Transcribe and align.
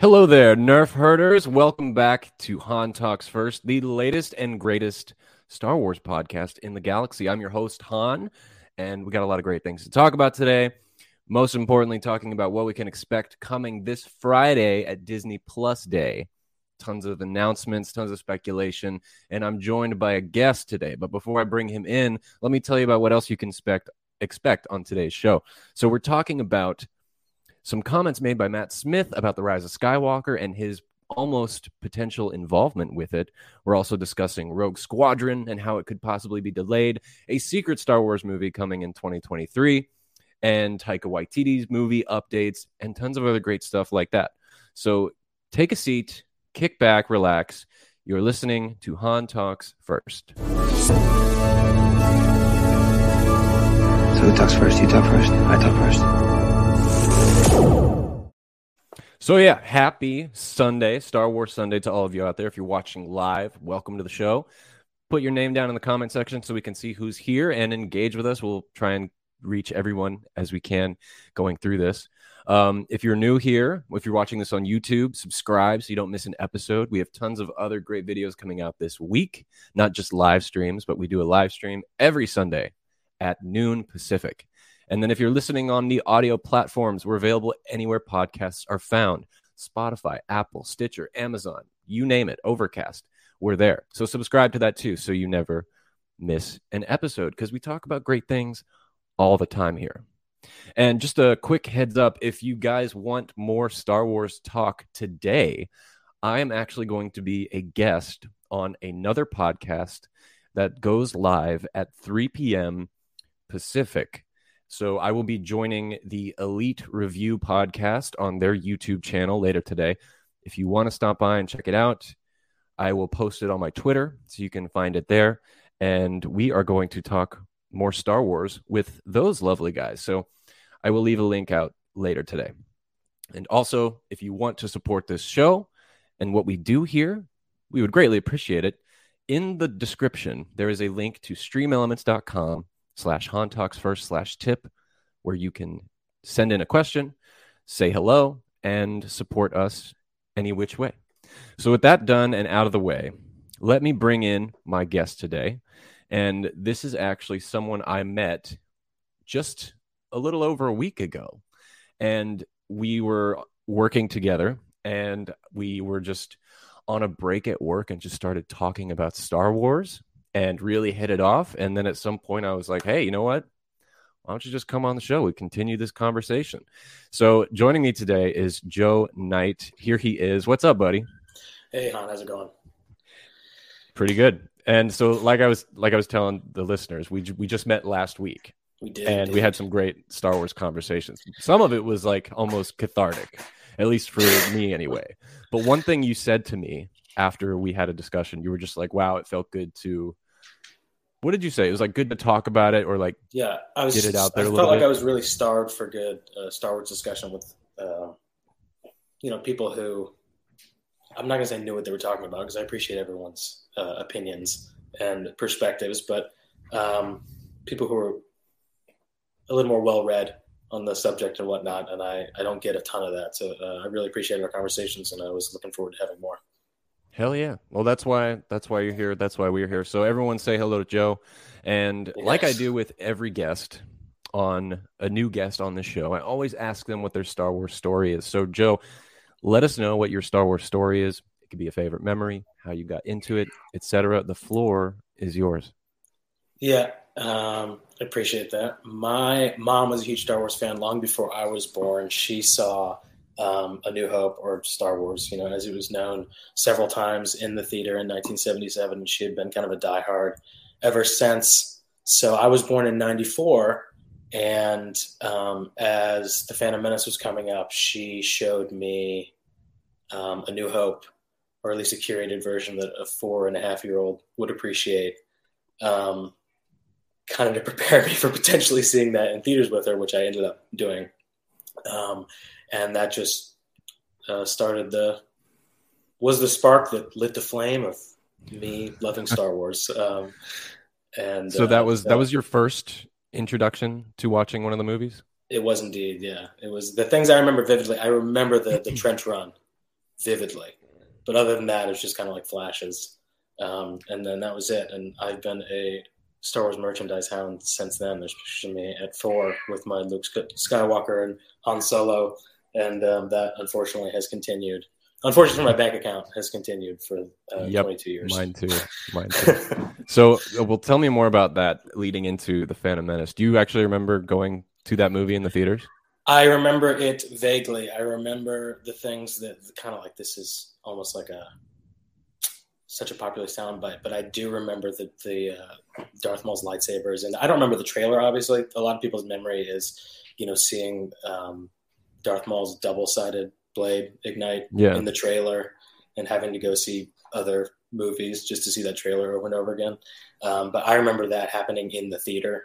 Hello 0.00 0.24
there, 0.24 0.56
Nerf 0.56 0.92
herders. 0.92 1.46
Welcome 1.46 1.92
back 1.92 2.32
to 2.38 2.58
Han 2.58 2.94
Talks 2.94 3.28
First, 3.28 3.66
the 3.66 3.82
latest 3.82 4.34
and 4.38 4.58
greatest 4.58 5.12
Star 5.48 5.76
Wars 5.76 5.98
podcast 5.98 6.58
in 6.60 6.72
the 6.72 6.80
galaxy. 6.80 7.28
I'm 7.28 7.42
your 7.42 7.50
host, 7.50 7.82
Han, 7.82 8.30
and 8.78 9.04
we 9.04 9.12
got 9.12 9.22
a 9.22 9.26
lot 9.26 9.38
of 9.38 9.42
great 9.42 9.62
things 9.62 9.84
to 9.84 9.90
talk 9.90 10.14
about 10.14 10.32
today. 10.32 10.70
Most 11.28 11.54
importantly, 11.54 11.98
talking 11.98 12.32
about 12.32 12.50
what 12.50 12.64
we 12.64 12.72
can 12.72 12.88
expect 12.88 13.38
coming 13.40 13.84
this 13.84 14.08
Friday 14.20 14.86
at 14.86 15.04
Disney 15.04 15.36
Plus 15.46 15.84
Day. 15.84 16.28
Tons 16.78 17.04
of 17.04 17.20
announcements, 17.20 17.92
tons 17.92 18.10
of 18.10 18.18
speculation, 18.18 19.02
and 19.28 19.44
I'm 19.44 19.60
joined 19.60 19.98
by 19.98 20.12
a 20.12 20.22
guest 20.22 20.70
today. 20.70 20.94
But 20.94 21.10
before 21.10 21.42
I 21.42 21.44
bring 21.44 21.68
him 21.68 21.84
in, 21.84 22.18
let 22.40 22.50
me 22.50 22.60
tell 22.60 22.78
you 22.78 22.84
about 22.84 23.02
what 23.02 23.12
else 23.12 23.28
you 23.28 23.36
can 23.36 23.50
expect 23.50 23.90
expect 24.22 24.66
on 24.70 24.82
today's 24.82 25.12
show. 25.12 25.42
So 25.74 25.88
we're 25.88 25.98
talking 25.98 26.40
about 26.40 26.86
some 27.62 27.82
comments 27.82 28.20
made 28.20 28.38
by 28.38 28.48
Matt 28.48 28.72
Smith 28.72 29.12
about 29.16 29.36
the 29.36 29.42
rise 29.42 29.64
of 29.64 29.70
Skywalker 29.70 30.40
and 30.40 30.54
his 30.54 30.82
almost 31.10 31.68
potential 31.82 32.30
involvement 32.30 32.94
with 32.94 33.14
it. 33.14 33.30
We're 33.64 33.76
also 33.76 33.96
discussing 33.96 34.50
Rogue 34.50 34.78
Squadron 34.78 35.48
and 35.48 35.60
how 35.60 35.78
it 35.78 35.86
could 35.86 36.00
possibly 36.00 36.40
be 36.40 36.50
delayed, 36.50 37.00
a 37.28 37.38
secret 37.38 37.78
Star 37.78 38.00
Wars 38.00 38.24
movie 38.24 38.50
coming 38.50 38.82
in 38.82 38.92
2023, 38.92 39.88
and 40.42 40.80
Taika 40.80 41.06
Waititi's 41.06 41.68
movie 41.68 42.04
updates, 42.08 42.66
and 42.78 42.96
tons 42.96 43.16
of 43.16 43.26
other 43.26 43.40
great 43.40 43.62
stuff 43.62 43.92
like 43.92 44.12
that. 44.12 44.30
So 44.74 45.10
take 45.52 45.72
a 45.72 45.76
seat, 45.76 46.24
kick 46.54 46.78
back, 46.78 47.10
relax. 47.10 47.66
You're 48.04 48.22
listening 48.22 48.76
to 48.80 48.96
Han 48.96 49.26
Talks 49.26 49.74
First. 49.82 50.32
So 50.36 50.44
who 54.26 54.36
talks 54.36 54.54
first? 54.54 54.80
You 54.80 54.88
talk 54.88 55.04
first. 55.04 55.30
I 55.30 55.60
talk 55.60 55.76
first. 55.78 56.29
So 59.22 59.36
yeah, 59.36 59.60
happy 59.62 60.30
Sunday, 60.32 60.98
Star 60.98 61.28
Wars 61.28 61.52
Sunday 61.52 61.78
to 61.80 61.92
all 61.92 62.04
of 62.04 62.14
you 62.14 62.24
out 62.24 62.36
there. 62.36 62.46
If 62.46 62.56
you're 62.56 62.66
watching 62.66 63.08
live, 63.08 63.56
welcome 63.60 63.98
to 63.98 64.02
the 64.02 64.08
show. 64.08 64.46
Put 65.10 65.22
your 65.22 65.30
name 65.30 65.52
down 65.52 65.68
in 65.68 65.74
the 65.74 65.80
comment 65.80 66.10
section 66.10 66.42
so 66.42 66.54
we 66.54 66.62
can 66.62 66.74
see 66.74 66.94
who's 66.94 67.18
here 67.18 67.50
and 67.50 67.72
engage 67.72 68.16
with 68.16 68.26
us. 68.26 68.42
We'll 68.42 68.64
try 68.74 68.94
and 68.94 69.10
reach 69.42 69.72
everyone 69.72 70.22
as 70.36 70.52
we 70.52 70.60
can 70.60 70.96
going 71.34 71.58
through 71.58 71.78
this. 71.78 72.08
Um, 72.46 72.86
if 72.88 73.04
you're 73.04 73.14
new 73.14 73.36
here, 73.36 73.84
if 73.92 74.06
you're 74.06 74.14
watching 74.14 74.38
this 74.38 74.52
on 74.52 74.64
YouTube, 74.64 75.14
subscribe 75.14 75.82
so 75.82 75.90
you 75.90 75.96
don't 75.96 76.10
miss 76.10 76.26
an 76.26 76.34
episode. 76.40 76.90
We 76.90 76.98
have 76.98 77.12
tons 77.12 77.40
of 77.40 77.50
other 77.58 77.78
great 77.78 78.06
videos 78.06 78.36
coming 78.36 78.60
out 78.60 78.76
this 78.78 78.98
week, 78.98 79.46
not 79.74 79.92
just 79.92 80.12
live 80.12 80.44
streams, 80.44 80.84
but 80.84 80.98
we 80.98 81.06
do 81.06 81.20
a 81.20 81.24
live 81.24 81.52
stream 81.52 81.82
every 81.98 82.26
Sunday 82.26 82.72
at 83.20 83.36
noon 83.42 83.84
Pacific. 83.84 84.46
And 84.90 85.02
then 85.02 85.10
if 85.12 85.20
you're 85.20 85.30
listening 85.30 85.70
on 85.70 85.86
the 85.88 86.02
audio 86.04 86.36
platforms, 86.36 87.06
we're 87.06 87.16
available 87.16 87.54
anywhere 87.68 88.00
podcasts 88.00 88.64
are 88.68 88.80
found 88.80 89.24
Spotify, 89.56 90.18
Apple, 90.28 90.64
Stitcher, 90.64 91.08
Amazon, 91.14 91.62
you 91.86 92.04
name 92.04 92.28
it, 92.28 92.40
Overcast. 92.44 93.04
We're 93.38 93.56
there. 93.56 93.84
So 93.94 94.04
subscribe 94.04 94.52
to 94.52 94.58
that 94.60 94.76
too 94.76 94.96
so 94.96 95.12
you 95.12 95.28
never 95.28 95.64
miss 96.18 96.58
an 96.72 96.84
episode 96.88 97.30
because 97.30 97.52
we 97.52 97.60
talk 97.60 97.86
about 97.86 98.04
great 98.04 98.26
things 98.26 98.64
all 99.16 99.38
the 99.38 99.46
time 99.46 99.76
here. 99.76 100.04
And 100.76 101.00
just 101.00 101.18
a 101.18 101.36
quick 101.36 101.66
heads 101.66 101.96
up 101.96 102.18
if 102.20 102.42
you 102.42 102.56
guys 102.56 102.94
want 102.94 103.32
more 103.36 103.70
Star 103.70 104.04
Wars 104.04 104.40
talk 104.40 104.86
today, 104.92 105.68
I 106.22 106.40
am 106.40 106.50
actually 106.50 106.86
going 106.86 107.12
to 107.12 107.22
be 107.22 107.48
a 107.52 107.62
guest 107.62 108.26
on 108.50 108.76
another 108.82 109.24
podcast 109.24 110.00
that 110.54 110.80
goes 110.80 111.14
live 111.14 111.66
at 111.74 111.94
3 112.02 112.28
p.m. 112.28 112.88
Pacific. 113.48 114.24
So 114.72 114.98
I 114.98 115.10
will 115.10 115.24
be 115.24 115.36
joining 115.36 115.98
the 116.04 116.32
Elite 116.38 116.84
Review 116.88 117.38
podcast 117.38 118.14
on 118.20 118.38
their 118.38 118.56
YouTube 118.56 119.02
channel 119.02 119.40
later 119.40 119.60
today. 119.60 119.96
If 120.44 120.58
you 120.58 120.68
want 120.68 120.86
to 120.86 120.92
stop 120.92 121.18
by 121.18 121.38
and 121.38 121.48
check 121.48 121.66
it 121.66 121.74
out, 121.74 122.14
I 122.78 122.92
will 122.92 123.08
post 123.08 123.42
it 123.42 123.50
on 123.50 123.58
my 123.58 123.70
Twitter 123.70 124.16
so 124.26 124.44
you 124.44 124.48
can 124.48 124.68
find 124.68 124.94
it 124.94 125.08
there. 125.08 125.40
And 125.80 126.24
we 126.24 126.52
are 126.52 126.62
going 126.62 126.88
to 126.90 127.02
talk 127.02 127.42
more 127.72 127.90
Star 127.90 128.22
Wars 128.22 128.60
with 128.68 129.00
those 129.04 129.42
lovely 129.42 129.72
guys. 129.72 130.02
So 130.02 130.28
I 130.84 130.90
will 130.90 131.02
leave 131.02 131.18
a 131.18 131.24
link 131.24 131.50
out 131.50 131.74
later 131.96 132.22
today. 132.22 132.52
And 133.34 133.48
also, 133.48 134.02
if 134.08 134.22
you 134.22 134.32
want 134.32 134.58
to 134.58 134.68
support 134.68 135.08
this 135.08 135.22
show 135.22 135.68
and 136.20 136.32
what 136.32 136.46
we 136.46 136.56
do 136.56 136.84
here, 136.84 137.24
we 137.72 137.82
would 137.82 137.90
greatly 137.90 138.18
appreciate 138.18 138.64
it. 138.64 138.76
In 139.26 139.58
the 139.58 139.66
description, 139.66 140.46
there 140.54 140.70
is 140.70 140.80
a 140.80 140.90
link 140.90 141.20
to 141.22 141.34
streamelements.com 141.34 142.66
slash 143.00 143.28
Talks 143.28 143.78
First 143.78 144.06
slash 144.06 144.36
tip, 144.36 144.66
where 145.22 145.36
you 145.36 145.50
can 145.50 145.80
send 146.24 146.52
in 146.52 146.60
a 146.60 146.66
question, 146.66 147.14
say 147.66 147.90
hello, 147.90 148.42
and 148.62 149.10
support 149.10 149.54
us 149.54 149.94
any 150.36 150.52
which 150.52 150.78
way. 150.78 150.92
So, 151.58 151.70
with 151.70 151.82
that 151.82 152.06
done 152.06 152.34
and 152.34 152.48
out 152.48 152.66
of 152.66 152.72
the 152.72 152.80
way, 152.80 153.12
let 153.60 153.82
me 153.82 153.92
bring 153.92 154.22
in 154.22 154.52
my 154.64 154.84
guest 154.84 155.20
today. 155.20 155.60
And 156.10 156.50
this 156.56 156.84
is 156.84 156.94
actually 156.94 157.40
someone 157.40 157.82
I 157.86 158.02
met 158.02 158.56
just 159.26 159.74
a 160.12 160.18
little 160.18 160.42
over 160.42 160.66
a 160.66 160.72
week 160.72 161.00
ago. 161.00 161.42
And 162.00 162.42
we 162.68 163.00
were 163.00 163.44
working 163.66 164.08
together 164.08 164.58
and 164.84 165.32
we 165.52 165.80
were 165.80 166.00
just 166.00 166.36
on 166.88 167.02
a 167.02 167.08
break 167.08 167.46
at 167.46 167.62
work 167.62 167.90
and 167.90 168.00
just 168.00 168.16
started 168.16 168.48
talking 168.48 168.90
about 168.90 169.16
Star 169.16 169.52
Wars 169.52 170.02
and 170.34 170.60
really 170.60 170.92
hit 170.92 171.10
it 171.10 171.20
off. 171.20 171.54
And 171.58 171.76
then 171.76 171.86
at 171.86 171.96
some 171.96 172.18
point, 172.18 172.46
I 172.46 172.54
was 172.54 172.68
like, 172.68 172.84
hey, 172.84 173.02
you 173.02 173.10
know 173.10 173.22
what? 173.22 173.44
Why 174.22 174.34
don't 174.34 174.44
you 174.44 174.52
just 174.52 174.68
come 174.68 174.84
on 174.84 174.94
the 174.94 175.00
show? 175.00 175.22
We 175.22 175.32
continue 175.32 175.76
this 175.76 175.90
conversation. 175.90 176.60
So 177.10 177.46
joining 177.52 177.82
me 177.82 177.92
today 177.92 178.30
is 178.30 178.60
Joe 178.60 179.08
Knight. 179.14 179.72
Here 179.78 179.96
he 179.96 180.10
is. 180.10 180.46
What's 180.46 180.64
up, 180.64 180.78
buddy? 180.78 181.04
Hey, 181.72 181.90
Han, 181.90 182.08
how's 182.08 182.20
it 182.20 182.28
going? 182.28 182.50
Pretty 183.94 184.14
good. 184.14 184.48
And 184.66 184.92
so, 184.92 185.12
like 185.12 185.40
I 185.40 185.46
was, 185.46 185.66
like 185.74 185.94
I 185.94 185.96
was 185.96 186.06
telling 186.06 186.42
the 186.52 186.62
listeners, 186.62 187.10
we 187.10 187.22
we 187.36 187.46
just 187.46 187.66
met 187.66 187.84
last 187.84 188.20
week. 188.20 188.54
We 188.80 188.90
did, 188.90 189.08
and 189.08 189.32
we 189.32 189.40
had 189.40 189.56
some 189.56 189.68
great 189.68 190.12
Star 190.12 190.36
Wars 190.36 190.52
conversations. 190.52 191.20
Some 191.38 191.60
of 191.60 191.72
it 191.72 191.84
was 191.84 192.04
like 192.04 192.30
almost 192.32 192.78
cathartic, 192.78 193.40
at 193.78 193.88
least 193.88 194.10
for 194.10 194.20
me 194.54 194.72
anyway. 194.72 195.16
But 195.50 195.64
one 195.64 195.82
thing 195.82 196.02
you 196.02 196.14
said 196.14 196.44
to 196.46 196.56
me 196.56 196.90
after 197.16 197.58
we 197.58 197.72
had 197.72 197.88
a 197.88 197.92
discussion, 197.92 198.42
you 198.42 198.50
were 198.50 198.58
just 198.58 198.76
like, 198.76 198.94
"Wow, 198.94 199.16
it 199.16 199.26
felt 199.26 199.50
good 199.50 199.74
to." 199.76 200.14
What 201.22 201.32
did 201.32 201.44
you 201.44 201.50
say? 201.50 201.68
It 201.68 201.70
was 201.70 201.80
like 201.80 201.94
good 201.94 202.10
to 202.10 202.16
talk 202.16 202.46
about 202.46 202.72
it, 202.74 202.86
or 202.86 202.96
like 202.96 203.16
yeah, 203.30 203.58
I 203.76 203.84
was 203.84 203.94
get 203.94 204.06
it 204.06 204.14
out 204.14 204.34
there. 204.34 204.46
I 204.46 204.48
felt 204.48 204.68
like 204.68 204.78
bit? 204.80 204.84
I 204.84 204.88
was 204.88 205.02
really 205.02 205.22
starved 205.22 205.70
for 205.70 205.86
good 205.86 206.20
uh, 206.38 206.50
Star 206.50 206.72
Wars 206.72 206.88
discussion 206.88 207.30
with, 207.30 207.54
uh, 207.78 208.08
you 209.20 209.30
know, 209.30 209.38
people 209.38 209.70
who 209.70 210.14
I'm 211.16 211.28
not 211.28 211.34
gonna 211.34 211.46
say 211.46 211.58
knew 211.58 211.74
what 211.74 211.84
they 211.84 211.90
were 211.90 211.98
talking 211.98 212.24
about 212.24 212.40
because 212.40 212.56
I 212.56 212.62
appreciate 212.62 212.98
everyone's 212.98 213.66
uh, 213.76 213.96
opinions 213.98 214.72
and 214.98 215.28
perspectives, 215.36 216.02
but 216.02 216.30
um, 216.72 217.22
people 217.66 217.86
who 217.86 217.96
are 217.96 218.14
a 219.50 219.54
little 219.54 219.68
more 219.68 219.82
well 219.82 220.04
read 220.04 220.36
on 220.70 220.84
the 220.84 220.94
subject 220.94 221.38
and 221.38 221.46
whatnot, 221.46 221.92
and 221.92 222.02
I 222.02 222.26
I 222.38 222.42
don't 222.42 222.62
get 222.62 222.76
a 222.76 222.80
ton 222.80 223.02
of 223.02 223.12
that, 223.12 223.36
so 223.36 223.52
uh, 223.60 223.82
I 223.84 223.86
really 223.88 224.06
appreciated 224.06 224.42
our 224.42 224.48
conversations, 224.48 225.12
and 225.12 225.22
I 225.22 225.28
was 225.28 225.50
looking 225.52 225.72
forward 225.72 225.96
to 225.98 226.06
having 226.06 226.18
more. 226.18 226.38
Hell 227.10 227.34
yeah! 227.34 227.56
Well, 227.70 227.84
that's 227.84 228.06
why 228.06 228.38
that's 228.48 228.70
why 228.70 228.80
you're 228.80 228.94
here. 228.94 229.14
That's 229.14 229.36
why 229.36 229.48
we're 229.48 229.68
here. 229.68 229.84
So 229.84 230.04
everyone 230.04 230.38
say 230.38 230.56
hello 230.56 230.78
to 230.78 230.84
Joe, 230.84 231.20
and 231.64 232.12
like 232.16 232.44
I 232.44 232.52
do 232.52 232.72
with 232.72 232.92
every 232.98 233.30
guest 233.30 233.82
on 234.32 234.82
a 235.00 235.08
new 235.08 235.28
guest 235.28 235.60
on 235.60 235.74
the 235.74 235.82
show, 235.82 236.12
I 236.12 236.20
always 236.20 236.54
ask 236.54 236.86
them 236.86 237.02
what 237.02 237.12
their 237.12 237.24
Star 237.24 237.52
Wars 237.52 237.74
story 237.74 238.12
is. 238.12 238.24
So 238.24 238.46
Joe, 238.46 238.80
let 239.42 239.64
us 239.64 239.78
know 239.78 239.96
what 239.96 240.10
your 240.10 240.22
Star 240.22 240.44
Wars 240.44 240.64
story 240.64 241.02
is. 241.02 241.18
It 241.42 241.50
could 241.50 241.58
be 241.58 241.66
a 241.66 241.72
favorite 241.72 242.02
memory, 242.02 242.44
how 242.62 242.72
you 242.72 242.84
got 242.84 243.04
into 243.06 243.36
it, 243.36 243.48
etc. 243.74 244.22
The 244.22 244.34
floor 244.34 244.96
is 245.16 245.36
yours. 245.36 245.72
Yeah, 246.60 246.90
um, 247.16 247.80
I 248.00 248.04
appreciate 248.04 248.50
that. 248.50 248.84
My 248.84 249.54
mom 249.58 249.90
was 249.90 250.02
a 250.02 250.04
huge 250.04 250.22
Star 250.22 250.38
Wars 250.38 250.54
fan 250.54 250.76
long 250.76 251.00
before 251.00 251.34
I 251.34 251.46
was 251.46 251.66
born. 251.66 252.08
She 252.08 252.42
saw 252.42 252.98
um, 253.40 253.80
A 253.84 253.90
New 253.90 254.08
Hope 254.08 254.36
or 254.38 254.62
Star 254.64 255.00
Wars, 255.00 255.30
you 255.32 255.38
know, 255.38 255.46
as 255.46 255.66
it 255.66 255.74
was 255.74 255.90
known, 255.90 256.26
several 256.54 256.86
times 256.86 257.34
in 257.34 257.54
the 257.54 257.64
theater 257.64 257.92
in 257.92 258.06
1977. 258.06 259.06
She 259.06 259.24
had 259.24 259.34
been 259.34 259.50
kind 259.50 259.66
of 259.66 259.72
a 259.72 259.76
diehard 259.76 260.34
ever 260.82 261.04
since. 261.04 261.82
So 262.04 262.34
I 262.34 262.46
was 262.46 262.62
born 262.62 262.86
in 262.86 262.98
'94, 262.98 263.84
and 264.32 264.96
um, 265.22 265.70
as 265.78 266.44
The 266.46 266.54
Phantom 266.54 266.82
Menace 266.82 267.06
was 267.06 267.16
coming 267.16 267.50
up, 267.50 267.72
she 267.72 268.22
showed 268.22 268.72
me 268.72 269.32
um, 270.12 270.44
A 270.46 270.52
New 270.52 270.68
Hope, 270.68 271.04
or 271.62 271.72
at 271.72 271.78
least 271.78 271.92
a 271.92 271.96
curated 271.96 272.42
version 272.44 272.76
that 272.76 272.92
a 273.00 273.06
four 273.06 273.48
and 273.48 273.56
a 273.56 273.60
half 273.60 273.84
year 273.84 273.98
old 273.98 274.22
would 274.36 274.50
appreciate. 274.50 275.16
Um, 275.80 276.34
kind 277.30 277.48
of 277.48 277.54
to 277.54 277.70
prepare 277.70 278.02
me 278.06 278.12
for 278.14 278.28
potentially 278.28 278.82
seeing 278.82 279.12
that 279.12 279.30
in 279.30 279.40
theaters 279.40 279.70
with 279.70 279.86
her, 279.86 279.96
which 279.96 280.14
I 280.14 280.26
ended 280.26 280.44
up 280.44 280.66
doing. 280.74 281.08
Um, 281.86 282.26
and 282.72 282.94
that 282.96 283.12
just 283.12 283.56
uh, 284.28 284.44
started 284.44 284.90
the 284.90 285.20
was 286.20 286.40
the 286.40 286.48
spark 286.48 286.90
that 286.90 287.16
lit 287.16 287.34
the 287.34 287.40
flame 287.40 287.84
of 287.84 287.96
me 288.50 288.92
loving 289.00 289.26
Star 289.26 289.54
Wars. 289.54 289.88
Um, 289.90 290.32
and 291.16 291.52
So 291.52 291.64
uh, 291.64 291.68
that 291.68 291.84
was 291.84 292.04
that 292.04 292.18
was 292.18 292.32
your 292.32 292.42
first 292.42 293.06
introduction 293.32 294.04
to 294.18 294.28
watching 294.28 294.64
one 294.64 294.72
of 294.72 294.78
the 294.78 294.84
movies. 294.84 295.22
it 295.48 295.62
was 295.62 295.82
indeed 295.82 296.20
yeah 296.20 296.46
it 296.62 296.68
was 296.70 296.94
the 296.94 297.04
things 297.04 297.30
I 297.30 297.38
remember 297.38 297.64
vividly. 297.64 297.98
I 297.98 298.06
remember 298.06 298.58
the 298.58 298.80
the 298.84 298.92
trench 299.02 299.26
run 299.26 299.52
vividly. 300.22 300.70
But 301.26 301.36
other 301.36 301.54
than 301.54 301.66
that, 301.66 301.88
it's 301.88 302.00
just 302.00 302.16
kind 302.16 302.28
of 302.28 302.34
like 302.34 302.46
flashes. 302.46 303.18
Um, 303.60 303.98
and 304.08 304.24
then 304.24 304.40
that 304.40 304.54
was 304.54 304.70
it. 304.70 304.90
And 304.90 305.14
I've 305.20 305.42
been 305.42 305.62
a 305.70 306.02
Star 306.40 306.64
Wars 306.64 306.78
merchandise 306.78 307.28
hound 307.28 307.62
since 307.62 307.98
then. 307.98 308.20
There's 308.20 308.34
pictures 308.34 308.70
of 308.70 308.76
me 308.76 308.94
at 309.02 309.16
four 309.16 309.54
with 309.68 309.86
my 309.86 310.00
Luke 310.00 310.24
Skywalker 310.68 311.24
and 311.24 311.38
Han 311.64 311.80
Solo, 311.82 312.36
and 312.74 313.04
um, 313.04 313.28
that 313.30 313.54
unfortunately 313.58 314.10
has 314.12 314.26
continued. 314.28 314.84
Unfortunately, 315.22 315.64
my 315.64 315.76
bank 315.76 315.94
account 315.94 316.26
has 316.34 316.48
continued 316.48 316.98
for 317.02 317.18
uh, 317.54 317.64
yep, 317.64 317.84
22 317.84 318.10
years. 318.10 318.34
Mine 318.34 318.54
too. 318.54 318.70
Mine 319.12 319.28
too. 319.28 319.54
so, 320.08 320.38
uh, 320.58 320.64
well, 320.64 320.78
tell 320.78 320.96
me 320.96 321.10
more 321.10 321.26
about 321.26 321.54
that 321.54 321.80
leading 321.94 322.24
into 322.24 322.64
the 322.64 322.74
Phantom 322.74 323.04
Menace. 323.04 323.34
Do 323.34 323.42
you 323.42 323.58
actually 323.58 323.84
remember 323.84 324.18
going 324.18 324.64
to 324.84 324.96
that 324.96 325.12
movie 325.12 325.34
in 325.34 325.42
the 325.42 325.50
theaters? 325.50 325.86
I 326.26 326.44
remember 326.44 326.90
it 326.90 327.24
vaguely. 327.32 327.90
I 327.90 327.98
remember 327.98 328.80
the 328.86 328.92
things 328.94 329.38
that 329.40 329.56
kind 329.76 329.94
of 329.94 330.02
like 330.02 330.16
this 330.16 330.38
is 330.38 330.74
almost 330.84 331.14
like 331.14 331.28
a 331.28 331.44
such 332.86 333.10
a 333.10 333.14
popular 333.14 333.46
soundbite, 333.46 334.02
but 334.02 334.12
I 334.12 334.22
do 334.22 334.50
remember 334.50 334.90
the 334.90 335.10
the 335.24 335.50
uh, 335.50 335.74
Darth 336.22 336.44
Maul's 336.44 336.64
lightsabers, 336.64 337.24
and 337.24 337.36
I 337.36 337.46
don't 337.46 337.56
remember 337.56 337.76
the 337.76 337.84
trailer. 337.84 338.20
Obviously, 338.20 338.64
a 338.76 338.80
lot 338.80 338.96
of 338.96 339.02
people's 339.02 339.24
memory 339.24 339.62
is, 339.62 339.98
you 340.36 340.46
know, 340.46 340.54
seeing 340.54 341.10
um, 341.24 341.70
Darth 342.22 342.46
Maul's 342.46 342.78
double 342.78 343.06
sided 343.06 343.52
blade 343.74 344.12
ignite 344.24 344.66
yeah. 344.72 344.96
in 344.96 345.04
the 345.04 345.12
trailer, 345.12 345.72
and 346.16 346.26
having 346.26 346.52
to 346.52 346.58
go 346.58 346.74
see 346.74 347.10
other 347.32 347.68
movies 347.92 348.44
just 348.44 348.64
to 348.64 348.70
see 348.70 348.82
that 348.82 348.96
trailer 348.96 349.36
over 349.36 349.46
and 349.46 349.54
over 349.54 349.72
again. 349.72 349.98
Um, 350.42 350.70
but 350.70 350.86
I 350.86 350.94
remember 350.94 351.28
that 351.28 351.50
happening 351.50 351.90
in 351.90 352.10
the 352.10 352.18
theater, 352.18 352.64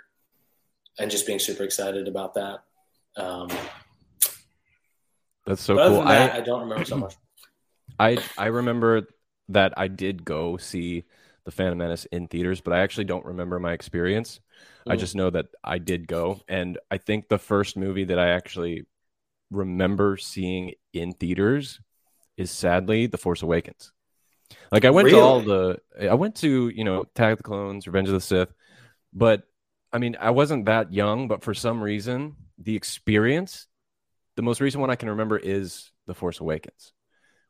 and 0.99 1.11
just 1.11 1.25
being 1.25 1.39
super 1.39 1.63
excited 1.63 2.07
about 2.07 2.33
that. 2.35 2.59
Um, 3.17 3.49
That's 5.45 5.61
so 5.61 5.75
cool. 5.75 6.03
That, 6.03 6.33
I, 6.33 6.37
I 6.37 6.41
don't 6.41 6.61
remember 6.61 6.85
so 6.85 6.97
much. 6.97 7.15
I 7.99 8.17
I 8.37 8.47
remember 8.47 9.07
that 9.49 9.73
I 9.77 9.87
did 9.87 10.25
go 10.25 10.57
see 10.57 11.03
the 11.45 11.51
Phantom 11.51 11.77
Menace 11.77 12.05
in 12.05 12.27
theaters, 12.27 12.61
but 12.61 12.73
I 12.73 12.79
actually 12.79 13.05
don't 13.05 13.25
remember 13.25 13.59
my 13.59 13.73
experience. 13.73 14.39
Mm. 14.87 14.93
I 14.93 14.95
just 14.95 15.15
know 15.15 15.29
that 15.29 15.47
I 15.63 15.77
did 15.77 16.07
go, 16.07 16.41
and 16.47 16.77
I 16.91 16.97
think 16.97 17.27
the 17.27 17.37
first 17.37 17.77
movie 17.77 18.05
that 18.05 18.19
I 18.19 18.29
actually 18.29 18.85
remember 19.51 20.17
seeing 20.17 20.73
in 20.93 21.13
theaters 21.13 21.79
is 22.35 22.51
sadly 22.51 23.07
The 23.07 23.17
Force 23.17 23.41
Awakens. 23.41 23.91
Like 24.71 24.85
I 24.85 24.89
went 24.89 25.07
really? 25.07 25.17
to 25.17 25.23
all 25.23 25.41
the, 25.41 25.79
I 26.01 26.13
went 26.15 26.35
to 26.37 26.69
you 26.69 26.83
know 26.83 27.01
Attack 27.01 27.33
of 27.33 27.37
the 27.37 27.43
Clones, 27.43 27.87
Revenge 27.87 28.09
of 28.09 28.13
the 28.13 28.21
Sith, 28.21 28.53
but 29.13 29.43
I 29.93 29.97
mean 29.97 30.17
I 30.19 30.31
wasn't 30.31 30.65
that 30.65 30.93
young, 30.93 31.27
but 31.27 31.43
for 31.43 31.53
some 31.53 31.81
reason 31.81 32.35
the 32.57 32.75
experience, 32.75 33.67
the 34.35 34.41
most 34.41 34.61
recent 34.61 34.81
one 34.81 34.89
I 34.89 34.95
can 34.95 35.09
remember 35.09 35.37
is 35.37 35.91
The 36.07 36.13
Force 36.13 36.39
Awakens 36.39 36.93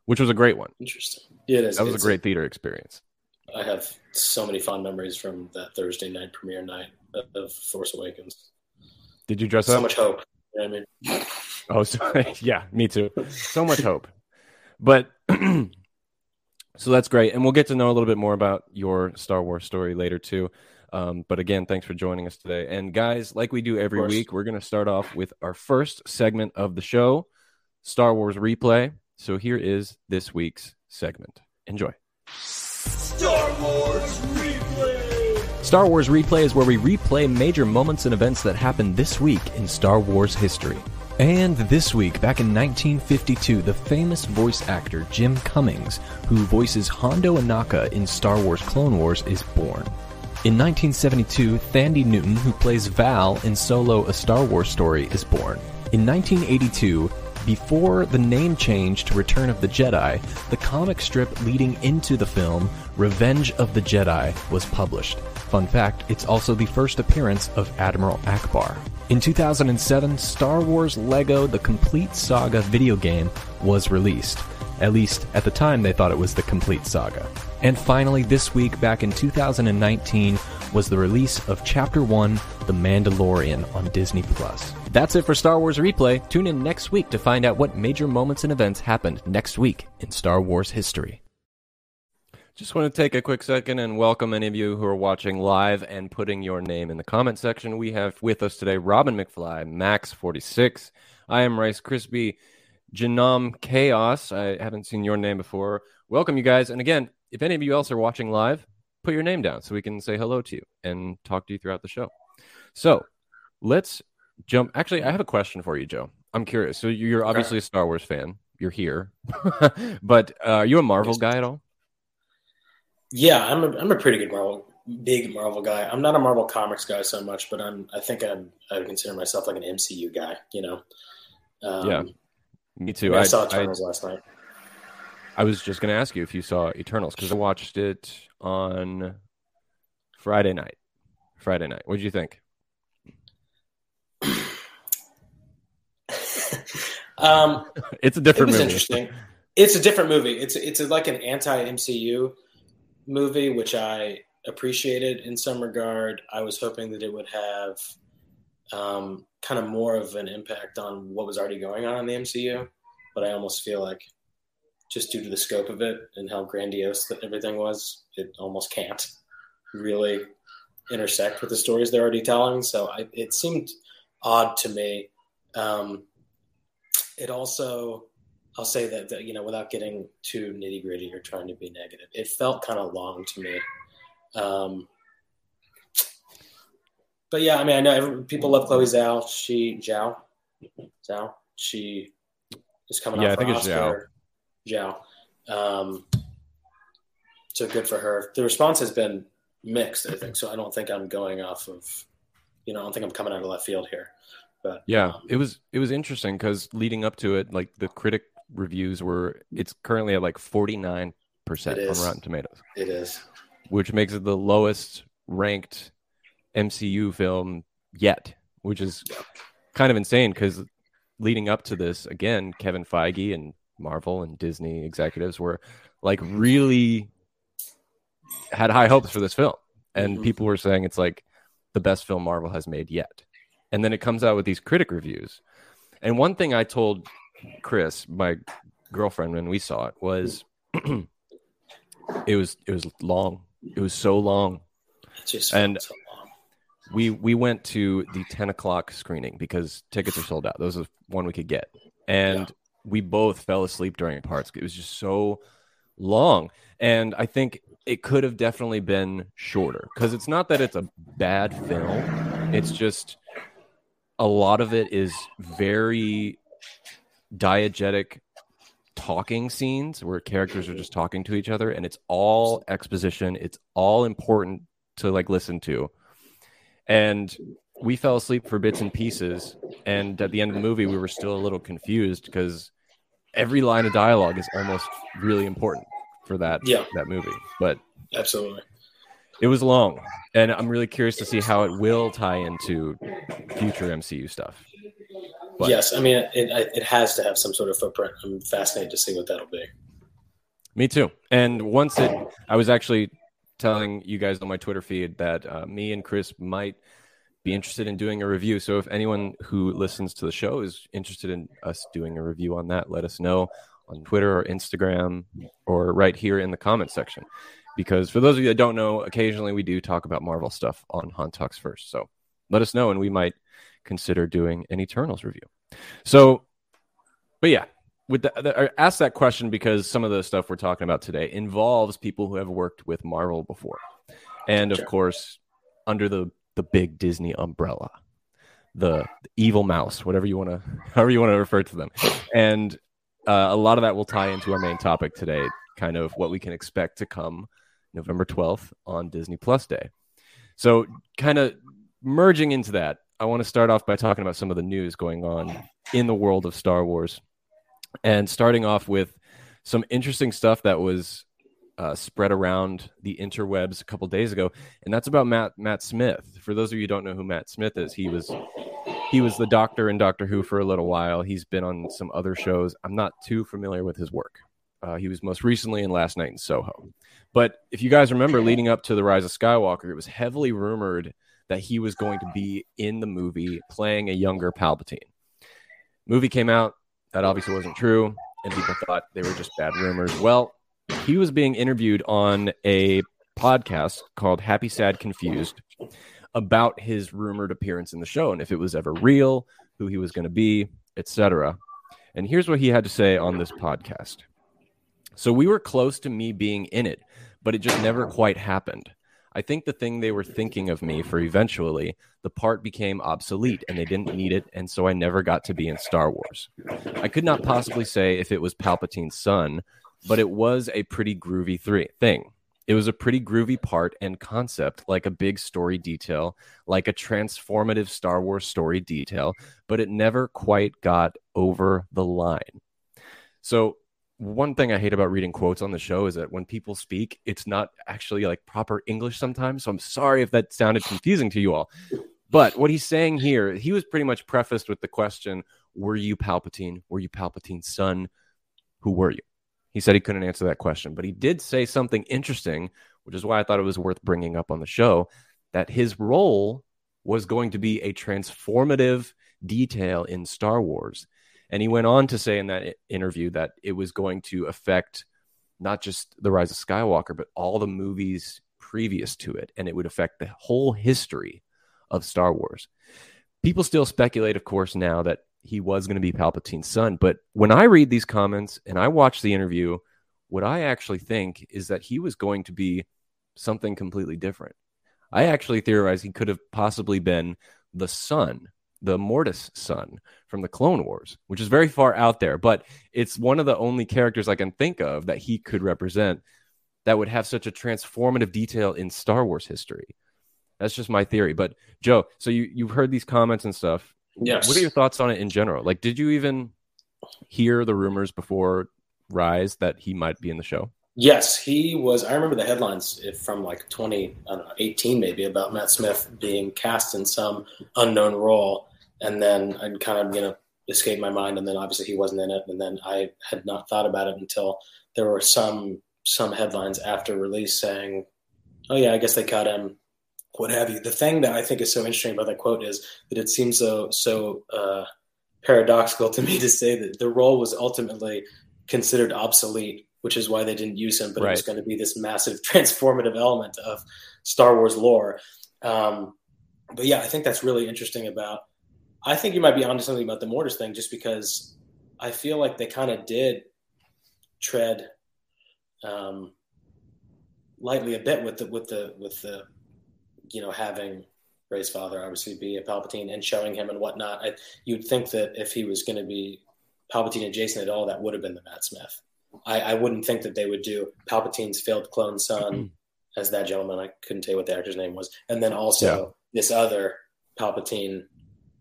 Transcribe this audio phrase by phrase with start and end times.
[0.06, 0.70] which was a great one.
[0.80, 1.24] Interesting.
[1.46, 1.76] Yeah, it is.
[1.76, 3.02] That was a great theater experience.
[3.54, 6.88] I have so many fond memories from that Thursday night premiere night
[7.34, 8.50] of Force Awakens.
[9.28, 9.78] Did you dress so up?
[9.78, 10.22] So much hope.
[10.54, 11.26] You know I mean?
[11.68, 11.98] Oh, so,
[12.40, 13.10] yeah, me too.
[13.28, 14.06] So much hope.
[14.78, 17.34] But so that's great.
[17.34, 20.20] And we'll get to know a little bit more about your Star Wars story later
[20.20, 20.50] too.
[20.92, 22.68] Um, but again, thanks for joining us today.
[22.68, 26.08] And guys, like we do every week, we're going to start off with our first
[26.08, 27.26] segment of the show
[27.82, 28.92] Star Wars Replay.
[29.16, 31.40] So here is this week's segment.
[31.66, 31.90] Enjoy.
[33.16, 35.64] Star Wars Replay.
[35.64, 39.40] Star Wars Replay is where we replay major moments and events that happened this week
[39.56, 40.76] in Star Wars history.
[41.18, 45.98] And this week, back in 1952, the famous voice actor Jim Cummings,
[46.28, 49.86] who voices Hondo Ohnaka in Star Wars Clone Wars, is born.
[50.44, 55.58] In 1972, Thandi Newton, who plays Val in Solo A Star Wars Story, is born.
[55.92, 57.10] In 1982,
[57.46, 60.20] before the name change to Return of the Jedi,
[60.50, 65.20] the comic strip leading into the film, Revenge of the Jedi, was published.
[65.20, 68.76] Fun fact, it's also the first appearance of Admiral Ackbar.
[69.08, 73.30] In 2007, Star Wars Lego The Complete Saga video game
[73.62, 74.40] was released.
[74.80, 77.26] At least, at the time, they thought it was the complete saga.
[77.62, 80.38] And finally, this week, back in 2019,
[80.74, 82.34] was the release of Chapter 1
[82.66, 84.74] The Mandalorian on Disney Plus.
[84.96, 86.26] That's it for Star Wars Replay.
[86.30, 89.88] Tune in next week to find out what major moments and events happened next week
[90.00, 91.20] in Star Wars history.
[92.54, 95.38] Just want to take a quick second and welcome any of you who are watching
[95.38, 97.76] live and putting your name in the comment section.
[97.76, 100.90] We have with us today Robin McFly, Max46.
[101.28, 102.38] I am Rice Crispy,
[102.94, 104.32] Janam Chaos.
[104.32, 105.82] I haven't seen your name before.
[106.08, 106.70] Welcome, you guys.
[106.70, 108.66] And again, if any of you else are watching live,
[109.04, 111.58] put your name down so we can say hello to you and talk to you
[111.58, 112.08] throughout the show.
[112.72, 113.04] So
[113.60, 114.00] let's
[114.46, 114.70] jump.
[114.74, 116.10] Actually, I have a question for you, Joe.
[116.32, 116.78] I'm curious.
[116.78, 118.36] So you're obviously a Star Wars fan.
[118.58, 119.12] You're here,
[120.02, 121.60] but uh, are you a Marvel guy at all?
[123.12, 124.66] Yeah, I'm a, I'm a pretty good Marvel,
[125.04, 125.86] big Marvel guy.
[125.88, 128.86] I'm not a Marvel comics guy so much, but I'm I think I'm I would
[128.86, 130.36] consider myself like an MCU guy.
[130.52, 130.82] You know.
[131.62, 132.02] Um, yeah,
[132.78, 133.14] me too.
[133.14, 134.20] I, I saw Eternals I, last night.
[135.36, 138.18] I was just going to ask you if you saw Eternals because I watched it
[138.40, 139.16] on
[140.18, 140.76] Friday night.
[141.36, 141.82] Friday night.
[141.84, 142.40] What did you think?
[147.18, 147.64] Um,
[148.02, 148.50] it's a different.
[148.50, 148.62] It was movie.
[148.64, 149.08] interesting.
[149.54, 150.38] It's a different movie.
[150.38, 152.32] It's it's like an anti MCU
[153.06, 156.22] movie, which I appreciated in some regard.
[156.32, 157.78] I was hoping that it would have
[158.72, 162.14] um, kind of more of an impact on what was already going on in the
[162.14, 162.68] MCU,
[163.14, 164.00] but I almost feel like
[164.90, 168.70] just due to the scope of it and how grandiose that everything was, it almost
[168.70, 169.06] can't
[169.74, 170.20] really
[170.90, 172.62] intersect with the stories they're already telling.
[172.62, 173.70] So I, it seemed
[174.22, 175.08] odd to me.
[175.54, 176.04] Um,
[177.16, 178.04] it also,
[178.58, 181.70] I'll say that, that, you know, without getting too nitty gritty or trying to be
[181.70, 183.60] negative, it felt kind of long to me.
[184.34, 184.88] Um,
[187.30, 189.28] but yeah, I mean, I know every, people love Chloe Zhao.
[189.28, 190.16] She Zhao,
[191.08, 191.32] Zhao.
[191.56, 192.12] She
[192.88, 194.10] is coming yeah, out for I think Oscar.
[194.64, 194.96] It's Zhao.
[195.48, 195.80] Zhao.
[195.82, 196.06] Um,
[197.52, 198.32] so good for her.
[198.34, 199.24] The response has been
[199.64, 200.36] mixed, I think.
[200.36, 201.84] So I don't think I'm going off of,
[202.66, 204.10] you know, I don't think I'm coming out of left field here.
[204.62, 207.88] But yeah, um, it was it was interesting because leading up to it, like the
[207.88, 208.22] critic
[208.52, 211.12] reviews were it's currently at like 49%
[211.48, 212.62] on Rotten Tomatoes.
[212.76, 213.20] It is.
[213.68, 215.90] Which makes it the lowest ranked
[216.56, 219.04] MCU film yet, which is
[219.74, 220.62] kind of insane because
[221.18, 225.60] leading up to this, again, Kevin Feige and Marvel and Disney executives were
[226.02, 227.08] like really
[228.52, 229.54] had high hopes for this film.
[229.94, 230.24] And mm-hmm.
[230.24, 231.24] people were saying it's like
[231.74, 233.22] the best film Marvel has made yet.
[233.72, 235.40] And then it comes out with these critic reviews.
[236.02, 237.06] And one thing I told
[237.62, 238.36] Chris, my
[238.92, 240.44] girlfriend, when we saw it was
[242.26, 243.42] it was it was long.
[243.62, 244.60] It was so long.
[245.24, 246.28] Just and so long.
[246.94, 250.56] we we went to the 10 o'clock screening because tickets are sold out.
[250.58, 251.68] Those are one we could get.
[252.08, 252.54] And yeah.
[252.84, 254.50] we both fell asleep during parts.
[254.54, 255.40] It was just so
[255.98, 256.50] long.
[256.78, 260.88] And I think it could have definitely been shorter because it's not that it's a
[261.16, 262.54] bad film.
[262.54, 263.16] It's just
[264.18, 266.38] a lot of it is very
[267.34, 268.20] diegetic
[268.94, 273.36] talking scenes where characters are just talking to each other and it's all exposition.
[273.36, 274.62] It's all important
[274.98, 275.90] to like listen to.
[276.86, 277.34] And
[277.82, 280.96] we fell asleep for bits and pieces and at the end of the movie we
[280.96, 282.70] were still a little confused because
[283.34, 284.88] every line of dialogue is almost
[285.20, 285.86] really important
[286.24, 286.84] for that yeah.
[286.94, 287.28] that movie.
[287.60, 287.78] But
[288.14, 288.62] absolutely
[289.40, 290.00] it was long
[290.34, 292.96] and i'm really curious to see how it will tie into
[293.56, 294.64] future mcu stuff
[295.58, 298.12] but, yes, I mean it, it has to have some sort of footprint.
[298.24, 299.64] I'm fascinated to see what that'll be.
[300.74, 301.10] Me too.
[301.30, 302.10] And once it,
[302.48, 303.10] I was actually
[303.58, 306.76] telling you guys on my Twitter feed that uh, me and Chris might
[307.44, 308.60] be interested in doing a review.
[308.60, 312.58] So if anyone who listens to the show is interested in us doing a review
[312.58, 313.48] on that, let us know
[313.88, 315.24] on Twitter or Instagram
[315.64, 317.24] or right here in the comment section.
[317.76, 320.84] Because for those of you that don't know, occasionally we do talk about Marvel stuff
[320.90, 321.90] on Talks First.
[321.90, 322.08] So
[322.50, 323.34] let us know and we might
[323.84, 325.42] consider doing an Eternals review.
[326.04, 326.42] So,
[327.40, 327.64] but yeah,
[328.08, 331.02] with the, the, I asked that question because some of the stuff we're talking about
[331.02, 333.78] today involves people who have worked with Marvel before,
[334.48, 335.38] and of course,
[335.86, 337.90] under the the big Disney umbrella,
[338.74, 340.62] the, the evil mouse, whatever you want to,
[340.94, 341.90] however you want to refer to them,
[342.34, 342.78] and
[343.26, 345.44] uh, a lot of that will tie into our main topic today,
[345.76, 347.46] kind of what we can expect to come
[347.96, 349.90] November twelfth on Disney Plus Day.
[350.54, 350.86] So,
[351.18, 351.54] kind of
[352.02, 354.94] merging into that, I want to start off by talking about some of the news
[354.94, 355.56] going on
[355.92, 357.20] in the world of Star Wars,
[358.04, 359.16] and starting off with
[359.64, 361.24] some interesting stuff that was
[361.78, 364.50] uh, spread around the interwebs a couple days ago,
[364.84, 366.38] and that's about Matt Matt Smith.
[366.40, 368.30] For those of you who don't know who Matt Smith is, he was
[369.10, 371.22] he was the Doctor in Doctor Who for a little while.
[371.22, 372.74] He's been on some other shows.
[372.84, 374.38] I'm not too familiar with his work.
[374.86, 376.90] Uh, he was most recently in Last Night in Soho.
[377.34, 380.52] But if you guys remember, leading up to the Rise of Skywalker, it was heavily
[380.52, 381.12] rumored
[381.48, 384.98] that he was going to be in the movie playing a younger Palpatine.
[386.06, 386.74] Movie came out,
[387.12, 388.14] that obviously wasn't true,
[388.44, 390.16] and people thought they were just bad rumors.
[390.20, 390.54] Well,
[391.04, 393.02] he was being interviewed on a
[393.36, 395.60] podcast called Happy Sad Confused
[396.32, 399.96] about his rumored appearance in the show and if it was ever real, who he
[399.96, 401.58] was going to be, etc.
[402.14, 404.18] And here's what he had to say on this podcast.
[405.16, 407.02] So we were close to me being in it,
[407.42, 408.90] but it just never quite happened.
[409.32, 413.64] I think the thing they were thinking of me for eventually, the part became obsolete
[413.68, 414.44] and they didn't need it.
[414.52, 416.48] And so I never got to be in Star Wars.
[416.96, 419.62] I could not possibly say if it was Palpatine's son,
[420.06, 422.30] but it was a pretty groovy three thing.
[422.66, 426.92] It was a pretty groovy part and concept, like a big story detail, like a
[426.92, 429.32] transformative Star Wars story detail,
[429.66, 432.60] but it never quite got over the line.
[433.40, 433.76] So
[434.18, 437.20] one thing I hate about reading quotes on the show is that when people speak,
[437.26, 439.64] it's not actually like proper English sometimes.
[439.64, 441.70] So I'm sorry if that sounded confusing to you all.
[442.30, 445.44] But what he's saying here, he was pretty much prefaced with the question
[445.74, 446.82] Were you Palpatine?
[446.88, 448.08] Were you Palpatine's son?
[448.80, 449.20] Who were you?
[449.72, 452.70] He said he couldn't answer that question, but he did say something interesting,
[453.04, 455.08] which is why I thought it was worth bringing up on the show
[455.52, 456.64] that his role
[457.04, 459.12] was going to be a transformative
[459.44, 461.06] detail in Star Wars
[461.50, 465.04] and he went on to say in that interview that it was going to affect
[465.60, 469.52] not just The Rise of Skywalker, but all the movies previous to it.
[469.56, 471.42] And it would affect the whole history
[471.90, 472.68] of Star Wars.
[473.42, 476.96] People still speculate, of course, now that he was going to be Palpatine's son.
[476.96, 479.78] But when I read these comments and I watch the interview,
[480.28, 482.84] what I actually think is that he was going to be
[483.36, 484.56] something completely different.
[485.12, 487.36] I actually theorize he could have possibly been
[487.72, 488.48] the son
[488.82, 493.18] the Mortis son from the Clone Wars, which is very far out there, but it's
[493.18, 496.20] one of the only characters I can think of that he could represent
[496.84, 499.96] that would have such a transformative detail in Star Wars history.
[500.58, 501.32] That's just my theory.
[501.32, 503.94] But Joe, so you you've heard these comments and stuff.
[504.16, 504.48] Yes.
[504.48, 505.62] What are your thoughts on it in general?
[505.62, 506.50] Like, did you even
[507.28, 508.68] hear the rumors before
[509.10, 510.70] Rise that he might be in the show?
[510.98, 512.04] Yes, he was.
[512.04, 516.10] I remember the headlines from like 20, I don't know, 18 maybe about Matt Smith
[516.18, 517.44] being cast in some
[517.76, 518.68] unknown role.
[519.02, 520.36] And then I'd kind of, you know,
[520.68, 521.36] escape my mind.
[521.36, 522.44] And then obviously he wasn't in it.
[522.48, 524.58] And then I had not thought about it until
[524.96, 528.06] there were some some headlines after release saying,
[528.70, 529.76] oh, yeah, I guess they cut him,
[530.38, 530.80] what have you.
[530.80, 533.58] The thing that I think is so interesting about that quote is that it seems
[533.58, 534.84] so, so uh,
[535.44, 538.24] paradoxical to me to say that the role was ultimately
[538.68, 541.12] considered obsolete which is why they didn't use him.
[541.12, 541.30] But right.
[541.30, 543.82] it was going to be this massive transformative element of
[544.22, 545.18] Star Wars lore.
[545.62, 546.14] Um,
[546.76, 548.42] but yeah, I think that's really interesting about.
[549.04, 551.56] I think you might be onto something about the Mortis thing, just because
[551.98, 553.42] I feel like they kind of did
[554.40, 554.90] tread
[555.82, 556.30] um,
[557.58, 559.42] lightly a bit with the with the with the
[560.30, 561.04] you know having
[561.50, 564.24] Rey's father obviously be a Palpatine and showing him and whatnot.
[564.24, 564.36] I,
[564.66, 566.42] you'd think that if he was going to be
[566.94, 569.02] Palpatine adjacent at all, that would have been the Matt Smith.
[569.46, 573.20] I, I wouldn't think that they would do Palpatine's failed clone son mm-hmm.
[573.20, 573.78] as that gentleman.
[573.78, 576.10] I couldn't tell you what the actor's name was, and then also yeah.
[576.32, 576.94] this other
[577.38, 578.04] Palpatine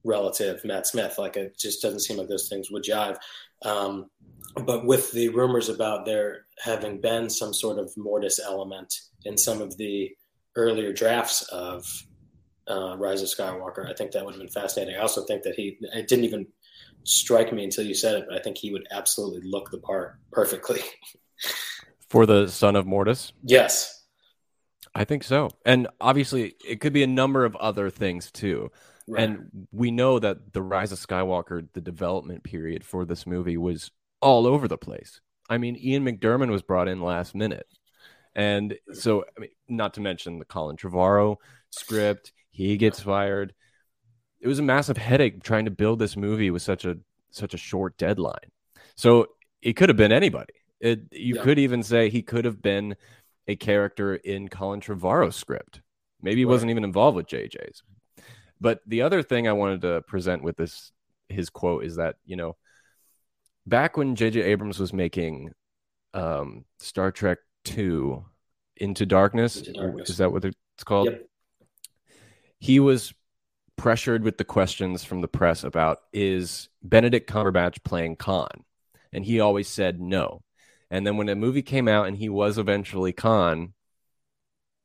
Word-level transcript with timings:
relative, 0.03 0.63
Matt 0.63 0.87
Smith. 0.87 1.17
Like 1.17 1.37
it 1.37 1.57
just 1.57 1.81
doesn't 1.81 2.01
seem 2.01 2.17
like 2.17 2.27
those 2.27 2.49
things 2.49 2.71
would 2.71 2.83
jive. 2.83 3.17
Um, 3.63 4.09
but 4.65 4.85
with 4.85 5.11
the 5.11 5.29
rumors 5.29 5.69
about 5.69 6.05
there 6.05 6.45
having 6.63 7.01
been 7.01 7.29
some 7.29 7.53
sort 7.53 7.79
of 7.79 7.91
Mortis 7.97 8.39
element 8.39 8.93
in 9.25 9.37
some 9.37 9.61
of 9.61 9.75
the 9.77 10.15
earlier 10.55 10.93
drafts 10.93 11.41
of 11.49 11.85
uh, 12.67 12.95
Rise 12.97 13.21
of 13.21 13.27
Skywalker, 13.27 13.89
I 13.89 13.93
think 13.93 14.11
that 14.11 14.23
would 14.23 14.35
have 14.35 14.41
been 14.41 14.49
fascinating. 14.49 14.95
I 14.95 14.99
also 14.99 15.25
think 15.25 15.43
that 15.43 15.55
he 15.55 15.77
it 15.81 16.07
didn't 16.07 16.25
even 16.25 16.47
strike 17.05 17.53
me 17.53 17.63
until 17.63 17.85
you 17.85 17.93
said 17.93 18.15
it, 18.15 18.25
but 18.27 18.37
I 18.37 18.41
think 18.41 18.57
he 18.57 18.71
would 18.71 18.87
absolutely 18.91 19.49
look 19.49 19.71
the 19.71 19.77
part 19.77 20.17
perfectly. 20.31 20.81
For 22.09 22.25
the 22.25 22.47
son 22.47 22.75
of 22.75 22.85
Mortis? 22.85 23.33
Yes. 23.43 24.03
I 24.93 25.03
think 25.03 25.23
so. 25.23 25.49
And 25.65 25.87
obviously, 25.99 26.55
it 26.65 26.79
could 26.79 26.93
be 26.93 27.03
a 27.03 27.07
number 27.07 27.45
of 27.45 27.55
other 27.57 27.89
things 27.89 28.31
too. 28.31 28.71
Right. 29.07 29.23
And 29.23 29.67
we 29.71 29.91
know 29.91 30.19
that 30.19 30.53
the 30.53 30.61
Rise 30.61 30.91
of 30.91 30.99
Skywalker, 30.99 31.67
the 31.73 31.81
development 31.81 32.43
period 32.43 32.83
for 32.83 33.05
this 33.05 33.27
movie 33.27 33.57
was 33.57 33.91
all 34.21 34.47
over 34.47 34.67
the 34.67 34.77
place. 34.77 35.21
I 35.49 35.57
mean, 35.57 35.75
Ian 35.75 36.05
McDiarmid 36.05 36.49
was 36.49 36.63
brought 36.63 36.87
in 36.87 37.01
last 37.01 37.35
minute. 37.35 37.67
And 38.35 38.77
so, 38.91 39.25
I 39.37 39.41
mean, 39.41 39.51
not 39.69 39.93
to 39.95 40.01
mention 40.01 40.39
the 40.39 40.45
Colin 40.45 40.75
Trevorrow 40.75 41.37
script, 41.69 42.31
he 42.51 42.77
gets 42.77 42.99
fired 42.99 43.53
it 44.39 44.47
was 44.47 44.59
a 44.59 44.63
massive 44.63 44.97
headache 44.97 45.43
trying 45.43 45.65
to 45.65 45.71
build 45.71 45.99
this 45.99 46.15
movie 46.15 46.51
with 46.51 46.61
such 46.61 46.85
a 46.85 46.97
such 47.31 47.53
a 47.53 47.57
short 47.57 47.97
deadline. 47.97 48.51
So 48.95 49.27
it 49.61 49.73
could 49.73 49.89
have 49.89 49.97
been 49.97 50.11
anybody. 50.11 50.53
It, 50.79 51.01
you 51.11 51.35
yeah. 51.35 51.41
could 51.41 51.59
even 51.59 51.83
say 51.83 52.09
he 52.09 52.21
could 52.21 52.45
have 52.45 52.61
been 52.61 52.95
a 53.47 53.55
character 53.55 54.15
in 54.15 54.47
Colin 54.47 54.79
Trevorrow's 54.79 55.35
script. 55.35 55.81
Maybe 56.21 56.41
he 56.41 56.45
right. 56.45 56.51
wasn't 56.51 56.71
even 56.71 56.83
involved 56.83 57.15
with 57.15 57.27
JJ's. 57.27 57.83
But 58.59 58.81
the 58.85 59.01
other 59.01 59.21
thing 59.21 59.47
I 59.47 59.53
wanted 59.53 59.81
to 59.81 60.01
present 60.03 60.43
with 60.43 60.57
this 60.57 60.91
his 61.27 61.49
quote 61.49 61.83
is 61.83 61.95
that 61.95 62.15
you 62.25 62.35
know 62.35 62.55
back 63.65 63.97
when 63.97 64.15
JJ 64.15 64.43
Abrams 64.43 64.79
was 64.79 64.93
making 64.93 65.51
um, 66.13 66.65
Star 66.79 67.11
Trek 67.11 67.39
Two 67.63 68.25
Into 68.77 69.05
Darkness, 69.05 69.57
Into 69.57 69.73
Darkness, 69.73 70.09
is 70.09 70.17
that 70.17 70.31
what 70.31 70.45
it's 70.45 70.83
called? 70.83 71.07
Yep. 71.07 71.25
He 72.59 72.79
was 72.79 73.13
pressured 73.77 74.23
with 74.23 74.37
the 74.37 74.45
questions 74.45 75.03
from 75.03 75.21
the 75.21 75.27
press 75.27 75.63
about 75.63 75.99
is 76.13 76.69
Benedict 76.83 77.29
Cumberbatch 77.29 77.83
playing 77.83 78.15
Khan? 78.15 78.63
And 79.11 79.25
he 79.25 79.39
always 79.39 79.67
said 79.67 79.99
no. 79.99 80.41
And 80.91 81.05
then 81.05 81.17
when 81.17 81.27
the 81.27 81.35
movie 81.35 81.61
came 81.61 81.87
out 81.87 82.07
and 82.07 82.15
he 82.15 82.29
was 82.29 82.57
eventually 82.57 83.13
Khan, 83.13 83.73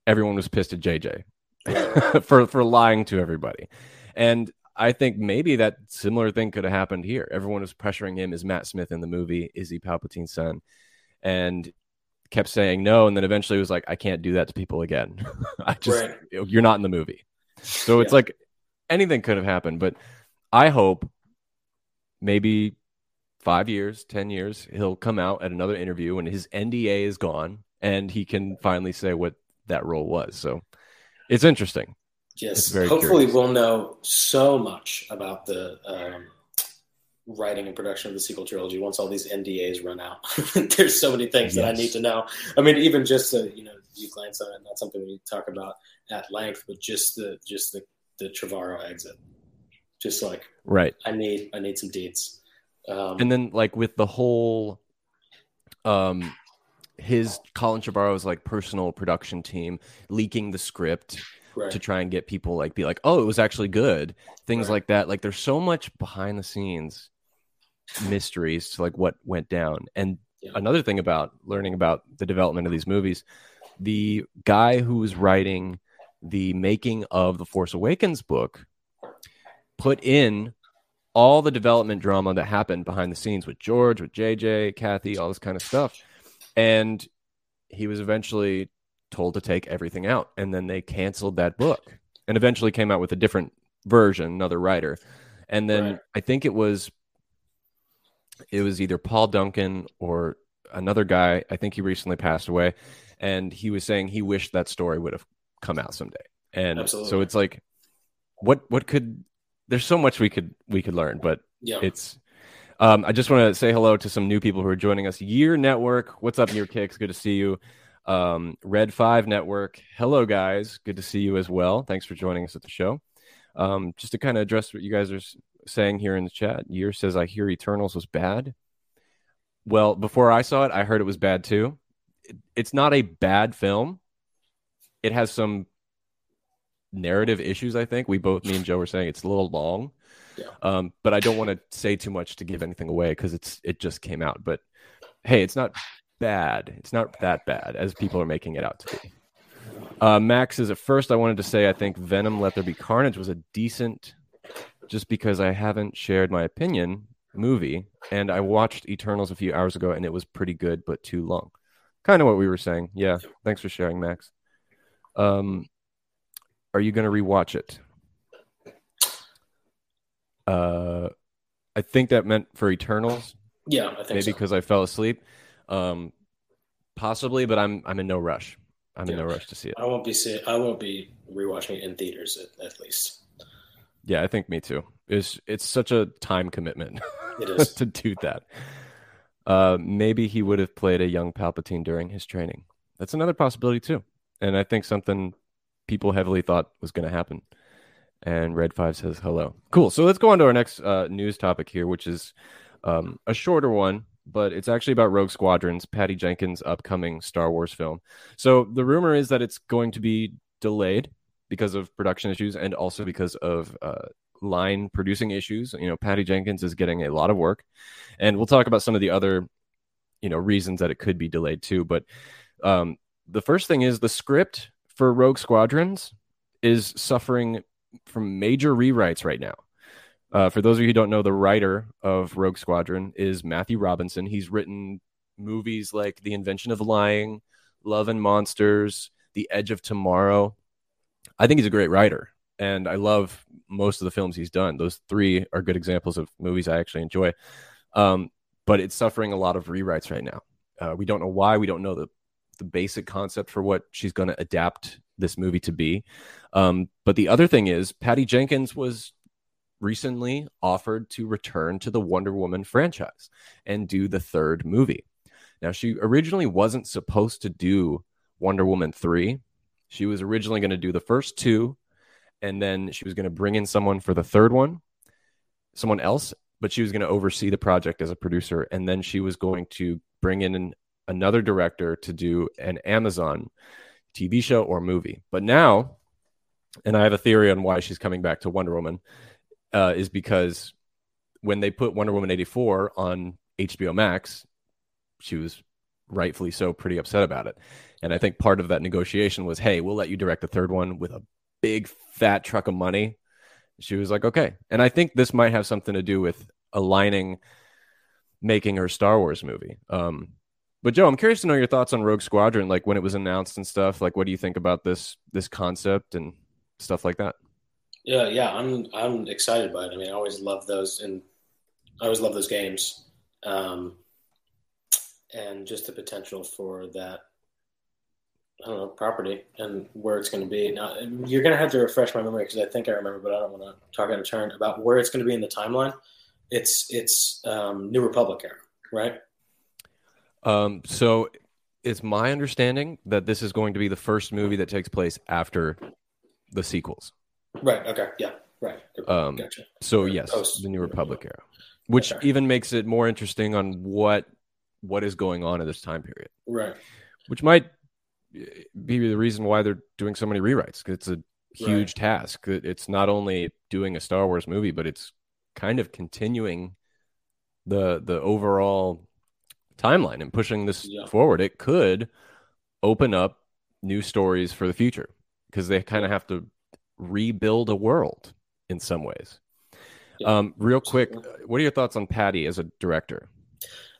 everyone 0.06 0.34
was 0.34 0.48
pissed 0.48 0.72
at 0.72 0.80
JJ 0.80 1.24
for 2.22 2.46
for 2.46 2.64
lying 2.64 3.04
to 3.06 3.18
everybody. 3.18 3.68
And 4.14 4.50
I 4.76 4.92
think 4.92 5.18
maybe 5.18 5.56
that 5.56 5.76
similar 5.88 6.30
thing 6.30 6.50
could 6.50 6.64
have 6.64 6.72
happened 6.72 7.04
here. 7.04 7.28
Everyone 7.30 7.60
was 7.60 7.74
pressuring 7.74 8.16
him 8.16 8.32
is 8.32 8.44
Matt 8.44 8.66
Smith 8.66 8.92
in 8.92 9.00
the 9.00 9.06
movie? 9.06 9.50
Is 9.54 9.68
he 9.68 9.78
Palpatine's 9.78 10.32
son? 10.32 10.62
And 11.22 11.70
kept 12.30 12.48
saying 12.48 12.82
no 12.82 13.08
and 13.08 13.16
then 13.16 13.24
eventually 13.24 13.58
was 13.58 13.70
like 13.70 13.84
I 13.88 13.96
can't 13.96 14.22
do 14.22 14.34
that 14.34 14.48
to 14.48 14.54
people 14.54 14.82
again. 14.82 15.24
I 15.66 15.74
just 15.74 16.00
right. 16.00 16.16
you're 16.46 16.62
not 16.62 16.76
in 16.76 16.82
the 16.82 16.88
movie. 16.88 17.26
So 17.62 17.96
yeah. 17.96 18.04
it's 18.04 18.12
like 18.12 18.34
anything 18.90 19.22
could 19.22 19.36
have 19.36 19.46
happened. 19.46 19.78
But 19.78 19.94
I 20.52 20.68
hope 20.68 21.08
maybe 22.20 22.76
five 23.38 23.68
years, 23.68 24.04
10 24.04 24.30
years, 24.30 24.68
he'll 24.72 24.96
come 24.96 25.18
out 25.18 25.42
at 25.42 25.52
another 25.52 25.74
interview 25.74 26.18
and 26.18 26.28
his 26.28 26.48
NDA 26.52 27.04
is 27.04 27.16
gone 27.16 27.60
and 27.80 28.10
he 28.10 28.24
can 28.24 28.56
finally 28.58 28.92
say 28.92 29.14
what 29.14 29.34
that 29.68 29.86
role 29.86 30.06
was. 30.06 30.36
So 30.36 30.60
it's 31.30 31.44
interesting. 31.44 31.94
Yes. 32.36 32.74
It's 32.74 32.88
Hopefully, 32.88 33.26
curious. 33.26 33.34
we'll 33.34 33.52
know 33.52 33.98
so 34.02 34.58
much 34.58 35.06
about 35.10 35.46
the 35.46 35.78
um, 35.86 36.26
writing 37.26 37.66
and 37.66 37.76
production 37.76 38.10
of 38.10 38.14
the 38.14 38.20
sequel 38.20 38.44
trilogy 38.44 38.78
once 38.78 38.98
all 38.98 39.08
these 39.08 39.30
NDAs 39.30 39.84
run 39.84 40.00
out. 40.00 40.18
There's 40.76 41.00
so 41.00 41.10
many 41.10 41.26
things 41.26 41.54
yes. 41.54 41.64
that 41.64 41.66
I 41.66 41.72
need 41.72 41.92
to 41.92 42.00
know. 42.00 42.26
I 42.56 42.62
mean, 42.62 42.76
even 42.76 43.04
just 43.04 43.30
to, 43.32 43.50
you 43.54 43.64
know, 43.64 43.72
you 43.94 44.08
glance 44.10 44.40
on 44.40 44.48
it, 44.48 44.62
not 44.64 44.78
something 44.78 45.00
we 45.02 45.20
talk 45.28 45.48
about 45.48 45.74
at 46.10 46.26
length, 46.30 46.64
but 46.66 46.80
just 46.80 47.16
the 47.16 47.38
just 47.46 47.72
the 47.72 47.82
the 48.20 48.28
Trevorrow 48.28 48.88
exit. 48.88 49.16
Just 50.00 50.22
like 50.22 50.46
right, 50.64 50.94
I 51.04 51.12
need 51.12 51.50
I 51.52 51.58
need 51.58 51.76
some 51.76 51.90
deets. 51.90 52.38
Um, 52.88 53.16
and 53.20 53.30
then 53.30 53.50
like 53.52 53.76
with 53.76 53.96
the 53.96 54.06
whole, 54.06 54.80
um, 55.84 56.32
his 56.96 57.38
Colin 57.54 57.82
Trevorrow's 57.82 58.24
like 58.24 58.44
personal 58.44 58.92
production 58.92 59.42
team 59.42 59.80
leaking 60.08 60.50
the 60.50 60.58
script 60.58 61.20
right. 61.54 61.70
to 61.70 61.78
try 61.78 62.00
and 62.00 62.10
get 62.10 62.26
people 62.26 62.56
like 62.56 62.74
be 62.74 62.84
like, 62.84 63.00
oh, 63.04 63.20
it 63.20 63.26
was 63.26 63.38
actually 63.38 63.68
good. 63.68 64.14
Things 64.46 64.68
right. 64.68 64.74
like 64.74 64.86
that. 64.88 65.08
Like 65.08 65.20
there's 65.20 65.38
so 65.38 65.60
much 65.60 65.96
behind 65.98 66.38
the 66.38 66.42
scenes 66.42 67.10
mysteries 68.08 68.70
to 68.70 68.82
like 68.82 68.96
what 68.96 69.16
went 69.24 69.48
down. 69.48 69.86
And 69.96 70.18
yeah. 70.40 70.52
another 70.54 70.82
thing 70.82 70.98
about 70.98 71.32
learning 71.44 71.74
about 71.74 72.04
the 72.18 72.26
development 72.26 72.66
of 72.66 72.72
these 72.72 72.86
movies, 72.86 73.24
the 73.78 74.24
guy 74.44 74.80
who 74.80 74.96
was 74.96 75.16
writing 75.16 75.78
the 76.22 76.52
making 76.54 77.04
of 77.10 77.38
the 77.38 77.46
Force 77.46 77.74
Awakens 77.74 78.22
book 78.22 78.66
put 79.78 80.02
in 80.02 80.54
all 81.14 81.42
the 81.42 81.50
development 81.50 82.02
drama 82.02 82.34
that 82.34 82.44
happened 82.44 82.84
behind 82.84 83.10
the 83.10 83.16
scenes 83.16 83.46
with 83.46 83.58
George, 83.58 84.00
with 84.00 84.12
JJ, 84.12 84.76
Kathy, 84.76 85.18
all 85.18 85.28
this 85.28 85.38
kind 85.38 85.56
of 85.56 85.62
stuff. 85.62 86.00
And 86.56 87.04
he 87.68 87.86
was 87.86 88.00
eventually 88.00 88.70
told 89.10 89.34
to 89.34 89.40
take 89.40 89.66
everything 89.66 90.06
out. 90.06 90.30
And 90.36 90.54
then 90.54 90.66
they 90.66 90.82
canceled 90.82 91.36
that 91.36 91.56
book 91.56 91.98
and 92.28 92.36
eventually 92.36 92.70
came 92.70 92.90
out 92.90 93.00
with 93.00 93.12
a 93.12 93.16
different 93.16 93.52
version, 93.86 94.26
another 94.26 94.60
writer. 94.60 94.98
And 95.48 95.68
then 95.68 95.84
right. 95.84 96.00
I 96.14 96.20
think 96.20 96.44
it 96.44 96.54
was 96.54 96.90
it 98.50 98.62
was 98.62 98.80
either 98.80 98.98
Paul 98.98 99.26
Duncan 99.26 99.86
or 99.98 100.36
another 100.72 101.04
guy. 101.04 101.44
I 101.50 101.56
think 101.56 101.74
he 101.74 101.82
recently 101.82 102.16
passed 102.16 102.48
away. 102.48 102.74
And 103.18 103.52
he 103.52 103.70
was 103.70 103.84
saying 103.84 104.08
he 104.08 104.22
wished 104.22 104.52
that 104.52 104.68
story 104.68 104.98
would 104.98 105.12
have 105.12 105.26
come 105.60 105.78
out 105.78 105.94
someday. 105.94 106.16
And 106.52 106.80
Absolutely. 106.80 107.10
so 107.10 107.20
it's 107.20 107.34
like, 107.34 107.62
what 108.38 108.62
what 108.68 108.86
could? 108.86 109.24
There's 109.68 109.84
so 109.84 109.98
much 109.98 110.18
we 110.18 110.30
could 110.30 110.54
we 110.68 110.82
could 110.82 110.94
learn, 110.94 111.20
but 111.22 111.40
yeah. 111.60 111.78
it's. 111.82 112.18
Um, 112.80 113.04
I 113.04 113.12
just 113.12 113.28
want 113.28 113.50
to 113.50 113.54
say 113.54 113.72
hello 113.72 113.98
to 113.98 114.08
some 114.08 114.26
new 114.26 114.40
people 114.40 114.62
who 114.62 114.68
are 114.68 114.76
joining 114.76 115.06
us. 115.06 115.20
Year 115.20 115.58
Network, 115.58 116.22
what's 116.22 116.38
up, 116.38 116.50
Year 116.54 116.64
Kicks? 116.66 116.96
Good 116.96 117.08
to 117.08 117.14
see 117.14 117.34
you. 117.34 117.60
Um, 118.06 118.56
Red 118.64 118.94
Five 118.94 119.26
Network, 119.26 119.80
hello 119.96 120.24
guys, 120.24 120.78
good 120.78 120.96
to 120.96 121.02
see 121.02 121.20
you 121.20 121.36
as 121.36 121.50
well. 121.50 121.82
Thanks 121.82 122.06
for 122.06 122.14
joining 122.14 122.44
us 122.44 122.56
at 122.56 122.62
the 122.62 122.70
show. 122.70 123.00
Um, 123.54 123.92
just 123.98 124.12
to 124.12 124.18
kind 124.18 124.38
of 124.38 124.42
address 124.42 124.72
what 124.72 124.82
you 124.82 124.90
guys 124.90 125.12
are 125.12 125.20
saying 125.66 125.98
here 125.98 126.16
in 126.16 126.24
the 126.24 126.30
chat, 126.30 126.64
Year 126.68 126.92
says 126.92 127.16
I 127.16 127.26
hear 127.26 127.48
Eternals 127.50 127.94
was 127.94 128.06
bad. 128.06 128.54
Well, 129.66 129.94
before 129.94 130.32
I 130.32 130.42
saw 130.42 130.64
it, 130.64 130.72
I 130.72 130.84
heard 130.84 131.00
it 131.00 131.04
was 131.04 131.18
bad 131.18 131.44
too. 131.44 131.78
It's 132.56 132.72
not 132.72 132.94
a 132.94 133.02
bad 133.02 133.54
film 133.54 133.99
it 135.02 135.12
has 135.12 135.30
some 135.30 135.66
narrative 136.92 137.40
issues. 137.40 137.76
I 137.76 137.84
think 137.84 138.08
we 138.08 138.18
both, 138.18 138.44
me 138.44 138.56
and 138.56 138.64
Joe, 138.64 138.78
were 138.78 138.86
saying 138.86 139.08
it's 139.08 139.22
a 139.22 139.28
little 139.28 139.48
long. 139.48 139.92
Yeah. 140.36 140.46
Um, 140.62 140.92
but 141.02 141.14
I 141.14 141.20
don't 141.20 141.36
want 141.36 141.50
to 141.50 141.58
say 141.76 141.96
too 141.96 142.10
much 142.10 142.36
to 142.36 142.44
give 142.44 142.62
anything 142.62 142.88
away 142.88 143.10
because 143.10 143.34
it's 143.34 143.60
it 143.62 143.80
just 143.80 144.00
came 144.00 144.22
out. 144.22 144.42
But 144.42 144.60
hey, 145.24 145.42
it's 145.42 145.56
not 145.56 145.74
bad. 146.18 146.74
It's 146.78 146.92
not 146.92 147.18
that 147.20 147.44
bad 147.46 147.76
as 147.76 147.94
people 147.94 148.20
are 148.20 148.26
making 148.26 148.56
it 148.56 148.64
out 148.64 148.80
to 148.80 148.96
be. 148.96 149.12
Uh, 150.00 150.20
Max 150.20 150.58
is 150.58 150.70
at 150.70 150.78
first. 150.78 151.10
I 151.10 151.16
wanted 151.16 151.36
to 151.38 151.42
say 151.42 151.68
I 151.68 151.72
think 151.72 151.96
Venom: 151.96 152.40
Let 152.40 152.54
There 152.54 152.64
Be 152.64 152.74
Carnage 152.74 153.18
was 153.18 153.28
a 153.28 153.36
decent, 153.52 154.14
just 154.88 155.08
because 155.08 155.40
I 155.40 155.52
haven't 155.52 155.96
shared 155.96 156.30
my 156.30 156.42
opinion 156.42 157.08
movie, 157.34 157.86
and 158.10 158.30
I 158.30 158.40
watched 158.40 158.88
Eternals 158.88 159.30
a 159.30 159.36
few 159.36 159.52
hours 159.52 159.76
ago, 159.76 159.92
and 159.92 160.04
it 160.04 160.12
was 160.12 160.24
pretty 160.24 160.54
good, 160.54 160.84
but 160.86 161.02
too 161.02 161.26
long. 161.26 161.50
Kind 162.02 162.22
of 162.22 162.26
what 162.26 162.38
we 162.38 162.48
were 162.48 162.56
saying. 162.56 162.90
Yeah. 162.94 163.18
Thanks 163.44 163.60
for 163.60 163.68
sharing, 163.68 164.00
Max. 164.00 164.30
Um, 165.16 165.66
are 166.74 166.80
you 166.80 166.92
going 166.92 167.04
to 167.04 167.10
rewatch 167.10 167.54
it? 167.54 167.78
Uh, 170.46 171.08
I 171.76 171.82
think 171.82 172.10
that 172.10 172.26
meant 172.26 172.48
for 172.54 172.70
Eternals, 172.70 173.34
Yeah, 173.66 173.88
I 173.88 173.94
think 173.96 174.10
maybe 174.10 174.22
so. 174.22 174.32
because 174.32 174.52
I 174.52 174.60
fell 174.60 174.82
asleep. 174.82 175.22
Um, 175.68 176.12
possibly, 176.96 177.46
but 177.46 177.58
I'm 177.58 177.82
I'm 177.86 178.00
in 178.00 178.06
no 178.06 178.18
rush. 178.18 178.58
I'm 178.96 179.08
in 179.08 179.16
no 179.16 179.24
rush 179.24 179.46
to 179.46 179.54
see 179.54 179.68
it. 179.68 179.74
I 179.78 179.86
won't 179.86 180.04
be 180.04 180.12
see- 180.12 180.40
I 180.46 180.56
won't 180.56 180.80
be 180.80 181.14
rewatching 181.32 181.76
it 181.76 181.84
in 181.84 181.94
theaters 181.94 182.36
at, 182.60 182.66
at 182.66 182.80
least. 182.80 183.22
Yeah, 184.04 184.22
I 184.22 184.26
think 184.26 184.48
me 184.48 184.60
too. 184.60 184.82
It's 185.06 185.38
it's 185.46 185.64
such 185.66 185.92
a 185.92 186.06
time 186.20 186.50
commitment 186.50 187.00
It 187.40 187.48
is. 187.60 187.72
to 187.74 187.86
do 187.86 188.14
that. 188.22 188.42
Uh, 189.46 189.78
maybe 189.80 190.26
he 190.26 190.42
would 190.42 190.58
have 190.58 190.74
played 190.74 191.00
a 191.00 191.06
young 191.06 191.32
Palpatine 191.32 191.84
during 191.84 192.08
his 192.08 192.26
training. 192.26 192.64
That's 192.98 193.14
another 193.14 193.32
possibility 193.34 193.80
too, 193.80 194.02
and 194.40 194.56
I 194.56 194.64
think 194.64 194.84
something 194.84 195.34
people 195.86 196.12
heavily 196.12 196.42
thought 196.42 196.70
was 196.80 196.92
going 196.92 197.08
to 197.08 197.14
happen. 197.14 197.42
And 198.22 198.54
Red 198.54 198.74
Five 198.74 198.96
says 198.96 199.18
hello. 199.18 199.54
Cool. 199.70 199.90
So 199.90 200.04
let's 200.04 200.18
go 200.18 200.30
on 200.30 200.38
to 200.38 200.44
our 200.44 200.52
next 200.52 200.80
uh, 200.80 201.08
news 201.08 201.38
topic 201.38 201.68
here, 201.68 201.86
which 201.86 202.06
is 202.06 202.34
um, 202.84 203.18
a 203.26 203.34
shorter 203.34 203.70
one, 203.70 204.04
but 204.26 204.52
it's 204.52 204.68
actually 204.68 204.92
about 204.92 205.12
Rogue 205.12 205.30
Squadrons, 205.30 205.86
Patty 205.86 206.14
Jenkins' 206.14 206.62
upcoming 206.64 207.20
Star 207.20 207.50
Wars 207.50 207.72
film. 207.72 208.00
So 208.36 208.64
the 208.64 208.84
rumor 208.84 209.14
is 209.14 209.28
that 209.28 209.42
it's 209.42 209.58
going 209.58 209.92
to 209.92 210.00
be 210.00 210.34
delayed 210.60 211.10
because 211.48 211.74
of 211.74 211.94
production 211.96 212.30
issues 212.30 212.56
and 212.56 212.74
also 212.74 213.04
because 213.04 213.34
of 213.36 213.76
uh, 213.82 214.08
line 214.42 214.90
producing 214.92 215.30
issues. 215.30 215.74
You 215.78 215.88
know, 215.88 215.96
Patty 215.96 216.24
Jenkins 216.24 216.62
is 216.62 216.74
getting 216.74 217.04
a 217.04 217.12
lot 217.12 217.30
of 217.30 217.36
work, 217.36 217.64
and 218.18 218.36
we'll 218.36 218.46
talk 218.46 218.66
about 218.66 218.82
some 218.82 218.94
of 218.94 219.00
the 219.00 219.10
other, 219.10 219.48
you 220.20 220.28
know, 220.28 220.38
reasons 220.38 220.80
that 220.80 220.90
it 220.90 220.98
could 220.98 221.18
be 221.18 221.28
delayed 221.28 221.62
too. 221.62 221.84
But 221.84 222.04
um, 222.62 222.96
the 223.30 223.42
first 223.42 223.68
thing 223.68 223.82
is 223.82 224.00
the 224.00 224.08
script 224.08 224.70
for 224.88 225.12
Rogue 225.12 225.38
Squadrons 225.38 226.12
is 226.62 226.92
suffering 226.96 227.62
from 228.06 228.38
major 228.38 228.74
rewrites 228.74 229.24
right 229.24 229.40
now. 229.40 229.54
Uh, 230.32 230.50
for 230.50 230.62
those 230.62 230.76
of 230.76 230.82
you 230.82 230.88
who 230.88 230.92
don't 230.92 231.10
know, 231.10 231.22
the 231.22 231.32
writer 231.32 231.86
of 232.02 232.36
Rogue 232.36 232.58
Squadron 232.58 233.12
is 233.16 233.42
Matthew 233.42 233.78
Robinson. 233.78 234.26
He's 234.26 234.50
written 234.50 235.00
movies 235.38 235.92
like 235.92 236.20
The 236.22 236.34
Invention 236.34 236.70
of 236.70 236.80
Lying, 236.80 237.40
Love 237.84 238.08
and 238.08 238.20
Monsters, 238.20 239.10
The 239.34 239.48
Edge 239.50 239.70
of 239.70 239.82
Tomorrow. 239.82 240.54
I 241.38 241.46
think 241.46 241.58
he's 241.58 241.66
a 241.66 241.70
great 241.70 241.90
writer, 241.90 242.28
and 242.58 242.86
I 242.86 242.96
love 242.96 243.44
most 243.68 244.00
of 244.00 244.04
the 244.04 244.10
films 244.10 244.36
he's 244.36 244.50
done. 244.50 244.76
Those 244.76 245.00
three 245.08 245.46
are 245.52 245.62
good 245.62 245.76
examples 245.76 246.18
of 246.18 246.28
movies 246.38 246.68
I 246.68 246.78
actually 246.78 247.02
enjoy. 247.02 247.32
Um, 247.94 248.30
but 248.66 248.80
it's 248.80 248.94
suffering 248.94 249.32
a 249.32 249.36
lot 249.36 249.56
of 249.56 249.66
rewrites 249.66 250.10
right 250.10 250.22
now. 250.22 250.42
Uh, 250.80 250.94
we 250.96 251.06
don't 251.06 251.20
know 251.20 251.26
why. 251.26 251.56
We 251.56 251.66
don't 251.66 251.82
know 251.82 251.94
the 251.94 252.08
the 252.60 252.64
basic 252.64 253.06
concept 253.06 253.50
for 253.50 253.62
what 253.62 253.82
she's 253.90 254.12
going 254.12 254.28
to 254.28 254.40
adapt 254.40 255.00
this 255.18 255.36
movie 255.36 255.60
to 255.60 255.72
be. 255.72 256.04
Um, 256.52 256.88
but 257.04 257.16
the 257.16 257.28
other 257.28 257.48
thing 257.48 257.66
is, 257.66 257.90
Patty 257.90 258.24
Jenkins 258.24 258.76
was 258.76 259.12
recently 259.80 260.46
offered 260.62 261.10
to 261.10 261.26
return 261.26 261.78
to 261.80 261.90
the 261.90 262.00
Wonder 262.00 262.32
Woman 262.32 262.64
franchise 262.64 263.30
and 263.66 263.88
do 263.88 264.06
the 264.06 264.20
third 264.20 264.64
movie. 264.64 265.04
Now, 265.62 265.72
she 265.72 265.96
originally 266.00 266.46
wasn't 266.46 266.86
supposed 266.86 267.42
to 267.42 267.50
do 267.50 268.04
Wonder 268.38 268.64
Woman 268.64 268.92
3. 268.92 269.40
She 269.88 270.06
was 270.06 270.22
originally 270.22 270.60
going 270.60 270.70
to 270.70 270.76
do 270.76 270.92
the 270.92 271.00
first 271.00 271.36
two, 271.36 271.76
and 272.40 272.62
then 272.62 272.92
she 272.92 273.04
was 273.04 273.14
going 273.14 273.24
to 273.24 273.30
bring 273.30 273.54
in 273.54 273.66
someone 273.66 274.00
for 274.00 274.14
the 274.14 274.24
third 274.24 274.52
one, 274.52 274.80
someone 275.74 276.00
else, 276.00 276.32
but 276.60 276.72
she 276.72 276.82
was 276.82 276.92
going 276.92 277.00
to 277.00 277.08
oversee 277.08 277.50
the 277.50 277.58
project 277.58 278.00
as 278.00 278.10
a 278.10 278.16
producer. 278.16 278.62
And 278.70 278.88
then 278.88 279.02
she 279.02 279.20
was 279.20 279.36
going 279.36 279.66
to 279.70 280.00
bring 280.22 280.42
in 280.42 280.54
an, 280.54 280.74
another 281.08 281.42
director 281.42 281.96
to 281.96 282.12
do 282.12 282.48
an 282.58 282.78
Amazon 282.78 283.50
TV 284.14 284.42
show 284.42 284.62
or 284.62 284.80
movie. 284.80 285.22
But 285.30 285.42
now, 285.42 285.96
and 286.84 286.96
I 286.96 287.04
have 287.04 287.12
a 287.12 287.18
theory 287.18 287.50
on 287.50 287.62
why 287.62 287.80
she's 287.80 287.98
coming 287.98 288.22
back 288.22 288.40
to 288.40 288.50
Wonder 288.50 288.74
Woman, 288.74 289.00
uh, 289.72 289.94
is 289.96 290.08
because 290.08 290.72
when 291.42 291.60
they 291.60 291.70
put 291.70 291.94
Wonder 291.94 292.12
Woman 292.12 292.30
84 292.30 292.92
on 292.96 293.38
HBO 293.58 293.94
Max, 293.94 294.46
she 295.20 295.36
was 295.36 295.62
rightfully 296.08 296.50
so 296.50 296.72
pretty 296.72 296.98
upset 296.98 297.22
about 297.22 297.46
it. 297.46 297.56
And 298.02 298.12
I 298.12 298.18
think 298.18 298.38
part 298.38 298.60
of 298.60 298.68
that 298.68 298.82
negotiation 298.82 299.44
was, 299.44 299.58
hey, 299.58 299.80
we'll 299.80 299.94
let 299.94 300.08
you 300.08 300.16
direct 300.16 300.40
the 300.40 300.48
third 300.48 300.70
one 300.70 300.98
with 300.98 301.12
a 301.12 301.22
big 301.60 301.88
fat 302.12 302.44
truck 302.44 302.66
of 302.68 302.74
money. 302.74 303.16
She 303.78 303.96
was 303.96 304.10
like, 304.10 304.24
okay. 304.24 304.54
And 304.70 304.82
I 304.82 304.88
think 304.88 305.12
this 305.14 305.32
might 305.32 305.52
have 305.52 305.66
something 305.66 305.94
to 305.94 306.02
do 306.02 306.20
with 306.20 306.46
aligning 306.72 307.38
making 308.42 308.76
her 308.76 308.88
Star 308.88 309.18
Wars 309.18 309.44
movie. 309.44 309.78
Um, 309.88 310.32
but 310.82 310.94
Joe, 310.94 311.06
I'm 311.06 311.16
curious 311.16 311.42
to 311.42 311.46
know 311.46 311.54
your 311.54 311.66
thoughts 311.66 311.92
on 311.92 312.02
Rogue 312.02 312.22
Squadron, 312.22 312.68
like 312.68 312.86
when 312.86 312.96
it 312.96 313.02
was 313.02 313.14
announced 313.14 313.56
and 313.56 313.66
stuff. 313.66 314.00
Like, 314.00 314.16
what 314.16 314.24
do 314.24 314.30
you 314.30 314.38
think 314.38 314.56
about 314.56 314.82
this 314.82 315.16
this 315.32 315.48
concept 315.48 316.14
and 316.14 316.32
stuff 316.78 317.04
like 317.04 317.16
that? 317.18 317.36
Yeah, 318.04 318.28
yeah, 318.28 318.52
I'm 318.52 318.86
I'm 318.94 319.28
excited 319.28 319.72
by 319.72 319.86
it. 319.86 319.92
I 319.92 319.96
mean, 319.96 320.08
I 320.08 320.12
always 320.12 320.40
love 320.40 320.66
those, 320.66 321.00
and 321.00 321.20
I 322.00 322.04
always 322.04 322.20
love 322.20 322.32
those 322.32 322.48
games, 322.48 323.04
um, 323.44 323.96
and 325.34 325.66
just 325.66 325.86
the 325.86 325.92
potential 325.92 326.42
for 326.42 326.86
that. 326.88 327.20
I 328.62 328.68
don't 328.68 328.76
know 328.76 328.86
property 328.88 329.42
and 329.56 329.88
where 329.94 330.18
it's 330.18 330.28
going 330.28 330.44
to 330.44 330.50
be. 330.50 330.70
Now 330.70 330.94
you're 330.98 331.42
going 331.42 331.54
to 331.54 331.58
have 331.58 331.70
to 331.70 331.78
refresh 331.78 332.14
my 332.14 332.20
memory 332.20 332.44
because 332.44 332.58
I 332.58 332.66
think 332.66 332.88
I 332.88 332.92
remember, 332.92 333.18
but 333.18 333.32
I 333.32 333.38
don't 333.38 333.52
want 333.52 333.62
to 333.62 333.96
talk 333.96 334.10
out 334.10 334.18
of 334.18 334.28
turn 334.28 334.50
about 334.50 334.84
where 334.84 334.98
it's 334.98 335.08
going 335.08 335.24
to 335.24 335.26
be 335.26 335.32
in 335.32 335.40
the 335.40 335.48
timeline. 335.48 335.94
It's 336.50 336.86
it's 336.90 337.40
um, 337.46 337.90
New 337.90 338.02
Republic 338.02 338.40
era, 338.44 338.56
right? 338.92 339.14
Um, 340.42 340.82
so 340.86 341.28
it's 341.82 342.02
my 342.02 342.32
understanding 342.32 342.98
that 343.06 343.26
this 343.26 343.42
is 343.42 343.52
going 343.52 343.74
to 343.74 343.80
be 343.80 343.88
the 343.88 343.96
first 343.96 344.32
movie 344.32 344.56
that 344.56 344.68
takes 344.68 344.88
place 344.88 345.18
after 345.28 345.76
the 346.52 346.62
sequels. 346.62 347.12
Right. 347.62 347.86
Okay. 347.86 348.08
Yeah. 348.18 348.32
Right. 348.60 348.78
Um, 349.08 349.36
gotcha. 349.36 349.62
So 349.80 350.04
yes, 350.04 350.30
post- 350.30 350.62
the 350.62 350.68
New 350.68 350.80
Republic 350.80 351.20
era, 351.24 351.38
which 351.86 352.12
Okay. 352.12 352.28
even 352.28 352.46
makes 352.46 352.72
it 352.72 352.86
more 352.86 353.08
interesting 353.08 353.54
on 353.54 353.82
what 353.82 354.26
what 354.82 355.04
is 355.04 355.14
going 355.14 355.44
on 355.44 355.60
at 355.60 355.66
this 355.66 355.80
time 355.82 356.02
period, 356.02 356.28
Right. 356.46 356.74
which 357.28 357.42
might 357.42 357.66
be 358.32 358.98
the 358.98 359.14
reason 359.16 359.44
why 359.44 359.62
they're 359.62 359.80
doing 359.98 360.14
so 360.14 360.24
many 360.26 360.40
rewrites. 360.40 360.82
'cause 360.84 360.94
it's 360.94 361.08
a 361.08 361.22
huge 361.54 361.94
task. 361.94 362.46
It's 362.48 362.88
not 362.88 363.08
only 363.08 363.50
doing 363.68 363.96
a 363.96 364.00
Star 364.00 364.26
Wars 364.26 364.46
movie, 364.46 364.70
but 364.70 364.86
it's 364.86 365.12
kind 365.56 365.78
of 365.80 365.92
continuing 365.92 366.76
the 367.66 368.00
the 368.02 368.20
overall 368.20 369.06
timeline 369.80 370.20
and 370.20 370.32
pushing 370.32 370.66
this 370.66 370.84
Yeah. 370.88 371.06
forward. 371.06 371.40
It 371.40 371.58
could 371.58 372.08
open 372.82 373.14
up 373.14 373.38
new 373.82 374.02
stories 374.02 374.52
for 374.52 374.66
the 374.66 374.72
future 374.72 375.08
because 375.50 375.68
they 375.68 375.82
kind 375.82 376.04
of 376.04 376.10
have 376.10 376.26
to 376.28 376.46
rebuild 376.98 377.68
a 377.70 377.76
world 377.76 378.32
in 378.68 378.78
some 378.78 379.04
ways. 379.04 379.40
Yeah. 380.18 380.38
Um, 380.38 380.54
real 380.58 380.80
quick, 380.80 381.12
what 381.46 381.58
are 381.58 381.62
your 381.62 381.70
thoughts 381.70 381.96
on 381.96 382.06
Patty 382.06 382.46
as 382.46 382.58
a 382.58 382.64
director? 382.78 383.28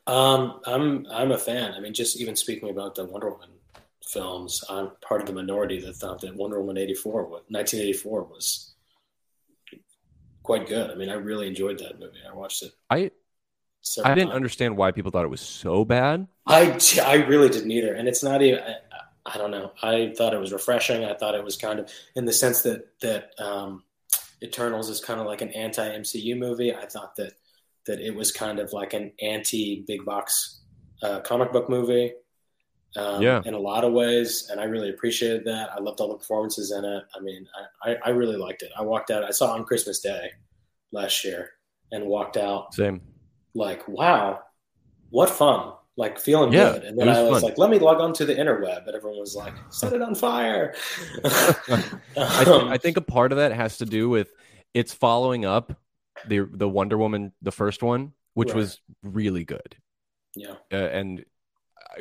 Um, 0.06 0.60
I'm 0.66 1.06
I'm 1.10 1.32
a 1.32 1.38
fan. 1.38 1.72
I 1.72 1.80
mean, 1.80 1.94
just 1.94 2.20
even 2.20 2.36
speaking 2.36 2.68
about 2.70 2.94
the 2.94 3.04
Wonder 3.04 3.30
Woman 3.30 3.50
films, 4.06 4.62
I'm 4.68 4.90
part 5.00 5.20
of 5.22 5.26
the 5.26 5.32
minority 5.32 5.80
that 5.80 5.94
thought 5.94 6.20
that 6.22 6.34
Wonder 6.34 6.60
Woman 6.60 6.76
84, 6.78 7.22
wa- 7.24 7.40
1984 7.48 8.24
was 8.24 8.74
quite 10.42 10.66
good. 10.66 10.90
I 10.90 10.94
mean, 10.94 11.10
I 11.10 11.14
really 11.14 11.46
enjoyed 11.46 11.78
that 11.78 12.00
movie. 12.00 12.18
I 12.28 12.34
watched 12.34 12.62
it. 12.62 12.72
I 12.90 13.10
several 13.90 14.12
I 14.12 14.14
didn't 14.14 14.32
understand 14.32 14.76
why 14.76 14.90
people 14.92 15.10
thought 15.10 15.24
it 15.24 15.30
was 15.30 15.40
so 15.40 15.84
bad. 15.84 16.26
I 16.46 16.78
I 17.04 17.14
really 17.26 17.48
didn't 17.48 17.70
either, 17.70 17.94
and 17.94 18.08
it's 18.08 18.22
not 18.22 18.42
even. 18.42 18.60
I, 18.60 18.76
I 19.26 19.38
don't 19.38 19.50
know. 19.50 19.72
I 19.82 20.12
thought 20.16 20.32
it 20.34 20.40
was 20.40 20.52
refreshing. 20.52 21.04
I 21.04 21.14
thought 21.14 21.34
it 21.34 21.44
was 21.44 21.56
kind 21.56 21.78
of 21.78 21.90
in 22.16 22.24
the 22.24 22.32
sense 22.32 22.62
that 22.62 22.88
that 23.00 23.32
um, 23.38 23.84
Eternals 24.42 24.88
is 24.88 25.00
kind 25.00 25.20
of 25.20 25.26
like 25.26 25.42
an 25.42 25.50
anti 25.50 25.86
MCU 25.86 26.36
movie. 26.38 26.74
I 26.74 26.86
thought 26.86 27.16
that 27.16 27.34
that 27.86 28.00
it 28.00 28.14
was 28.14 28.32
kind 28.32 28.58
of 28.58 28.72
like 28.72 28.92
an 28.94 29.12
anti 29.22 29.84
big 29.86 30.04
box 30.04 30.60
uh, 31.02 31.20
comic 31.20 31.52
book 31.52 31.68
movie. 31.68 32.12
Um, 32.96 33.22
Yeah. 33.22 33.40
in 33.44 33.54
a 33.54 33.58
lot 33.58 33.84
of 33.84 33.92
ways, 33.92 34.48
and 34.50 34.60
I 34.60 34.64
really 34.64 34.90
appreciated 34.90 35.44
that. 35.44 35.70
I 35.72 35.78
loved 35.78 36.00
all 36.00 36.08
the 36.08 36.16
performances 36.16 36.72
in 36.72 36.84
it. 36.84 37.04
I 37.14 37.20
mean, 37.20 37.46
I, 37.84 37.90
I, 37.92 37.96
I 38.06 38.08
really 38.10 38.36
liked 38.36 38.62
it. 38.62 38.72
I 38.76 38.82
walked 38.82 39.12
out. 39.12 39.22
I 39.22 39.30
saw 39.30 39.54
it 39.54 39.58
on 39.60 39.64
Christmas 39.64 40.00
Day 40.00 40.32
last 40.90 41.24
year, 41.24 41.50
and 41.92 42.06
walked 42.06 42.36
out 42.36 42.74
Same. 42.74 43.00
Like, 43.54 43.86
wow, 43.88 44.40
what 45.10 45.30
fun. 45.30 45.72
Like 45.96 46.18
feeling 46.18 46.52
Yeah, 46.52 46.72
good. 46.72 46.84
And 46.84 46.98
then 46.98 47.08
was 47.08 47.18
I 47.18 47.22
was 47.22 47.40
fun. 47.40 47.50
like, 47.50 47.58
let 47.58 47.70
me 47.70 47.78
log 47.78 48.00
on 48.00 48.12
to 48.14 48.24
the 48.24 48.34
interweb. 48.34 48.86
And 48.86 48.96
everyone 48.96 49.18
was 49.18 49.34
like, 49.36 49.52
set 49.70 49.92
it 49.92 50.00
on 50.00 50.14
fire. 50.14 50.74
I, 51.24 52.44
th- 52.44 52.62
I 52.64 52.78
think 52.78 52.96
a 52.96 53.00
part 53.02 53.32
of 53.32 53.38
that 53.38 53.52
has 53.52 53.78
to 53.78 53.86
do 53.86 54.08
with 54.08 54.32
it's 54.72 54.94
following 54.94 55.44
up 55.44 55.78
the 56.26 56.40
the 56.50 56.68
Wonder 56.68 56.96
Woman, 56.96 57.32
the 57.42 57.52
first 57.52 57.82
one, 57.82 58.12
which 58.34 58.48
Right. 58.50 58.56
was 58.56 58.80
really 59.02 59.44
good. 59.44 59.76
Yeah. 60.36 60.54
uh, 60.72 60.76
and 60.76 61.24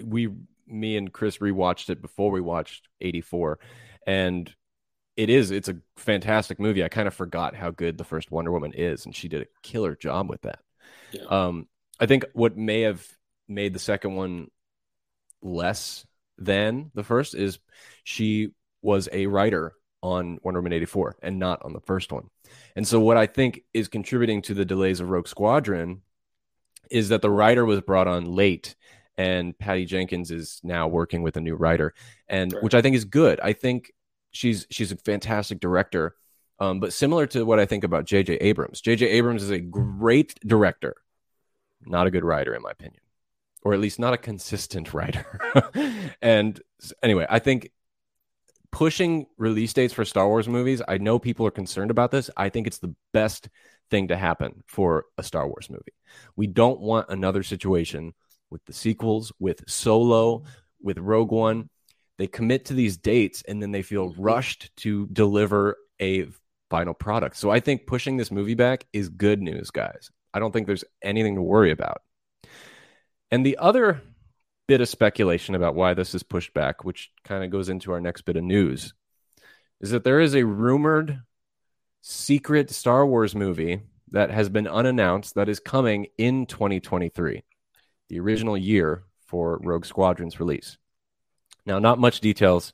we 0.04 0.30
me 0.68 0.98
and 0.98 1.12
chris 1.12 1.40
rewatched 1.40 1.90
it 1.90 2.00
before 2.00 2.30
we 2.30 2.42
watched 2.42 2.88
84 3.02 3.58
and 4.06 4.54
it 5.18 5.32
is 5.32 5.50
it's 5.50 5.68
a 5.68 5.78
fantastic 5.98 6.60
movie 6.60 6.84
i 6.84 6.88
kind 6.90 7.08
of 7.08 7.14
forgot 7.16 7.56
how 7.56 7.72
good 7.72 7.98
the 7.98 8.04
first 8.04 8.30
wonder 8.30 8.52
woman 8.52 8.72
is 8.74 9.04
and 9.06 9.16
she 9.16 9.28
did 9.28 9.42
a 9.42 9.48
killer 9.64 9.96
job 9.96 10.30
with 10.30 10.44
that 10.44 10.60
Yeah. 11.12 11.24
um 11.30 11.68
i 12.00 12.06
think 12.06 12.26
what 12.34 12.58
may 12.58 12.82
have 12.82 13.06
made 13.48 13.74
the 13.74 13.80
second 13.80 14.16
one 14.16 14.50
less 15.42 16.06
than 16.38 16.92
the 16.94 17.04
first 17.04 17.36
is 17.36 17.60
she 18.04 18.52
was 18.82 19.10
a 19.12 19.28
writer 19.28 19.74
on 20.02 20.40
wonder 20.44 20.60
woman 20.62 20.74
84 20.74 21.18
and 21.22 21.40
not 21.40 21.62
on 21.64 21.74
the 21.74 21.82
first 21.82 22.12
one 22.12 22.30
and 22.76 22.88
so 22.88 23.00
what 23.00 23.18
i 23.18 23.26
think 23.26 23.62
is 23.74 23.88
contributing 23.88 24.42
to 24.44 24.54
the 24.54 24.66
delays 24.66 25.00
of 25.00 25.10
rogue 25.10 25.28
squadron 25.28 26.02
is 26.90 27.10
that 27.10 27.22
the 27.22 27.30
writer 27.30 27.66
was 27.66 27.82
brought 27.82 28.08
on 28.08 28.26
late 28.26 28.76
and 29.18 29.58
Patty 29.60 29.84
Jenkins 29.84 30.32
is 30.32 30.62
now 30.64 30.88
working 30.88 31.22
with 31.24 31.36
a 31.36 31.42
new 31.42 31.54
writer 31.56 31.94
and 32.30 32.54
Right. 32.54 32.64
which 32.64 32.74
I 32.74 32.82
think 32.82 32.96
is 32.96 33.04
good. 33.04 33.42
I 33.42 33.52
think 33.52 33.92
she's 34.32 34.66
she's 34.72 34.94
a 34.94 34.96
fantastic 34.96 35.60
director. 35.60 36.16
Um, 36.60 36.80
but 36.80 36.94
similar 36.94 37.26
to 37.28 37.46
what 37.46 37.60
I 37.60 37.66
think 37.66 37.84
about 37.84 38.06
JJ 38.06 38.38
Abrams. 38.42 38.82
JJ 38.82 39.08
Abrams 39.08 39.44
is 39.44 39.50
a 39.50 39.60
great 39.60 40.36
director, 40.46 40.96
not 41.86 42.08
a 42.08 42.12
good 42.12 42.26
writer 42.26 42.54
in 42.54 42.62
my 42.62 42.72
opinion. 42.72 43.02
Or 43.62 43.74
at 43.74 43.80
least 43.80 44.00
not 44.00 44.14
a 44.14 44.18
consistent 44.18 44.94
writer. 44.94 45.26
and 46.22 46.60
anyway, 47.04 47.26
I 47.30 47.40
think 47.40 47.72
pushing 48.72 49.26
release 49.38 49.74
dates 49.74 49.94
for 49.94 50.06
Star 50.06 50.28
Wars 50.28 50.48
movies, 50.48 50.82
I 50.88 50.98
know 50.98 51.20
people 51.20 51.46
are 51.46 51.52
concerned 51.52 51.92
about 51.92 52.12
this. 52.12 52.30
I 52.38 52.50
think 52.50 52.68
it's 52.68 52.80
the 52.80 52.96
best 53.14 53.50
thing 53.90 54.10
to 54.10 54.18
happen 54.18 54.64
for 54.68 55.06
a 55.18 55.24
Star 55.24 55.48
Wars 55.48 55.70
movie. 55.70 55.94
We 56.36 56.48
don't 56.48 56.80
want 56.80 57.08
another 57.10 57.44
situation 57.44 58.14
with 58.50 58.64
the 58.66 58.74
sequels, 58.74 59.32
with 59.40 59.64
Solo, 59.68 60.44
with 60.82 60.98
Rogue 60.98 61.32
One. 61.32 61.70
They 62.18 62.28
commit 62.28 62.66
to 62.66 62.74
these 62.74 62.98
dates 62.98 63.44
and 63.48 63.62
then 63.62 63.72
they 63.72 63.82
feel 63.82 64.14
rushed 64.18 64.76
to 64.78 65.08
deliver 65.08 65.78
a 66.02 66.28
final 66.70 66.94
product. 66.94 67.38
So 67.38 67.50
I 67.50 67.60
think 67.60 67.88
pushing 67.88 68.18
this 68.18 68.32
movie 68.32 68.56
back 68.56 68.86
is 68.94 69.10
good 69.10 69.42
news, 69.42 69.72
guys. 69.72 70.12
I 70.34 70.40
don't 70.40 70.52
think 70.52 70.68
there's 70.68 70.84
anything 71.02 71.36
to 71.36 71.42
worry 71.42 71.72
about. 71.72 72.02
And 73.32 73.46
the 73.46 73.58
other 73.58 74.02
bit 74.68 74.82
of 74.82 74.88
speculation 74.88 75.56
about 75.56 75.76
why 75.76 75.94
this 75.94 76.14
is 76.14 76.24
pushed 76.24 76.54
back, 76.54 76.84
which 76.84 77.12
kind 77.24 77.44
of 77.44 77.50
goes 77.50 77.70
into 77.70 77.92
our 77.92 78.00
next 78.00 78.22
bit 78.22 78.38
of 78.38 78.44
news, 78.44 78.94
is 79.82 79.92
that 79.92 80.04
there 80.04 80.20
is 80.20 80.36
a 80.36 80.46
rumored 80.46 81.22
secret 82.02 82.70
Star 82.70 83.06
Wars 83.06 83.36
movie 83.36 83.82
that 84.12 84.32
has 84.32 84.50
been 84.50 84.68
unannounced 84.68 85.36
that 85.36 85.50
is 85.50 85.60
coming 85.60 86.08
in 86.18 86.46
2023, 86.46 87.44
the 88.10 88.20
original 88.20 88.58
year 88.58 89.04
for 89.26 89.60
Rogue 89.64 89.86
Squadron's 89.86 90.40
release. 90.40 90.78
Now, 91.66 91.80
not 91.80 92.00
much 92.00 92.20
details 92.20 92.74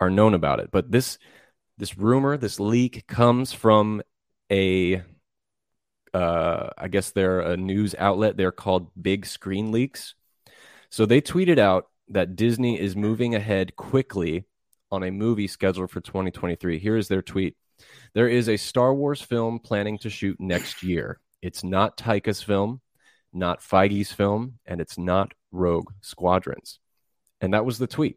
are 0.00 0.10
known 0.10 0.34
about 0.34 0.60
it, 0.60 0.70
but 0.70 0.90
this 0.90 1.18
this 1.78 1.96
rumor, 1.96 2.36
this 2.36 2.60
leak 2.60 3.06
comes 3.06 3.52
from 3.52 4.02
a 4.50 5.02
uh, 6.14 6.70
I 6.76 6.88
guess 6.88 7.10
they're 7.10 7.40
a 7.40 7.56
news 7.56 7.94
outlet. 7.98 8.36
They're 8.36 8.52
called 8.52 8.90
Big 9.00 9.26
Screen 9.26 9.72
Leaks. 9.72 10.14
So 10.90 11.06
they 11.06 11.20
tweeted 11.20 11.58
out 11.58 11.88
that 12.08 12.34
Disney 12.34 12.80
is 12.80 12.96
moving 12.96 13.34
ahead 13.34 13.76
quickly 13.76 14.46
on 14.90 15.02
a 15.02 15.10
movie 15.10 15.46
scheduled 15.46 15.90
for 15.90 16.00
2023. 16.00 16.78
Here 16.78 16.96
is 16.96 17.08
their 17.08 17.22
tweet. 17.22 17.56
There 18.14 18.28
is 18.28 18.48
a 18.48 18.56
Star 18.56 18.94
Wars 18.94 19.20
film 19.20 19.58
planning 19.58 19.98
to 19.98 20.10
shoot 20.10 20.40
next 20.40 20.82
year. 20.82 21.20
It's 21.42 21.62
not 21.62 21.96
Taika's 21.96 22.42
film, 22.42 22.80
not 23.32 23.60
Feige's 23.60 24.10
film, 24.10 24.58
and 24.66 24.80
it's 24.80 24.98
not 24.98 25.32
Rogue 25.52 25.90
Squadrons. 26.00 26.80
And 27.40 27.54
that 27.54 27.64
was 27.64 27.78
the 27.78 27.86
tweet. 27.86 28.16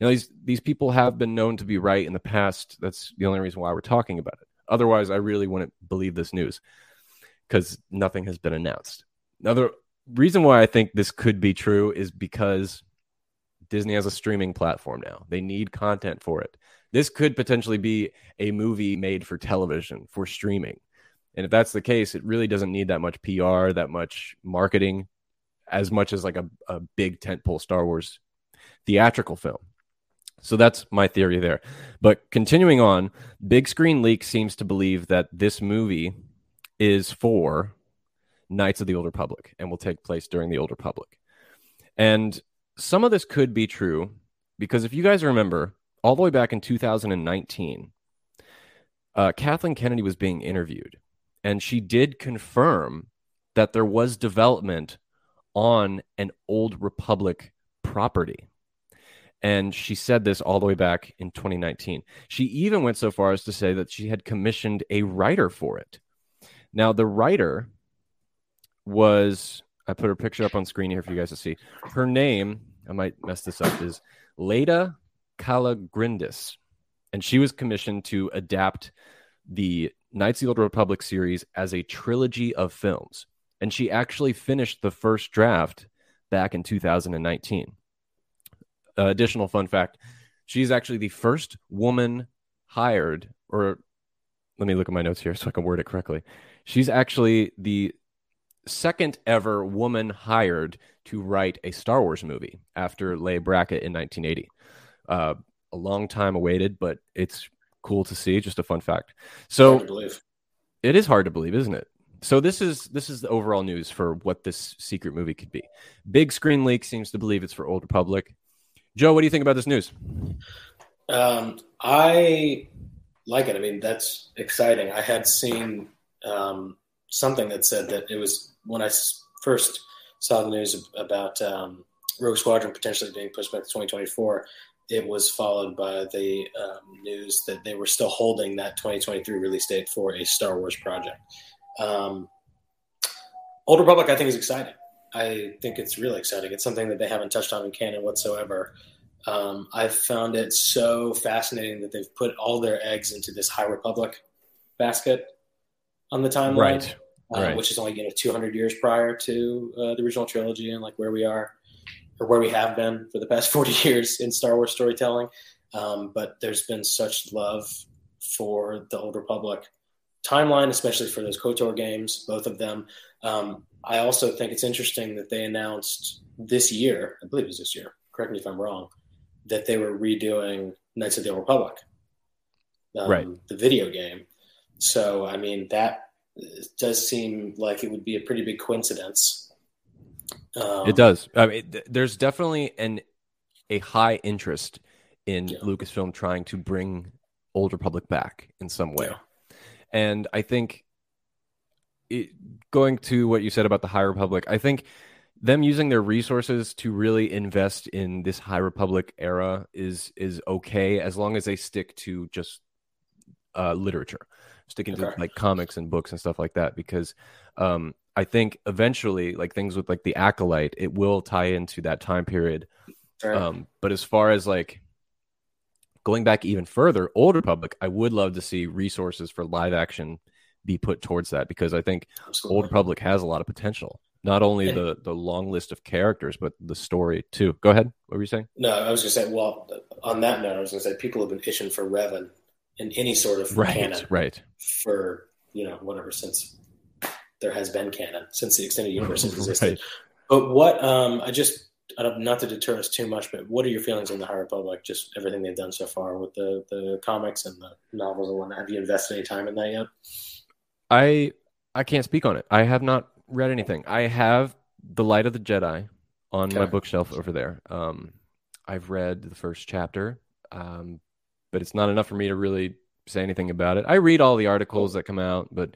Know, 0.00 0.08
these 0.08 0.30
these 0.44 0.60
people 0.60 0.90
have 0.90 1.18
been 1.18 1.34
known 1.34 1.56
to 1.58 1.64
be 1.64 1.78
right 1.78 2.06
in 2.06 2.12
the 2.12 2.20
past. 2.20 2.76
That's 2.80 3.12
the 3.16 3.26
only 3.26 3.40
reason 3.40 3.60
why 3.60 3.72
we're 3.72 3.80
talking 3.80 4.18
about 4.18 4.38
it. 4.40 4.48
Otherwise, 4.68 5.10
I 5.10 5.16
really 5.16 5.46
wouldn't 5.46 5.74
believe 5.86 6.14
this 6.14 6.32
news 6.32 6.60
because 7.48 7.78
nothing 7.90 8.24
has 8.24 8.38
been 8.38 8.52
announced. 8.52 9.04
Now, 9.40 9.54
the 9.54 9.70
reason 10.12 10.42
why 10.42 10.62
I 10.62 10.66
think 10.66 10.90
this 10.92 11.10
could 11.10 11.40
be 11.40 11.54
true 11.54 11.92
is 11.92 12.10
because 12.10 12.82
Disney 13.68 13.94
has 13.94 14.06
a 14.06 14.10
streaming 14.10 14.54
platform 14.54 15.02
now. 15.04 15.24
They 15.28 15.40
need 15.40 15.72
content 15.72 16.22
for 16.22 16.42
it. 16.42 16.56
This 16.92 17.08
could 17.08 17.36
potentially 17.36 17.78
be 17.78 18.10
a 18.38 18.50
movie 18.50 18.96
made 18.96 19.26
for 19.26 19.38
television 19.38 20.06
for 20.10 20.26
streaming. 20.26 20.80
And 21.34 21.44
if 21.44 21.50
that's 21.50 21.72
the 21.72 21.80
case, 21.80 22.14
it 22.14 22.24
really 22.24 22.48
doesn't 22.48 22.72
need 22.72 22.88
that 22.88 23.00
much 23.00 23.22
PR, 23.22 23.72
that 23.72 23.88
much 23.88 24.34
marketing, 24.42 25.06
as 25.70 25.92
much 25.92 26.12
as 26.12 26.24
like 26.24 26.36
a, 26.36 26.48
a 26.68 26.80
big 26.96 27.20
tentpole 27.20 27.60
Star 27.60 27.86
Wars 27.86 28.18
theatrical 28.86 29.36
film. 29.36 29.58
So 30.40 30.56
that's 30.56 30.86
my 30.90 31.06
theory 31.06 31.38
there. 31.38 31.60
But 32.00 32.30
continuing 32.30 32.80
on, 32.80 33.10
Big 33.46 33.68
Screen 33.68 34.02
Leak 34.02 34.24
seems 34.24 34.56
to 34.56 34.64
believe 34.64 35.06
that 35.08 35.28
this 35.32 35.60
movie 35.60 36.14
is 36.78 37.12
for 37.12 37.74
Knights 38.48 38.80
of 38.80 38.86
the 38.86 38.94
Old 38.94 39.06
Republic 39.06 39.54
and 39.58 39.70
will 39.70 39.78
take 39.78 40.02
place 40.02 40.26
during 40.26 40.50
the 40.50 40.58
Old 40.58 40.70
Republic. 40.70 41.18
And 41.96 42.40
some 42.76 43.04
of 43.04 43.10
this 43.10 43.24
could 43.24 43.52
be 43.52 43.66
true 43.66 44.12
because 44.58 44.84
if 44.84 44.92
you 44.92 45.02
guys 45.02 45.24
remember, 45.24 45.74
all 46.02 46.16
the 46.16 46.22
way 46.22 46.30
back 46.30 46.52
in 46.52 46.60
2019, 46.60 47.92
uh, 49.14 49.32
Kathleen 49.32 49.74
Kennedy 49.74 50.02
was 50.02 50.16
being 50.16 50.42
interviewed, 50.42 50.98
and 51.42 51.62
she 51.62 51.80
did 51.80 52.18
confirm 52.18 53.08
that 53.54 53.72
there 53.72 53.84
was 53.84 54.16
development 54.16 54.98
on 55.54 56.02
an 56.16 56.30
Old 56.48 56.80
Republic 56.80 57.52
property. 57.82 58.49
And 59.42 59.74
she 59.74 59.94
said 59.94 60.24
this 60.24 60.40
all 60.40 60.60
the 60.60 60.66
way 60.66 60.74
back 60.74 61.14
in 61.18 61.30
2019. 61.30 62.02
She 62.28 62.44
even 62.44 62.82
went 62.82 62.98
so 62.98 63.10
far 63.10 63.32
as 63.32 63.44
to 63.44 63.52
say 63.52 63.72
that 63.74 63.90
she 63.90 64.08
had 64.08 64.24
commissioned 64.24 64.84
a 64.90 65.02
writer 65.02 65.48
for 65.48 65.78
it. 65.78 65.98
Now, 66.72 66.92
the 66.92 67.06
writer 67.06 67.68
was, 68.84 69.62
I 69.86 69.94
put 69.94 70.08
her 70.08 70.16
picture 70.16 70.44
up 70.44 70.54
on 70.54 70.66
screen 70.66 70.90
here 70.90 71.02
for 71.02 71.10
you 71.10 71.18
guys 71.18 71.30
to 71.30 71.36
see. 71.36 71.56
Her 71.82 72.06
name, 72.06 72.60
I 72.88 72.92
might 72.92 73.14
mess 73.24 73.40
this 73.42 73.60
up, 73.60 73.80
is 73.80 74.02
Laeta 74.38 74.96
Kalogridis. 75.38 76.56
And 77.12 77.24
she 77.24 77.38
was 77.38 77.52
commissioned 77.52 78.04
to 78.06 78.30
adapt 78.32 78.92
the 79.50 79.92
Knights 80.12 80.42
of 80.42 80.46
the 80.46 80.48
Old 80.48 80.58
Republic 80.58 81.02
series 81.02 81.44
as 81.54 81.72
a 81.72 81.82
trilogy 81.82 82.54
of 82.54 82.72
films. 82.72 83.26
And 83.60 83.72
she 83.72 83.90
actually 83.90 84.32
finished 84.32 84.82
the 84.82 84.90
first 84.90 85.32
draft 85.32 85.86
back 86.30 86.54
in 86.54 86.62
2019. 86.62 87.72
Uh, 88.98 89.06
additional 89.06 89.48
fun 89.48 89.66
fact 89.66 89.98
she's 90.46 90.70
actually 90.70 90.98
the 90.98 91.08
first 91.08 91.56
woman 91.68 92.26
hired, 92.66 93.28
or 93.48 93.78
let 94.58 94.66
me 94.66 94.74
look 94.74 94.88
at 94.88 94.92
my 94.94 95.02
notes 95.02 95.20
here 95.20 95.34
so 95.34 95.46
I 95.48 95.52
can 95.52 95.62
word 95.64 95.78
it 95.80 95.86
correctly. 95.86 96.22
She's 96.64 96.88
actually 96.88 97.52
the 97.56 97.94
second 98.66 99.18
ever 99.26 99.64
woman 99.64 100.10
hired 100.10 100.76
to 101.06 101.22
write 101.22 101.58
a 101.64 101.70
Star 101.70 102.02
Wars 102.02 102.22
movie 102.24 102.60
after 102.76 103.16
Leigh 103.16 103.38
Brackett 103.38 103.82
in 103.82 103.92
1980. 103.92 104.48
Uh, 105.08 105.34
a 105.72 105.76
long 105.76 106.08
time 106.08 106.34
awaited, 106.36 106.78
but 106.78 106.98
it's 107.14 107.48
cool 107.82 108.04
to 108.04 108.14
see. 108.14 108.40
Just 108.40 108.58
a 108.58 108.62
fun 108.62 108.80
fact. 108.80 109.14
So 109.48 109.74
Hard 109.76 109.80
to 109.82 109.86
believe. 109.86 110.22
it 110.82 110.96
is 110.96 111.06
hard 111.06 111.24
to 111.24 111.30
believe, 111.30 111.54
isn't 111.54 111.74
it? 111.74 111.86
So 112.22 112.40
this 112.40 112.60
is 112.60 112.84
this 112.86 113.08
is 113.08 113.22
the 113.22 113.28
overall 113.28 113.62
news 113.62 113.88
for 113.88 114.14
what 114.14 114.44
this 114.44 114.74
secret 114.78 115.14
movie 115.14 115.32
could 115.32 115.50
be. 115.50 115.62
Big 116.10 116.32
Screen 116.32 116.64
Leak 116.66 116.84
seems 116.84 117.12
to 117.12 117.18
believe 117.18 117.42
it's 117.42 117.52
for 117.54 117.66
Old 117.66 117.82
Republic. 117.82 118.34
Joe, 118.96 119.12
what 119.12 119.20
do 119.20 119.26
you 119.26 119.30
think 119.30 119.42
about 119.42 119.56
this 119.56 119.66
news? 119.66 119.92
Um, 121.08 121.58
I 121.80 122.68
like 123.26 123.48
it. 123.48 123.56
I 123.56 123.58
mean, 123.58 123.80
that's 123.80 124.30
exciting. 124.36 124.90
I 124.90 125.00
had 125.00 125.26
seen 125.26 125.88
um, 126.24 126.76
something 127.08 127.48
that 127.48 127.64
said 127.64 127.88
that 127.90 128.10
it 128.10 128.16
was 128.16 128.54
when 128.66 128.82
I 128.82 128.90
first 129.42 129.80
saw 130.20 130.42
the 130.42 130.50
news 130.50 130.88
about 130.96 131.40
um, 131.40 131.84
Rogue 132.20 132.36
Squadron 132.36 132.72
potentially 132.72 133.10
being 133.14 133.30
pushed 133.30 133.52
back 133.52 133.62
to 133.62 133.68
2024. 133.68 134.46
It 134.90 135.06
was 135.06 135.30
followed 135.30 135.76
by 135.76 136.06
the 136.12 136.48
um, 136.60 137.02
news 137.02 137.42
that 137.46 137.64
they 137.64 137.74
were 137.74 137.86
still 137.86 138.08
holding 138.08 138.56
that 138.56 138.76
2023 138.76 139.38
release 139.38 139.66
date 139.66 139.88
for 139.88 140.14
a 140.16 140.24
Star 140.24 140.58
Wars 140.58 140.76
project. 140.76 141.20
Um, 141.78 142.28
Old 143.66 143.78
Republic, 143.78 144.08
I 144.08 144.16
think, 144.16 144.28
is 144.28 144.34
exciting. 144.34 144.74
I 145.14 145.54
think 145.60 145.78
it's 145.78 145.98
really 145.98 146.18
exciting. 146.18 146.52
It's 146.52 146.64
something 146.64 146.88
that 146.88 146.98
they 146.98 147.08
haven't 147.08 147.32
touched 147.32 147.52
on 147.52 147.64
in 147.64 147.70
canon 147.70 148.02
whatsoever. 148.02 148.74
Um, 149.26 149.68
I've 149.74 149.94
found 149.94 150.36
it 150.36 150.52
so 150.52 151.12
fascinating 151.14 151.80
that 151.82 151.92
they've 151.92 152.14
put 152.14 152.34
all 152.36 152.60
their 152.60 152.78
eggs 152.86 153.12
into 153.12 153.32
this 153.32 153.48
High 153.48 153.66
Republic 153.66 154.22
basket 154.78 155.26
on 156.12 156.22
the 156.22 156.28
timeline, 156.28 156.56
Right, 156.56 156.96
uh, 157.36 157.40
right. 157.42 157.56
which 157.56 157.70
is 157.70 157.78
only 157.78 157.92
you 157.92 158.04
know 158.04 158.10
200 158.14 158.54
years 158.54 158.74
prior 158.80 159.14
to 159.16 159.72
uh, 159.76 159.94
the 159.94 160.02
original 160.02 160.26
trilogy 160.26 160.70
and 160.70 160.80
like 160.80 160.94
where 160.96 161.12
we 161.12 161.24
are 161.24 161.52
or 162.18 162.26
where 162.26 162.40
we 162.40 162.50
have 162.50 162.76
been 162.76 163.08
for 163.12 163.18
the 163.18 163.26
past 163.26 163.50
40 163.52 163.88
years 163.88 164.20
in 164.20 164.30
Star 164.30 164.56
Wars 164.56 164.72
storytelling. 164.72 165.28
Um, 165.74 166.12
but 166.14 166.36
there's 166.40 166.62
been 166.62 166.82
such 166.82 167.32
love 167.32 167.68
for 168.36 168.86
the 168.90 168.98
Old 168.98 169.16
Republic 169.16 169.66
timeline, 170.26 170.68
especially 170.68 171.08
for 171.08 171.22
those 171.22 171.40
KOTOR 171.40 171.76
games, 171.76 172.24
both 172.26 172.46
of 172.46 172.58
them. 172.58 172.86
Um, 173.22 173.64
I 173.84 173.98
also 173.98 174.32
think 174.36 174.52
it's 174.52 174.64
interesting 174.64 175.16
that 175.16 175.30
they 175.30 175.44
announced 175.44 176.22
this 176.38 176.72
year, 176.72 177.18
I 177.22 177.26
believe 177.26 177.44
it 177.44 177.48
was 177.48 177.58
this 177.58 177.74
year, 177.74 177.94
correct 178.12 178.32
me 178.32 178.38
if 178.38 178.46
I'm 178.46 178.60
wrong, 178.60 178.88
that 179.46 179.66
they 179.66 179.78
were 179.78 179.98
redoing 179.98 180.74
Knights 180.96 181.18
of 181.18 181.24
the 181.24 181.30
Old 181.30 181.40
Republic, 181.40 181.76
um, 182.98 183.10
right? 183.10 183.28
The 183.48 183.56
video 183.56 183.90
game. 183.90 184.26
So, 184.78 185.26
I 185.26 185.36
mean, 185.36 185.68
that 185.70 186.10
does 186.78 187.08
seem 187.08 187.54
like 187.56 187.84
it 187.84 187.90
would 187.90 188.04
be 188.04 188.16
a 188.16 188.20
pretty 188.20 188.42
big 188.42 188.58
coincidence. 188.58 189.52
Um, 190.56 190.88
it 190.88 190.96
does. 190.96 191.28
I 191.34 191.46
mean, 191.46 191.70
th- 191.70 191.84
there's 191.88 192.16
definitely 192.16 192.72
an 192.78 193.00
a 193.68 193.78
high 193.78 194.16
interest 194.16 194.80
in 195.26 195.48
yeah. 195.48 195.58
Lucasfilm 195.62 196.12
trying 196.12 196.44
to 196.44 196.56
bring 196.56 197.12
Old 197.54 197.72
Republic 197.72 198.08
back 198.08 198.48
in 198.60 198.68
some 198.68 198.94
way, 198.94 199.08
yeah. 199.10 199.16
and 199.92 200.26
I 200.32 200.42
think 200.42 200.84
it, 202.10 202.30
going 202.70 202.98
to 202.98 203.28
what 203.28 203.42
you 203.42 203.50
said 203.50 203.66
about 203.66 203.82
the 203.82 203.88
High 203.88 204.02
Republic, 204.02 204.44
I 204.48 204.58
think 204.58 204.84
them 205.40 205.62
using 205.62 205.88
their 205.88 206.02
resources 206.02 206.74
to 206.74 206.92
really 206.92 207.32
invest 207.32 207.86
in 207.88 208.22
this 208.22 208.38
High 208.38 208.58
Republic 208.58 209.14
era 209.16 209.66
is 209.72 210.12
is 210.16 210.42
okay 210.46 211.00
as 211.00 211.16
long 211.16 211.36
as 211.36 211.44
they 211.44 211.56
stick 211.56 211.96
to 211.96 212.28
just 212.28 212.60
uh, 213.56 213.72
literature, 213.72 214.26
sticking 214.68 214.94
okay. 214.94 215.14
to 215.14 215.20
like 215.20 215.34
comics 215.34 215.76
and 215.76 215.90
books 215.90 216.10
and 216.10 216.20
stuff 216.20 216.38
like 216.38 216.54
that. 216.54 216.76
Because 216.76 217.14
um, 217.56 217.94
I 218.16 218.24
think 218.24 218.58
eventually, 218.66 219.34
like 219.34 219.54
things 219.54 219.76
with 219.76 219.88
like 219.88 220.02
the 220.02 220.16
acolyte, 220.16 220.74
it 220.76 220.92
will 220.92 221.22
tie 221.22 221.46
into 221.46 221.82
that 221.82 222.00
time 222.00 222.24
period. 222.24 222.66
Sure. 223.20 223.34
Um, 223.34 223.66
but 223.80 223.92
as 223.92 224.02
far 224.02 224.30
as 224.30 224.46
like 224.46 224.80
going 226.04 226.24
back 226.24 226.44
even 226.44 226.64
further, 226.64 227.10
Old 227.14 227.36
Republic, 227.36 227.76
I 227.80 227.88
would 227.88 228.12
love 228.12 228.34
to 228.34 228.40
see 228.40 228.66
resources 228.66 229.30
for 229.30 229.44
live 229.44 229.72
action 229.72 230.18
be 230.64 230.78
put 230.78 231.02
towards 231.02 231.30
that 231.30 231.48
because 231.48 231.74
I 231.74 231.82
think 231.82 232.06
Absolutely. 232.26 232.56
Old 232.56 232.64
Republic 232.64 232.98
has 233.00 233.22
a 233.22 233.26
lot 233.26 233.40
of 233.40 233.46
potential. 233.46 234.00
Not 234.22 234.42
only 234.42 234.66
yeah. 234.66 234.72
the 234.72 234.96
the 235.02 235.14
long 235.14 235.50
list 235.50 235.72
of 235.72 235.82
characters, 235.82 236.36
but 236.36 236.52
the 236.60 236.74
story 236.74 237.24
too. 237.32 237.56
Go 237.62 237.70
ahead. 237.70 237.90
What 238.06 238.16
were 238.16 238.22
you 238.22 238.26
saying? 238.26 238.48
No, 238.56 238.70
I 238.70 238.90
was 238.90 239.00
going 239.00 239.08
to 239.08 239.10
say. 239.10 239.32
Well, 239.32 239.66
on 240.02 240.20
that 240.20 240.42
note, 240.42 240.56
I 240.56 240.60
was 240.60 240.72
going 240.72 240.82
to 240.82 240.90
say 240.90 240.96
people 240.96 241.22
have 241.22 241.30
been 241.30 241.40
itching 241.46 241.70
for 241.70 241.88
Revan 241.88 242.28
in 242.76 242.92
any 242.92 243.14
sort 243.14 243.40
of 243.40 243.56
right, 243.56 243.74
canon, 243.74 244.06
right? 244.10 244.42
For 244.82 245.26
you 245.52 245.64
know 245.64 245.78
whatever 245.80 246.10
since 246.10 246.56
there 247.40 247.52
has 247.52 247.70
been 247.70 247.90
canon 247.90 248.26
since 248.30 248.58
the 248.58 248.64
extended 248.66 248.92
universe 248.92 249.22
has 249.22 249.32
existed. 249.36 249.70
right. 249.70 249.80
But 250.28 250.50
what 250.50 250.84
um, 250.84 251.22
I 251.22 251.30
just 251.30 251.70
not 251.98 252.38
to 252.40 252.46
deter 252.46 252.78
us 252.78 252.88
too 252.88 253.06
much, 253.06 253.32
but 253.32 253.48
what 253.48 253.66
are 253.66 253.68
your 253.68 253.80
feelings 253.80 254.10
on 254.10 254.18
the 254.18 254.26
High 254.26 254.34
Republic? 254.34 254.84
Just 254.84 255.10
everything 255.16 255.42
they've 255.42 255.56
done 255.56 255.72
so 255.72 255.86
far 255.86 256.18
with 256.18 256.34
the 256.34 256.64
the 256.70 257.00
comics 257.02 257.46
and 257.46 257.60
the 257.60 257.70
novels 257.92 258.28
and 258.28 258.38
whatnot. 258.38 258.58
Have 258.58 258.70
you 258.70 258.78
invested 258.78 259.14
any 259.14 259.22
time 259.22 259.48
in 259.48 259.54
that 259.54 259.72
yet? 259.72 259.86
I 260.90 261.32
I 261.74 261.84
can't 261.84 262.04
speak 262.04 262.26
on 262.26 262.36
it. 262.36 262.46
I 262.50 262.62
have 262.62 262.82
not 262.82 263.08
read 263.28 263.50
anything. 263.50 263.84
I 263.86 264.02
have 264.02 264.56
The 264.94 265.04
Light 265.04 265.26
of 265.26 265.32
the 265.32 265.38
Jedi 265.38 265.88
on 266.32 266.48
okay. 266.48 266.58
my 266.58 266.66
bookshelf 266.66 267.12
over 267.12 267.32
there. 267.32 267.60
Um, 267.68 268.12
I've 268.66 268.90
read 268.90 269.22
the 269.22 269.34
first 269.34 269.68
chapter, 269.68 270.20
um, 270.52 271.00
but 271.52 271.62
it's 271.62 271.74
not 271.74 271.90
enough 271.90 272.06
for 272.06 272.14
me 272.14 272.28
to 272.28 272.36
really 272.36 272.74
say 273.06 273.22
anything 273.22 273.50
about 273.50 273.76
it. 273.76 273.84
I 273.88 273.94
read 273.94 274.20
all 274.20 274.36
the 274.36 274.46
articles 274.46 274.92
that 274.94 275.04
come 275.04 275.18
out, 275.18 275.48
but 275.52 275.74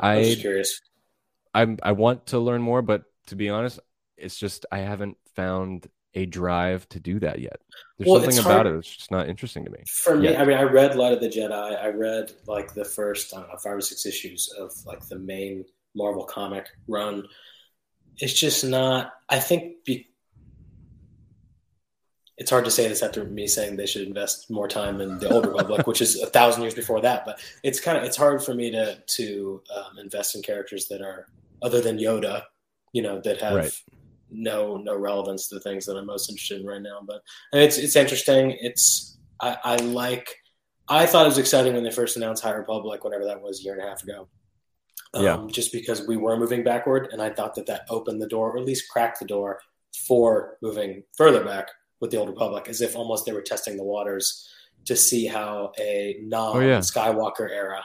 I'm 0.00 0.24
just 0.24 0.40
curious. 0.40 0.80
I'm 1.54 1.78
I 1.82 1.92
want 1.92 2.26
to 2.26 2.38
learn 2.38 2.62
more, 2.62 2.82
but 2.82 3.04
to 3.26 3.36
be 3.36 3.48
honest, 3.48 3.80
it's 4.16 4.36
just 4.36 4.66
I 4.70 4.78
haven't 4.78 5.16
found 5.34 5.86
a 6.14 6.26
drive 6.26 6.88
to 6.90 7.00
do 7.00 7.20
that 7.20 7.38
yet. 7.38 7.60
There's 7.98 8.10
well, 8.10 8.20
something 8.20 8.38
about 8.38 8.66
it 8.66 8.74
that's 8.74 8.96
just 8.96 9.10
not 9.10 9.28
interesting 9.28 9.64
to 9.64 9.70
me. 9.70 9.78
For 9.86 10.16
me, 10.16 10.36
I 10.36 10.44
mean, 10.44 10.56
I 10.56 10.62
read 10.62 10.96
Light 10.96 11.12
of 11.12 11.20
the 11.20 11.28
Jedi. 11.28 11.82
I 11.82 11.88
read 11.88 12.32
like 12.46 12.74
the 12.74 12.84
first, 12.84 13.34
I 13.34 13.40
don't 13.40 13.48
know, 13.48 13.56
five 13.56 13.74
or 13.74 13.80
six 13.80 14.06
issues 14.06 14.52
of 14.58 14.72
like 14.86 15.06
the 15.08 15.18
main 15.18 15.64
Marvel 15.94 16.24
comic 16.24 16.68
run. 16.88 17.26
It's 18.18 18.38
just 18.38 18.64
not. 18.64 19.12
I 19.28 19.38
think 19.38 19.84
be, 19.84 20.08
it's 22.36 22.50
hard 22.50 22.64
to 22.64 22.70
say 22.70 22.88
this 22.88 23.02
after 23.02 23.24
me 23.24 23.46
saying 23.46 23.76
they 23.76 23.86
should 23.86 24.06
invest 24.06 24.50
more 24.50 24.66
time 24.66 25.00
in 25.00 25.18
the 25.18 25.28
Old 25.28 25.46
Republic, 25.46 25.86
which 25.86 26.00
is 26.00 26.20
a 26.20 26.26
thousand 26.26 26.62
years 26.62 26.74
before 26.74 27.00
that. 27.02 27.24
But 27.24 27.40
it's 27.62 27.80
kind 27.80 27.96
of 27.96 28.04
it's 28.04 28.16
hard 28.16 28.42
for 28.42 28.54
me 28.54 28.70
to 28.72 28.96
to 28.96 29.62
um, 29.76 29.98
invest 29.98 30.34
in 30.34 30.42
characters 30.42 30.88
that 30.88 31.02
are 31.02 31.26
other 31.62 31.80
than 31.80 31.98
Yoda, 31.98 32.44
you 32.92 33.02
know, 33.02 33.20
that 33.20 33.40
have 33.40 33.54
right. 33.54 33.82
No 34.30 34.76
no 34.76 34.96
relevance 34.96 35.48
to 35.48 35.56
the 35.56 35.60
things 35.60 35.86
that 35.86 35.96
I'm 35.96 36.06
most 36.06 36.30
interested 36.30 36.60
in 36.60 36.66
right 36.66 36.82
now. 36.82 37.00
But 37.06 37.22
it's 37.52 37.78
it's 37.78 37.96
interesting. 37.96 38.56
It's 38.60 39.18
I, 39.40 39.56
I 39.62 39.76
like. 39.76 40.36
I 40.88 41.06
thought 41.06 41.24
it 41.24 41.28
was 41.28 41.38
exciting 41.38 41.74
when 41.74 41.84
they 41.84 41.90
first 41.92 42.16
announced 42.16 42.42
High 42.42 42.50
Republic, 42.50 43.04
whenever 43.04 43.24
that 43.26 43.40
was 43.40 43.60
a 43.60 43.62
year 43.62 43.74
and 43.74 43.82
a 43.82 43.88
half 43.88 44.02
ago 44.02 44.28
um, 45.14 45.24
yeah. 45.24 45.46
just 45.50 45.72
because 45.72 46.06
we 46.06 46.16
were 46.16 46.36
moving 46.36 46.62
backward. 46.62 47.08
And 47.12 47.20
I 47.20 47.30
thought 47.30 47.54
that 47.56 47.66
that 47.66 47.86
opened 47.88 48.20
the 48.20 48.28
door, 48.28 48.52
or 48.52 48.58
at 48.58 48.64
least 48.64 48.90
cracked 48.90 49.20
the 49.20 49.26
door 49.26 49.60
for 50.06 50.56
moving 50.62 51.02
further 51.16 51.44
back 51.44 51.68
with 52.00 52.10
the 52.10 52.16
Old 52.16 52.28
Republic, 52.28 52.68
as 52.68 52.80
if 52.80 52.96
almost 52.96 53.26
they 53.26 53.32
were 53.32 53.42
testing 53.42 53.76
the 53.76 53.84
waters 53.84 54.48
to 54.86 54.96
see 54.96 55.26
how 55.26 55.72
a 55.78 56.16
non 56.22 56.56
oh, 56.56 56.60
yeah. 56.60 56.78
Skywalker 56.78 57.50
era 57.50 57.84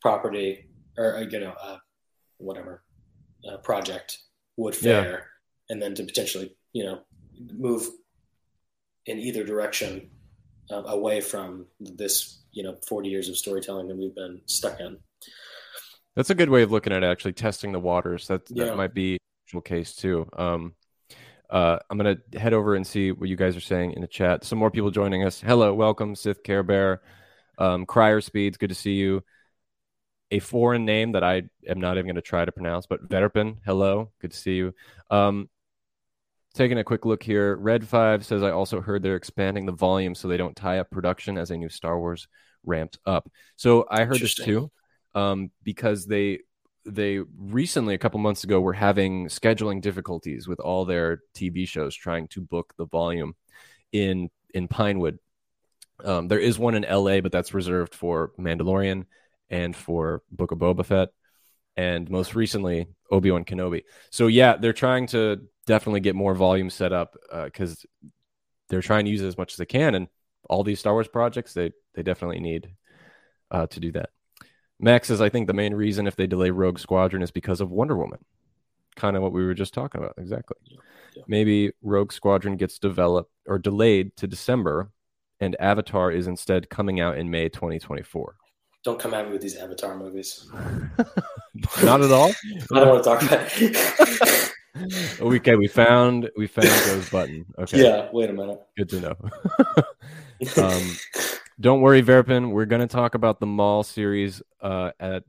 property 0.00 0.66
or, 0.96 1.16
uh, 1.16 1.20
you 1.20 1.38
know, 1.38 1.54
uh, 1.62 1.76
whatever 2.38 2.82
uh, 3.48 3.58
project 3.58 4.18
would 4.56 4.74
fare. 4.74 5.27
And 5.70 5.82
then 5.82 5.94
to 5.96 6.04
potentially, 6.04 6.56
you 6.72 6.84
know, 6.84 7.00
move 7.52 7.88
in 9.06 9.18
either 9.18 9.44
direction 9.44 10.10
uh, 10.70 10.82
away 10.86 11.20
from 11.20 11.66
this, 11.80 12.42
you 12.52 12.62
know, 12.62 12.76
40 12.86 13.08
years 13.08 13.28
of 13.28 13.36
storytelling 13.36 13.88
that 13.88 13.96
we've 13.96 14.14
been 14.14 14.40
stuck 14.46 14.80
in. 14.80 14.98
That's 16.16 16.30
a 16.30 16.34
good 16.34 16.50
way 16.50 16.62
of 16.62 16.72
looking 16.72 16.92
at 16.92 17.02
it, 17.02 17.06
actually 17.06 17.34
testing 17.34 17.72
the 17.72 17.80
waters. 17.80 18.26
That 18.26 18.42
yeah. 18.48 18.64
that 18.64 18.76
might 18.76 18.92
be 18.92 19.18
actual 19.46 19.60
case 19.60 19.94
too. 19.94 20.28
Um, 20.36 20.74
uh, 21.48 21.78
I'm 21.88 21.96
gonna 21.96 22.18
head 22.34 22.52
over 22.52 22.74
and 22.74 22.86
see 22.86 23.12
what 23.12 23.28
you 23.28 23.36
guys 23.36 23.56
are 23.56 23.60
saying 23.60 23.92
in 23.92 24.00
the 24.00 24.08
chat. 24.08 24.44
Some 24.44 24.58
more 24.58 24.70
people 24.70 24.90
joining 24.90 25.24
us. 25.24 25.40
Hello, 25.40 25.72
welcome, 25.72 26.14
Sith 26.14 26.42
Care 26.42 26.62
Bear, 26.62 27.02
um, 27.58 27.86
Crier 27.86 28.20
Speeds. 28.20 28.56
Good 28.56 28.70
to 28.70 28.74
see 28.74 28.94
you. 28.94 29.22
A 30.30 30.40
foreign 30.40 30.84
name 30.84 31.12
that 31.12 31.24
I 31.24 31.44
am 31.66 31.80
not 31.80 31.96
even 31.96 32.06
going 32.06 32.16
to 32.16 32.20
try 32.20 32.44
to 32.44 32.52
pronounce, 32.52 32.84
but 32.84 33.08
Verpin. 33.08 33.58
Hello, 33.64 34.10
good 34.20 34.32
to 34.32 34.36
see 34.36 34.56
you. 34.56 34.74
Um, 35.10 35.48
taking 36.54 36.78
a 36.78 36.84
quick 36.84 37.04
look 37.04 37.22
here. 37.22 37.56
Red 37.56 37.86
Five 37.86 38.24
says 38.24 38.42
I 38.42 38.50
also 38.50 38.80
heard 38.80 39.02
they're 39.02 39.16
expanding 39.16 39.66
the 39.66 39.72
volume 39.72 40.14
so 40.14 40.28
they 40.28 40.36
don't 40.36 40.56
tie 40.56 40.78
up 40.78 40.90
production 40.90 41.38
as 41.38 41.50
a 41.50 41.56
new 41.56 41.68
Star 41.68 41.98
Wars 41.98 42.28
ramped 42.64 42.98
up. 43.06 43.30
So 43.56 43.86
I 43.90 44.04
heard 44.04 44.20
this 44.20 44.34
too 44.34 44.70
um, 45.14 45.50
because 45.62 46.06
they 46.06 46.40
they 46.84 47.20
recently 47.36 47.94
a 47.94 47.98
couple 47.98 48.18
months 48.20 48.44
ago 48.44 48.60
were 48.60 48.72
having 48.72 49.26
scheduling 49.26 49.80
difficulties 49.80 50.48
with 50.48 50.60
all 50.60 50.84
their 50.84 51.20
TV 51.34 51.68
shows 51.68 51.94
trying 51.94 52.28
to 52.28 52.40
book 52.40 52.72
the 52.78 52.86
volume 52.86 53.34
in 53.92 54.30
in 54.54 54.68
Pinewood. 54.68 55.18
Um, 56.04 56.28
there 56.28 56.38
is 56.38 56.58
one 56.58 56.74
in 56.74 56.86
LA, 56.88 57.20
but 57.20 57.32
that's 57.32 57.54
reserved 57.54 57.94
for 57.94 58.32
Mandalorian 58.38 59.06
and 59.50 59.74
for 59.74 60.22
Book 60.30 60.52
of 60.52 60.58
Boba 60.58 60.84
Fett, 60.84 61.08
and 61.78 62.10
most 62.10 62.34
recently 62.34 62.88
Obi 63.12 63.30
Wan 63.30 63.44
Kenobi. 63.44 63.84
So 64.10 64.26
yeah, 64.26 64.56
they're 64.56 64.72
trying 64.72 65.06
to 65.08 65.40
definitely 65.64 66.00
get 66.00 66.16
more 66.16 66.34
volume 66.34 66.70
set 66.70 66.92
up 66.92 67.16
because 67.44 67.86
uh, 68.04 68.08
they're 68.68 68.82
trying 68.82 69.04
to 69.04 69.10
use 69.10 69.22
it 69.22 69.28
as 69.28 69.38
much 69.38 69.52
as 69.52 69.56
they 69.58 69.64
can, 69.64 69.94
and 69.94 70.08
all 70.50 70.64
these 70.64 70.80
Star 70.80 70.92
Wars 70.92 71.08
projects 71.08 71.54
they 71.54 71.70
they 71.94 72.02
definitely 72.02 72.40
need 72.40 72.68
uh, 73.52 73.68
to 73.68 73.80
do 73.80 73.92
that. 73.92 74.10
Max 74.80 75.08
says, 75.08 75.20
I 75.20 75.28
think 75.28 75.46
the 75.46 75.54
main 75.54 75.72
reason 75.72 76.06
if 76.06 76.16
they 76.16 76.26
delay 76.26 76.50
Rogue 76.50 76.78
Squadron 76.78 77.22
is 77.22 77.30
because 77.30 77.60
of 77.60 77.70
Wonder 77.70 77.96
Woman. 77.96 78.24
Kind 78.96 79.16
of 79.16 79.22
what 79.22 79.32
we 79.32 79.44
were 79.44 79.54
just 79.54 79.74
talking 79.74 80.00
about. 80.00 80.14
Exactly. 80.18 80.56
Yeah. 81.16 81.22
Maybe 81.26 81.72
Rogue 81.82 82.12
Squadron 82.12 82.56
gets 82.56 82.78
developed 82.78 83.30
or 83.46 83.58
delayed 83.58 84.16
to 84.16 84.26
December 84.26 84.90
and 85.40 85.56
Avatar 85.60 86.10
is 86.10 86.26
instead 86.26 86.70
coming 86.70 87.00
out 87.00 87.18
in 87.18 87.30
May 87.30 87.48
2024. 87.48 88.36
Don't 88.84 88.98
come 88.98 89.14
at 89.14 89.26
me 89.26 89.32
with 89.32 89.42
these 89.42 89.56
Avatar 89.56 89.96
movies. 89.96 90.48
Not 91.82 92.02
at 92.02 92.10
all. 92.10 92.30
I 92.72 92.80
don't 92.80 92.88
want 92.88 93.04
to 93.04 93.10
talk 93.10 93.22
about 93.22 93.48
it. 93.56 94.52
okay, 95.20 95.56
we 95.56 95.66
found 95.66 96.30
we 96.36 96.46
found 96.46 96.68
Joe's 96.68 97.10
button. 97.10 97.44
Okay. 97.58 97.82
Yeah, 97.82 98.08
wait 98.12 98.30
a 98.30 98.32
minute. 98.32 98.60
Good 98.76 98.88
to 98.90 99.00
know. 99.00 99.16
um, 100.62 100.96
don't 101.60 101.80
worry, 101.80 102.02
Verpin. 102.02 102.52
We're 102.52 102.66
going 102.66 102.80
to 102.80 102.86
talk 102.86 103.14
about 103.14 103.40
the 103.40 103.46
mall 103.46 103.82
series 103.82 104.40
uh, 104.60 104.92
at 105.00 105.24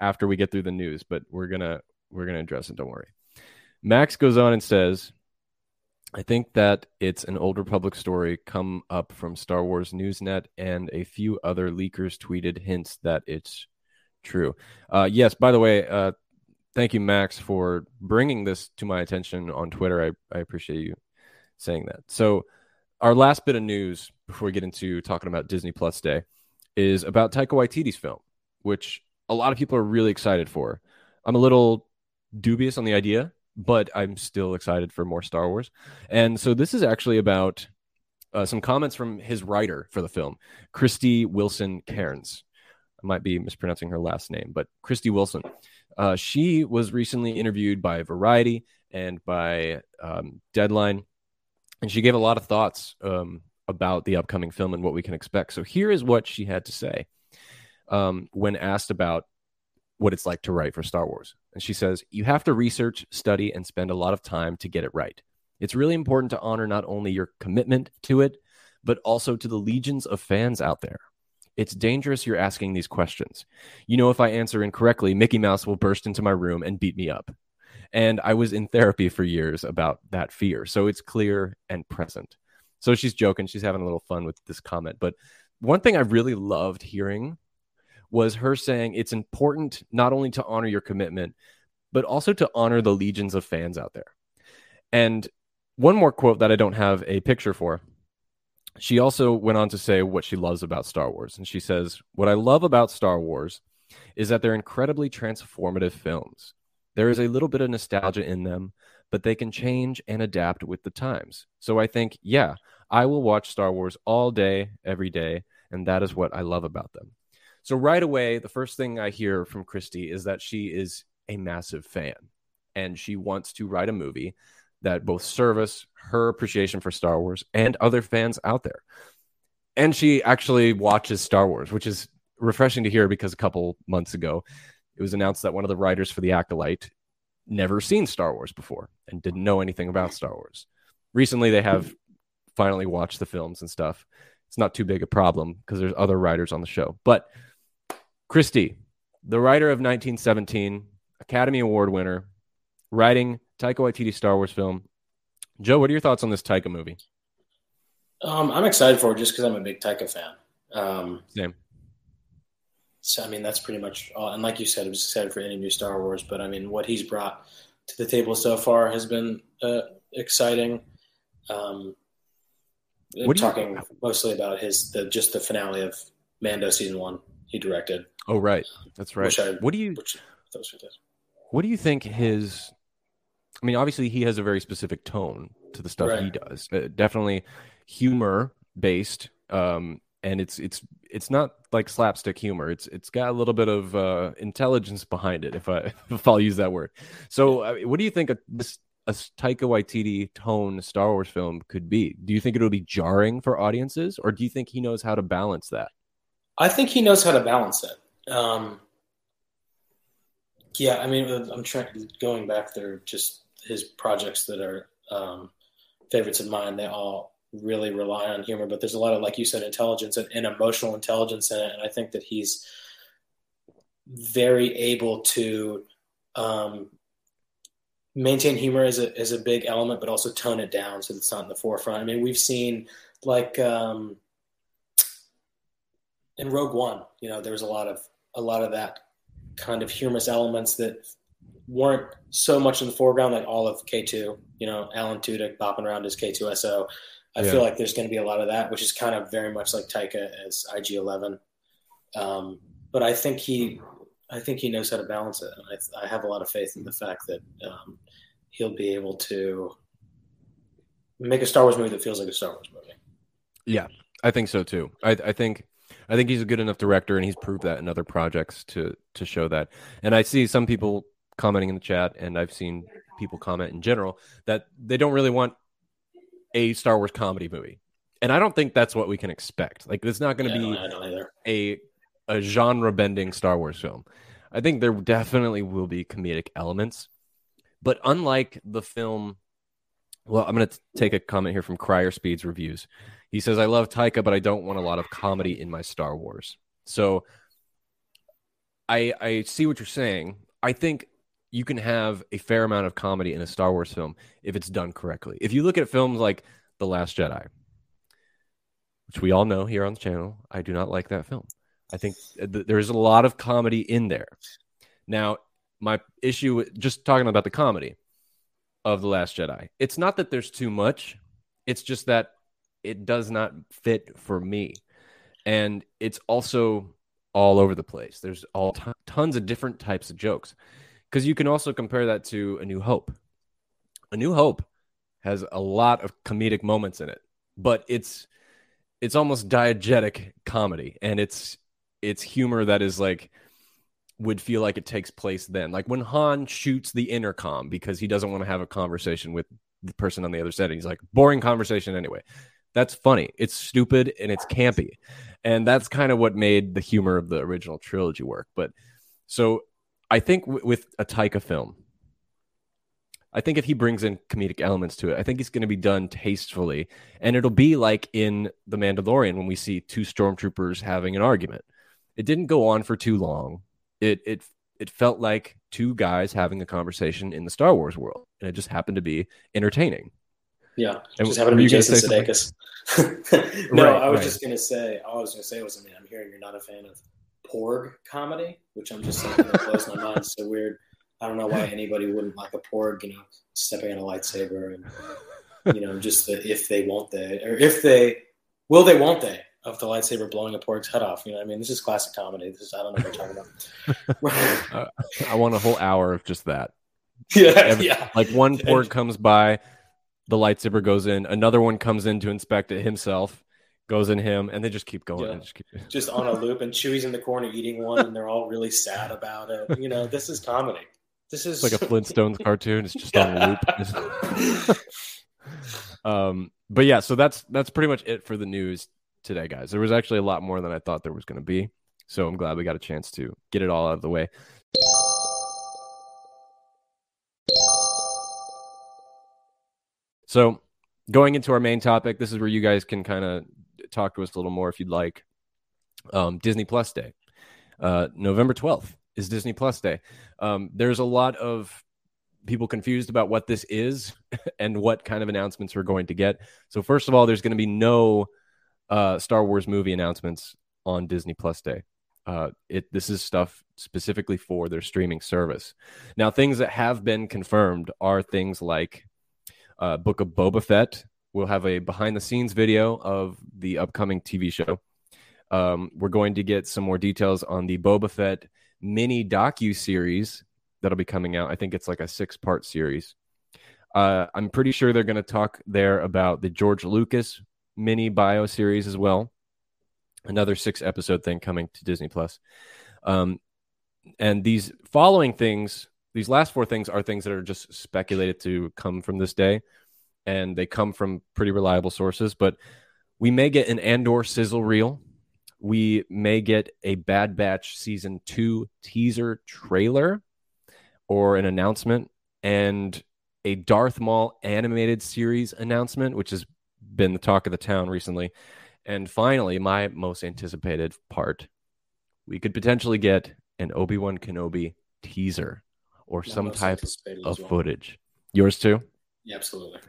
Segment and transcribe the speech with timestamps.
[0.00, 1.80] after we get through the news, but we're gonna
[2.10, 2.76] we're gonna address it.
[2.76, 3.08] Don't worry.
[3.82, 5.12] Max goes on and says,
[6.14, 10.88] "I think that it's an old Republic story come up from Star Wars Newsnet and
[10.92, 13.66] a few other leakers tweeted hints that it's
[14.22, 14.54] true."
[14.90, 15.34] Uh, yes.
[15.34, 16.12] By the way, uh,
[16.74, 20.02] thank you, Max, for bringing this to my attention on Twitter.
[20.02, 20.94] I, I appreciate you
[21.58, 22.00] saying that.
[22.06, 22.44] So,
[23.00, 26.22] our last bit of news before we get into talking about Disney Plus Day
[26.76, 28.18] is about Taika Waititi's film,
[28.62, 30.80] which a lot of people are really excited for.
[31.24, 31.86] I'm a little
[32.38, 35.70] dubious on the idea, but I'm still excited for more Star Wars.
[36.08, 37.68] And so this is actually about
[38.32, 40.36] uh, some comments from his writer for the film,
[40.72, 42.44] Krysty Wilson Cairns.
[43.02, 45.42] I might be mispronouncing her last name, but Krysty Wilson.
[45.96, 51.02] Uh, she was recently interviewed by Variety and by um, Deadline,
[51.82, 55.02] and she gave a lot of thoughts um, about the upcoming film and what we
[55.02, 55.52] can expect.
[55.52, 57.06] So here is what she had to say
[57.88, 59.24] um, when asked about
[59.98, 61.34] what it's like to write for Star Wars.
[61.58, 64.68] And she says, You have to research, study, and spend a lot of time to
[64.68, 65.20] get it right.
[65.58, 68.36] It's really important to honor not only your commitment to it,
[68.84, 71.00] but also to the legions of fans out there.
[71.56, 73.44] It's dangerous you're asking these questions.
[73.88, 76.96] You know, if I answer incorrectly, Mickey Mouse will burst into my room and beat
[76.96, 77.34] me up.
[77.92, 80.64] And I was in therapy for years about that fear.
[80.64, 82.36] So it's clear and present.
[82.78, 83.48] So she's joking.
[83.48, 84.98] She's having a little fun with this comment.
[85.00, 85.14] But
[85.58, 87.36] one thing I really loved hearing
[88.10, 91.34] was her saying it's important not only to honor your commitment,
[91.92, 94.14] but also to honor the legions of fans out there.
[94.92, 95.26] And
[95.76, 97.80] one more quote that I don't have a picture for.
[98.78, 101.38] She also went on to say what she loves about Star Wars.
[101.38, 103.60] And she says, What I love about Star Wars
[104.16, 106.54] is that they're incredibly transformative films.
[106.94, 108.72] There is a little bit of nostalgia in them,
[109.10, 111.46] but they can change and adapt with the times.
[111.60, 112.54] So I think, yeah,
[112.90, 115.44] I will watch Star Wars all day, every day.
[115.70, 117.12] And that is what I love about them.
[117.68, 121.36] So right away, the first thing I hear from Krysty is that she is a
[121.36, 122.14] massive fan
[122.74, 124.34] and she wants to write a movie
[124.80, 128.80] that both service her appreciation for Star Wars and other fans out there.
[129.76, 132.08] And she actually watches Star Wars, which is
[132.38, 134.44] refreshing to hear because a couple months ago
[134.96, 136.88] it was announced that one of the writers for The Acolyte
[137.46, 140.66] never seen Star Wars before and didn't know anything about Star Wars.
[141.12, 141.92] Recently, they have
[142.56, 144.06] finally watched the films and stuff.
[144.46, 146.98] It's not too big a problem because there's other writers on the show.
[147.04, 147.26] But
[148.30, 148.76] Krysty,
[149.26, 150.84] the writer of 1917,
[151.20, 152.28] Academy Award winner,
[152.90, 154.84] writing Taika Waititi Star Wars film.
[155.60, 156.98] Joe, what are your thoughts on this Taika movie?
[158.22, 160.32] Um, I'm excited for it just because I'm a big Taika fan.
[160.72, 161.54] Um, Same.
[163.00, 164.32] So I mean, that's pretty much all.
[164.34, 166.22] And like you said, I'm just excited for any new Star Wars.
[166.22, 167.46] But I mean, what he's brought
[167.86, 169.80] to the table so far has been uh,
[170.12, 170.82] exciting.
[171.48, 171.96] Um,
[173.14, 173.82] what talking you...
[174.02, 175.94] mostly about his the just the finale of
[176.42, 178.04] Mando season one he directed.
[178.28, 178.66] Oh right,
[178.96, 179.36] that's right.
[179.38, 179.96] I, what do you?
[181.50, 182.70] What do you think his?
[183.62, 186.22] I mean, obviously he has a very specific tone to the stuff right.
[186.22, 186.68] he does.
[186.70, 187.42] Uh, definitely
[187.86, 192.70] humor based, um, and it's it's it's not like slapstick humor.
[192.70, 196.38] It's it's got a little bit of uh, intelligence behind it, if I if I'll
[196.38, 196.90] use that word.
[197.30, 201.62] So, uh, what do you think of this a Taika Waititi tone Star Wars film
[201.66, 202.14] could be?
[202.22, 205.14] Do you think it'll be jarring for audiences, or do you think he knows how
[205.14, 205.88] to balance that?
[206.58, 207.92] I think he knows how to balance it.
[208.30, 208.80] Um,
[210.76, 213.00] yeah, I mean, I'm trying going back there.
[213.04, 215.50] Just his projects that are um,
[216.10, 216.76] favorites of mine.
[216.76, 220.16] They all really rely on humor, but there's a lot of, like you said, intelligence
[220.16, 221.72] and, and emotional intelligence in it.
[221.74, 222.66] And I think that he's
[224.06, 225.84] very able to
[226.34, 226.86] um,
[228.14, 231.18] maintain humor as a as a big element, but also tone it down so that
[231.18, 232.00] it's not in the forefront.
[232.00, 232.88] I mean, we've seen
[233.24, 234.16] like um,
[236.36, 238.00] in Rogue One, you know, there was a lot of
[238.38, 239.00] a lot of that
[239.56, 241.06] kind of humorous elements that
[241.66, 245.82] weren't so much in the foreground like all of K2, you know, Alan Tudyk bopping
[245.82, 246.86] around as K2SO.
[247.36, 247.50] I yeah.
[247.50, 249.52] feel like there's going to be a lot of that, which is kind of very
[249.52, 251.38] much like Taika as IG11.
[252.16, 252.58] Um,
[252.90, 253.80] but I think he,
[254.30, 255.50] I think he knows how to balance it.
[255.54, 257.98] And I, I, have a lot of faith in the fact that um,
[258.50, 259.72] he'll be able to
[261.20, 262.94] make a Star Wars movie that feels like a Star Wars movie.
[263.66, 263.88] Yeah,
[264.24, 264.90] I think so too.
[265.02, 265.64] I, I think
[266.08, 268.94] I think he's a good enough director, and he's proved that in other projects to
[269.14, 269.68] to show that.
[270.02, 271.04] And I see some people
[271.36, 272.86] commenting in the chat, and I've seen
[273.18, 275.54] people comment in general that they don't really want
[276.54, 277.80] a Star Wars comedy movie,
[278.22, 279.88] and I don't think that's what we can expect.
[279.88, 281.80] Like, it's not going to yeah, be
[282.28, 284.04] a a genre bending Star Wars film.
[284.50, 287.08] I think there definitely will be comedic elements,
[287.82, 289.36] but unlike the film,
[290.28, 292.86] well, I'm going to take a comment here from Crier Speeds reviews.
[293.30, 295.82] He says, I love Taika, but I don't want a lot of comedy in my
[295.82, 296.56] Star Wars.
[296.86, 297.24] So
[298.88, 300.36] I I see what you're saying.
[300.62, 301.06] I think
[301.50, 304.68] you can have a fair amount of comedy in a Star Wars film if it's
[304.68, 305.38] done correctly.
[305.40, 306.42] If you look at films like
[306.78, 307.46] The Last Jedi,
[309.06, 311.46] which we all know here on the channel, I do not like that film.
[311.92, 314.28] I think th- there's a lot of comedy in there.
[315.06, 315.38] Now,
[315.80, 317.96] my issue, with just talking about the comedy
[318.84, 321.16] of The Last Jedi, it's not that there's too much.
[321.66, 322.32] It's just that
[322.82, 324.74] it does not fit for me.
[325.44, 326.94] And it's also
[327.32, 328.20] all over the place.
[328.20, 330.54] There's all t- tons of different types of jokes.
[331.10, 333.12] Because you can also compare that to A New Hope.
[334.12, 334.62] A New Hope
[335.20, 337.20] has a lot of comedic moments in it,
[337.56, 338.26] but it's
[339.00, 341.56] it's almost diegetic comedy, and it's
[342.02, 343.30] it's humor that is like
[344.18, 345.70] would feel like it takes place then.
[345.70, 349.46] Like when Han shoots the intercom because he doesn't want to have a conversation with
[349.82, 350.70] the person on the other side.
[350.70, 352.22] He's like, boring conversation anyway.
[352.74, 353.30] That's funny.
[353.38, 354.98] It's stupid and it's campy.
[355.44, 358.48] And that's kind of what made the humor of the original trilogy work.
[358.54, 358.72] But
[359.26, 359.62] so
[360.10, 361.76] I think w- with a Taika film,
[363.32, 365.68] I think if he brings in comedic elements to it, I think it's going to
[365.68, 366.88] be done tastefully.
[367.20, 371.64] And it'll be like in The Mandalorian when we see two stormtroopers having an argument.
[372.16, 373.62] It didn't go on for too long.
[374.00, 374.42] It it
[374.80, 378.52] it felt like two guys having a conversation in the Star Wars world, and it
[378.52, 380.10] just happened to be entertaining.
[380.76, 382.52] Yeah, And just happened to be Jason Sudeikis.
[383.72, 384.24] no, Right, I was right.
[384.24, 385.00] just gonna say.
[385.06, 387.00] All I was gonna say was, I mean, I'm hearing you're not a fan of
[387.50, 390.18] Porg comedy, which I'm just that blows my mind.
[390.18, 390.78] It's so weird.
[391.20, 393.22] I don't know why anybody wouldn't like a Porg, you know,
[393.54, 397.82] stepping on a lightsaber and you know, just the if they won't they or if
[397.82, 398.18] they
[398.68, 401.24] will they won't they of the lightsaber blowing a Porg's head off.
[401.26, 402.50] You know, what I mean, this is classic comedy.
[402.50, 404.90] This is I don't know what I'm talking about.
[405.28, 406.72] I want a whole hour of just that.
[407.34, 408.08] yeah, Every- yeah.
[408.14, 409.58] Like one Porg comes by,
[410.28, 413.42] the lightsaber goes in, another one comes in to inspect it himself,
[413.88, 415.32] goes in him, and they just keep going.
[415.32, 415.38] Yeah.
[415.38, 415.66] just keep...
[415.88, 418.70] just on a loop, and Chewie's in the corner eating one, and they're all really
[418.70, 419.78] sad about it.
[419.78, 420.86] You know, this is comedy.
[421.30, 422.84] This is It's like a Flintstones cartoon.
[422.86, 423.58] It's just on a
[424.38, 424.76] loop.
[426.04, 428.88] um, but yeah, so that's that's pretty much it for the news
[429.22, 429.70] today, guys.
[429.70, 431.70] There was actually a lot more than I thought there was going to be,
[432.06, 434.28] so I'm glad we got a chance to get it all out of the way.
[440.26, 440.60] So,
[441.10, 443.44] going into our main topic, this is where you guys can kind of
[443.90, 445.24] talk to us a little more if you'd like.
[446.12, 447.14] Um, Disney Plus Day,
[447.80, 450.00] uh, November 12th is Disney Plus Day.
[450.38, 451.84] Um, there's a lot of
[452.46, 454.12] people confused about what this is
[454.58, 456.40] and what kind of announcements we're going to get.
[456.68, 458.26] So, first of all, there's going to be no
[458.90, 461.82] uh, Star Wars movie announcements on Disney Plus Day.
[462.26, 465.74] Uh, it this is stuff specifically for their streaming service.
[466.16, 469.06] Now, things that have been confirmed are things like
[469.78, 471.04] uh, Book of Boba Fett.
[471.32, 474.80] We'll have a behind the scenes video of the upcoming TV show.
[475.50, 478.46] Um, we're going to get some more details on the Boba Fett
[478.80, 480.44] mini docu series
[480.82, 481.50] that'll be coming out.
[481.50, 483.14] I think it's like a six part series.
[483.94, 487.40] Uh, I'm pretty sure they're going to talk there about the George Lucas
[487.78, 489.32] mini bio series as well.
[490.24, 492.40] Another six episode thing coming to Disney Plus.
[493.04, 493.40] Um,
[494.18, 498.72] and these following things, these last four things are things that are just speculated to
[498.76, 499.62] come from this day,
[500.26, 502.34] and they come from pretty reliable sources.
[502.34, 502.56] But
[503.18, 505.00] we may get an Andor sizzle reel.
[505.60, 510.22] We may get a Bad Batch season two teaser trailer
[511.06, 512.10] or an announcement,
[512.42, 513.02] and
[513.44, 516.44] a Darth Maul animated series announcement, which has
[516.98, 518.32] been the talk of the town recently.
[518.84, 521.48] And finally, my most anticipated part,
[522.26, 525.62] we could potentially get an Obi Wan Kenobi teaser
[526.06, 526.80] or some type
[527.24, 527.48] of well.
[527.48, 527.98] footage.
[528.34, 528.82] Yours too?
[529.24, 529.80] Yeah, absolutely.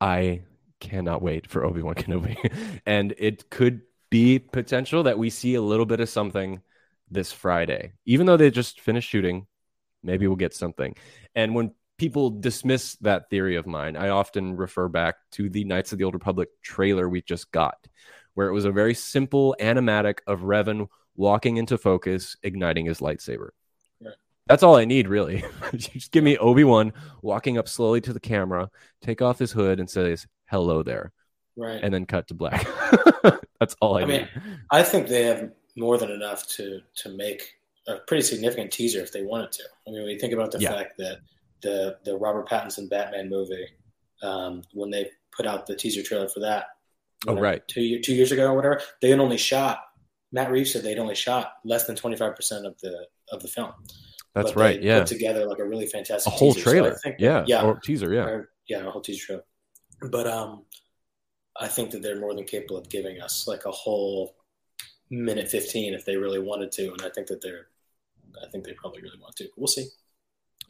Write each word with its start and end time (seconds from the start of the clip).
I 0.00 0.42
cannot 0.80 1.22
wait 1.22 1.46
for 1.46 1.64
Obi 1.64 1.80
Wan 1.80 1.94
Kenobi. 2.02 2.36
and 2.84 3.14
it 3.16 3.48
could 3.48 3.80
be 4.10 4.38
potential 4.38 5.04
that 5.04 5.18
we 5.18 5.30
see 5.30 5.54
a 5.54 5.62
little 5.62 5.86
bit 5.86 6.00
of 6.00 6.08
something 6.08 6.60
this 7.10 7.32
Friday. 7.32 7.92
Even 8.04 8.26
though 8.26 8.36
they 8.36 8.50
just 8.50 8.80
finished 8.80 9.08
shooting, 9.08 9.46
maybe 10.02 10.26
we'll 10.26 10.36
get 10.36 10.54
something. 10.54 10.94
And 11.34 11.54
when 11.54 11.72
people 11.98 12.30
dismiss 12.30 12.96
that 12.96 13.30
theory 13.30 13.56
of 13.56 13.66
mine, 13.66 13.96
I 13.96 14.08
often 14.10 14.56
refer 14.56 14.88
back 14.88 15.16
to 15.32 15.48
the 15.48 15.64
Knights 15.64 15.92
of 15.92 15.98
the 15.98 16.04
Old 16.04 16.14
Republic 16.14 16.48
trailer 16.62 17.08
we 17.08 17.22
just 17.22 17.50
got, 17.52 17.76
where 18.34 18.48
it 18.48 18.52
was 18.52 18.64
a 18.64 18.72
very 18.72 18.94
simple 18.94 19.56
animatic 19.60 20.18
of 20.26 20.40
Revan 20.40 20.88
walking 21.16 21.56
into 21.56 21.78
focus, 21.78 22.36
igniting 22.42 22.84
his 22.86 23.00
lightsaber. 23.00 23.48
Right. 24.00 24.14
That's 24.46 24.62
all 24.62 24.76
I 24.76 24.84
need, 24.84 25.08
really. 25.08 25.44
just 25.74 26.12
give 26.12 26.22
me 26.24 26.36
Obi 26.36 26.64
Wan 26.64 26.92
walking 27.22 27.56
up 27.58 27.68
slowly 27.68 28.00
to 28.02 28.12
the 28.12 28.20
camera, 28.20 28.70
take 29.02 29.22
off 29.22 29.38
his 29.38 29.52
hood, 29.52 29.80
and 29.80 29.88
says, 29.88 30.26
Hello 30.50 30.82
there, 30.82 31.12
Right. 31.56 31.80
and 31.82 31.92
then 31.92 32.04
cut 32.06 32.28
to 32.28 32.34
black. 32.34 32.66
That's 33.58 33.74
all 33.80 33.96
I, 33.96 34.02
I 34.02 34.04
need. 34.04 34.12
mean, 34.12 34.28
I 34.70 34.82
think 34.82 35.08
they 35.08 35.24
have 35.24 35.50
more 35.76 35.96
than 35.98 36.10
enough 36.10 36.46
to 36.48 36.80
to 36.96 37.08
make 37.10 37.54
a 37.88 37.96
pretty 38.06 38.22
significant 38.22 38.70
teaser 38.70 39.00
if 39.00 39.12
they 39.12 39.22
wanted 39.22 39.52
to. 39.52 39.62
I 39.86 39.90
mean, 39.90 40.02
when 40.02 40.10
you 40.10 40.18
think 40.18 40.32
about 40.34 40.50
the 40.52 40.58
Yeah. 40.58 40.72
fact 40.72 40.98
that 40.98 41.18
the 41.62 41.98
the 42.04 42.16
Robert 42.16 42.48
Pattinson 42.48 42.88
Batman 42.88 43.28
movie, 43.30 43.66
um, 44.22 44.62
when 44.72 44.90
they 44.90 45.10
put 45.36 45.46
out 45.46 45.66
the 45.66 45.74
teaser 45.76 46.02
trailer 46.02 46.28
for 46.28 46.40
that, 46.40 46.66
Oh, 47.26 47.34
right. 47.34 47.66
two 47.68 48.00
two 48.00 48.14
years 48.14 48.32
ago 48.32 48.46
or 48.52 48.54
whatever, 48.56 48.80
they 49.02 49.10
had 49.10 49.20
only 49.20 49.38
shot. 49.38 49.80
Matt 50.32 50.50
Reeves 50.50 50.72
said 50.72 50.82
they'd 50.82 50.98
only 50.98 51.14
shot 51.14 51.52
less 51.64 51.86
than 51.86 51.96
twenty 51.96 52.16
five 52.16 52.34
percent 52.36 52.66
of 52.66 52.78
the 52.80 53.06
of 53.32 53.42
the 53.42 53.48
film. 53.48 53.72
That's 54.34 54.52
But 54.52 54.60
right. 54.60 54.82
Yeah. 54.82 54.98
Put 54.98 55.08
together 55.08 55.46
like 55.46 55.58
a 55.60 55.64
really 55.64 55.86
fantastic 55.86 56.30
A 56.32 56.36
whole 56.36 56.52
teaser. 56.52 56.64
So 56.64 56.70
I 56.70 56.72
trailer. 56.74 56.94
think- 57.02 57.16
yeah. 57.18 57.44
yeah, 57.46 57.62
Or 57.62 57.80
teaser. 57.80 58.12
Yeah. 58.12 58.24
or, 58.26 58.50
yeah, 58.68 58.86
a 58.86 58.90
whole 58.90 59.00
teaser 59.00 59.24
trailer. 59.26 59.44
But 60.10 60.26
um, 60.26 60.64
I 61.58 61.68
think 61.68 61.90
that 61.92 62.02
they're 62.02 62.20
more 62.20 62.34
than 62.34 62.44
capable 62.44 62.76
of 62.76 62.90
giving 62.90 63.18
us 63.20 63.46
like 63.48 63.64
a 63.64 63.70
whole 63.70 64.36
minute 65.10 65.48
fifteen 65.48 65.94
if 65.94 66.04
they 66.04 66.16
really 66.16 66.38
wanted 66.40 66.70
to, 66.72 66.90
and 66.92 67.00
I 67.02 67.08
think 67.08 67.28
that 67.28 67.40
they're, 67.40 67.68
I 68.44 68.50
think 68.50 68.64
they 68.64 68.72
probably 68.74 69.00
really 69.00 69.18
want 69.20 69.36
to. 69.36 69.48
We'll 69.56 69.68
see. 69.68 69.86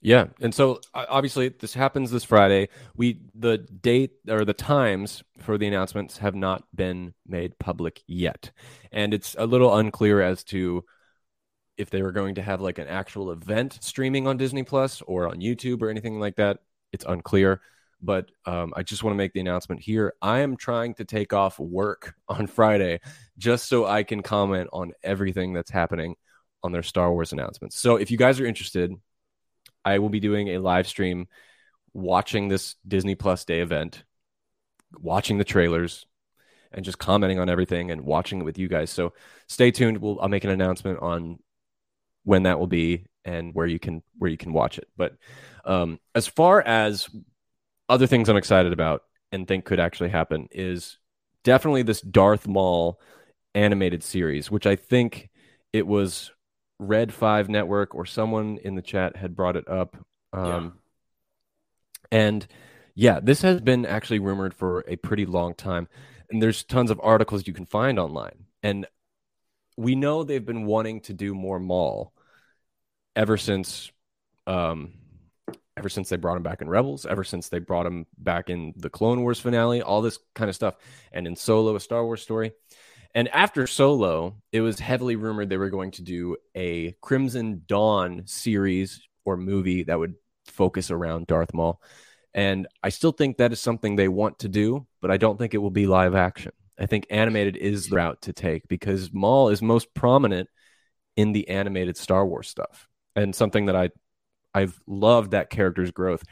Yeah, 0.01 0.27
and 0.41 0.55
so 0.55 0.81
obviously 0.95 1.49
this 1.49 1.75
happens 1.75 2.11
this 2.11 2.25
Friday. 2.25 2.69
We 2.97 3.23
the 3.35 3.59
date 3.59 4.13
or 4.29 4.45
the 4.45 4.55
times 4.55 5.25
for 5.39 5.59
the 5.59 5.67
announcements 5.67 6.19
have 6.19 6.35
not 6.35 6.65
been 6.75 7.15
made 7.27 7.59
public 7.59 8.03
yet, 8.07 8.53
and 8.93 9.13
it's 9.13 9.35
a 9.39 9.47
little 9.47 9.77
unclear 9.77 10.21
as 10.21 10.45
to 10.45 10.85
if 11.77 11.91
they 11.91 12.03
were 12.03 12.13
going 12.13 12.37
to 12.37 12.43
have 12.43 12.61
like 12.61 12.79
an 12.79 12.89
actual 12.89 13.33
event 13.33 13.79
streaming 13.83 14.27
on 14.27 14.37
Disney 14.37 14.63
Plus 14.63 15.03
or 15.03 15.29
on 15.29 15.41
YouTube 15.41 15.83
or 15.83 15.91
anything 15.91 16.19
like 16.19 16.37
that. 16.37 16.59
It's 16.93 17.05
unclear, 17.07 17.61
but 18.01 18.31
um, 18.45 18.73
I 18.77 18.83
just 18.83 19.03
want 19.03 19.15
to 19.15 19.19
make 19.19 19.33
the 19.33 19.41
announcement 19.41 19.83
here. 19.83 20.15
I 20.23 20.41
am 20.41 20.57
trying 20.57 20.95
to 20.95 21.05
take 21.05 21.33
off 21.33 21.59
work 21.59 22.15
on 22.29 22.47
Friday 22.47 23.01
just 23.39 23.69
so 23.69 23.87
I 23.87 24.03
can 24.03 24.23
comment 24.23 24.69
on 24.73 24.93
everything 25.03 25.53
that's 25.53 25.71
happening 25.71 26.17
on 26.63 26.73
their 26.73 26.83
Star 26.83 27.13
Wars 27.13 27.33
announcements. 27.33 27.79
So 27.79 27.97
if 27.97 28.11
you 28.11 28.17
guys 28.17 28.41
are 28.41 28.47
interested, 28.47 28.93
I 29.87 30.01
will 30.01 30.09
be 30.09 30.21
doing 30.21 30.49
a 30.49 30.59
live 30.59 30.89
stream 30.89 31.29
watching 31.95 32.49
this 32.49 32.75
Disney 32.87 33.15
Plus 33.15 33.45
Day 33.45 33.61
event, 33.61 34.05
watching 34.99 35.39
the 35.39 35.45
trailers, 35.45 36.05
and 36.73 36.85
just 36.85 36.99
commenting 36.99 37.39
on 37.39 37.49
everything 37.49 37.91
and 37.93 38.03
watching 38.03 38.41
it 38.41 38.45
with 38.45 38.59
you 38.59 38.69
guys. 38.69 38.91
So 38.91 39.15
stay 39.47 39.71
tuned. 39.71 39.99
We'll 39.99 40.21
I'll 40.21 40.29
make 40.29 40.45
an 40.45 40.51
announcement 40.51 40.99
on 41.01 41.39
when 42.25 42.43
that 42.43 42.59
will 42.59 42.67
be 42.67 43.07
and 43.25 43.55
where 43.55 43.67
you 43.67 43.79
can 43.79 44.03
where 44.19 44.31
you 44.31 44.37
can 44.37 44.53
watch 44.53 44.77
it. 44.79 44.89
But 44.97 45.17
um, 45.65 46.01
as 46.15 46.27
far 46.27 46.61
as 46.61 47.09
other 47.89 48.09
things 48.09 48.29
I'm 48.29 48.37
excited 48.37 48.73
about 48.73 49.05
and 49.31 49.47
think 49.47 49.65
could 49.65 49.81
actually 49.81 50.11
happen 50.11 50.49
is 50.51 50.99
definitely 51.45 51.83
this 51.83 52.01
Darth 52.01 52.49
Maul 52.49 53.01
animated 53.55 54.03
series, 54.03 54.51
which 54.51 54.67
I 54.67 54.75
think 54.75 55.31
it 55.73 55.87
was 55.87 56.33
Red 56.79 57.13
Five 57.13 57.49
Network 57.49 57.95
or 57.95 58.07
someone 58.07 58.59
in 58.63 58.75
the 58.75 58.83
chat 58.83 59.17
had 59.17 59.35
brought 59.35 59.57
it 59.57 59.69
up. 59.69 59.97
Um, 60.33 60.47
yeah. 60.47 60.71
And 62.19 62.47
yeah, 62.95 63.21
this 63.23 63.43
has 63.43 63.61
been 63.61 63.87
actually 63.87 64.19
rumored 64.19 64.55
for 64.55 64.85
a 64.87 64.97
pretty 64.97 65.27
long 65.27 65.55
time. 65.55 65.89
And 66.31 66.43
there's 66.43 66.65
tons 66.65 66.91
of 66.91 67.01
articles 67.03 67.47
you 67.47 67.53
can 67.53 67.67
find 67.67 67.99
online. 67.99 68.47
And 68.63 68.87
we 69.77 69.95
know 69.95 70.25
they've 70.25 70.45
been 70.45 70.65
wanting 70.67 71.01
to 71.03 71.15
do 71.15 71.35
more 71.35 71.61
Maul 71.61 72.13
ever 73.15 73.37
since 73.37 73.91
um, 74.47 74.95
ever 75.77 75.89
since 75.89 76.09
they 76.09 76.17
brought 76.17 76.37
him 76.37 76.43
back 76.43 76.63
in 76.63 76.69
Rebels, 76.69 77.05
ever 77.05 77.25
since 77.25 77.49
they 77.49 77.59
brought 77.59 77.87
him 77.87 78.07
back 78.17 78.49
in 78.49 78.73
the 78.77 78.89
Clone 78.89 79.23
Wars 79.23 79.41
finale, 79.41 79.83
all 79.83 80.01
this 80.01 80.19
kind 80.35 80.49
of 80.49 80.55
stuff, 80.55 80.77
and 81.13 81.27
in 81.27 81.37
Solo, 81.37 81.77
a 81.77 81.81
Star 81.81 82.05
Wars 82.05 82.23
story. 82.23 82.53
And 83.17 83.29
after 83.29 83.67
Solo, 83.67 84.37
it 84.53 84.61
was 84.61 84.79
heavily 84.79 85.17
rumored 85.17 85.49
they 85.49 85.57
were 85.57 85.71
going 85.71 85.93
to 85.93 86.03
do 86.03 86.37
a 86.55 86.93
Crimson 87.01 87.63
Dawn 87.67 88.25
series 88.27 89.01
or 89.25 89.39
movie 89.39 89.85
that 89.85 89.99
would 89.99 90.17
focus 90.45 90.91
around 90.91 91.27
Darth 91.27 91.55
Maul. 91.55 91.81
And 92.35 92.69
I 92.83 92.91
still 92.91 93.13
think 93.13 93.39
that 93.39 93.53
is 93.53 93.59
something 93.59 93.97
they 93.97 94.09
want 94.09 94.41
to 94.41 94.51
do, 94.51 94.87
but 95.01 95.11
I 95.11 95.17
don't 95.17 95.39
think 95.39 95.55
it 95.55 95.59
will 95.59 95.71
be 95.71 95.87
live 95.87 96.15
action. 96.15 96.53
I 96.79 96.85
think 96.85 97.07
animated 97.09 97.57
is 97.57 97.87
the 97.87 97.97
route 97.97 98.21
to 98.23 98.35
take 98.35 98.69
because 98.69 99.11
Maul 99.11 99.49
is 99.49 99.63
most 99.63 99.95
prominent 99.95 100.51
in 101.17 101.33
the 101.33 101.49
animated 101.49 101.97
Star 101.97 102.27
Wars 102.27 102.51
stuff 102.51 102.87
and 103.17 103.35
something 103.35 103.65
that 103.67 103.77
I 103.77 103.89
I've 104.53 104.79
loved 104.87 105.31
that 105.31 105.49
character's 105.49 105.91
growth 105.91 106.23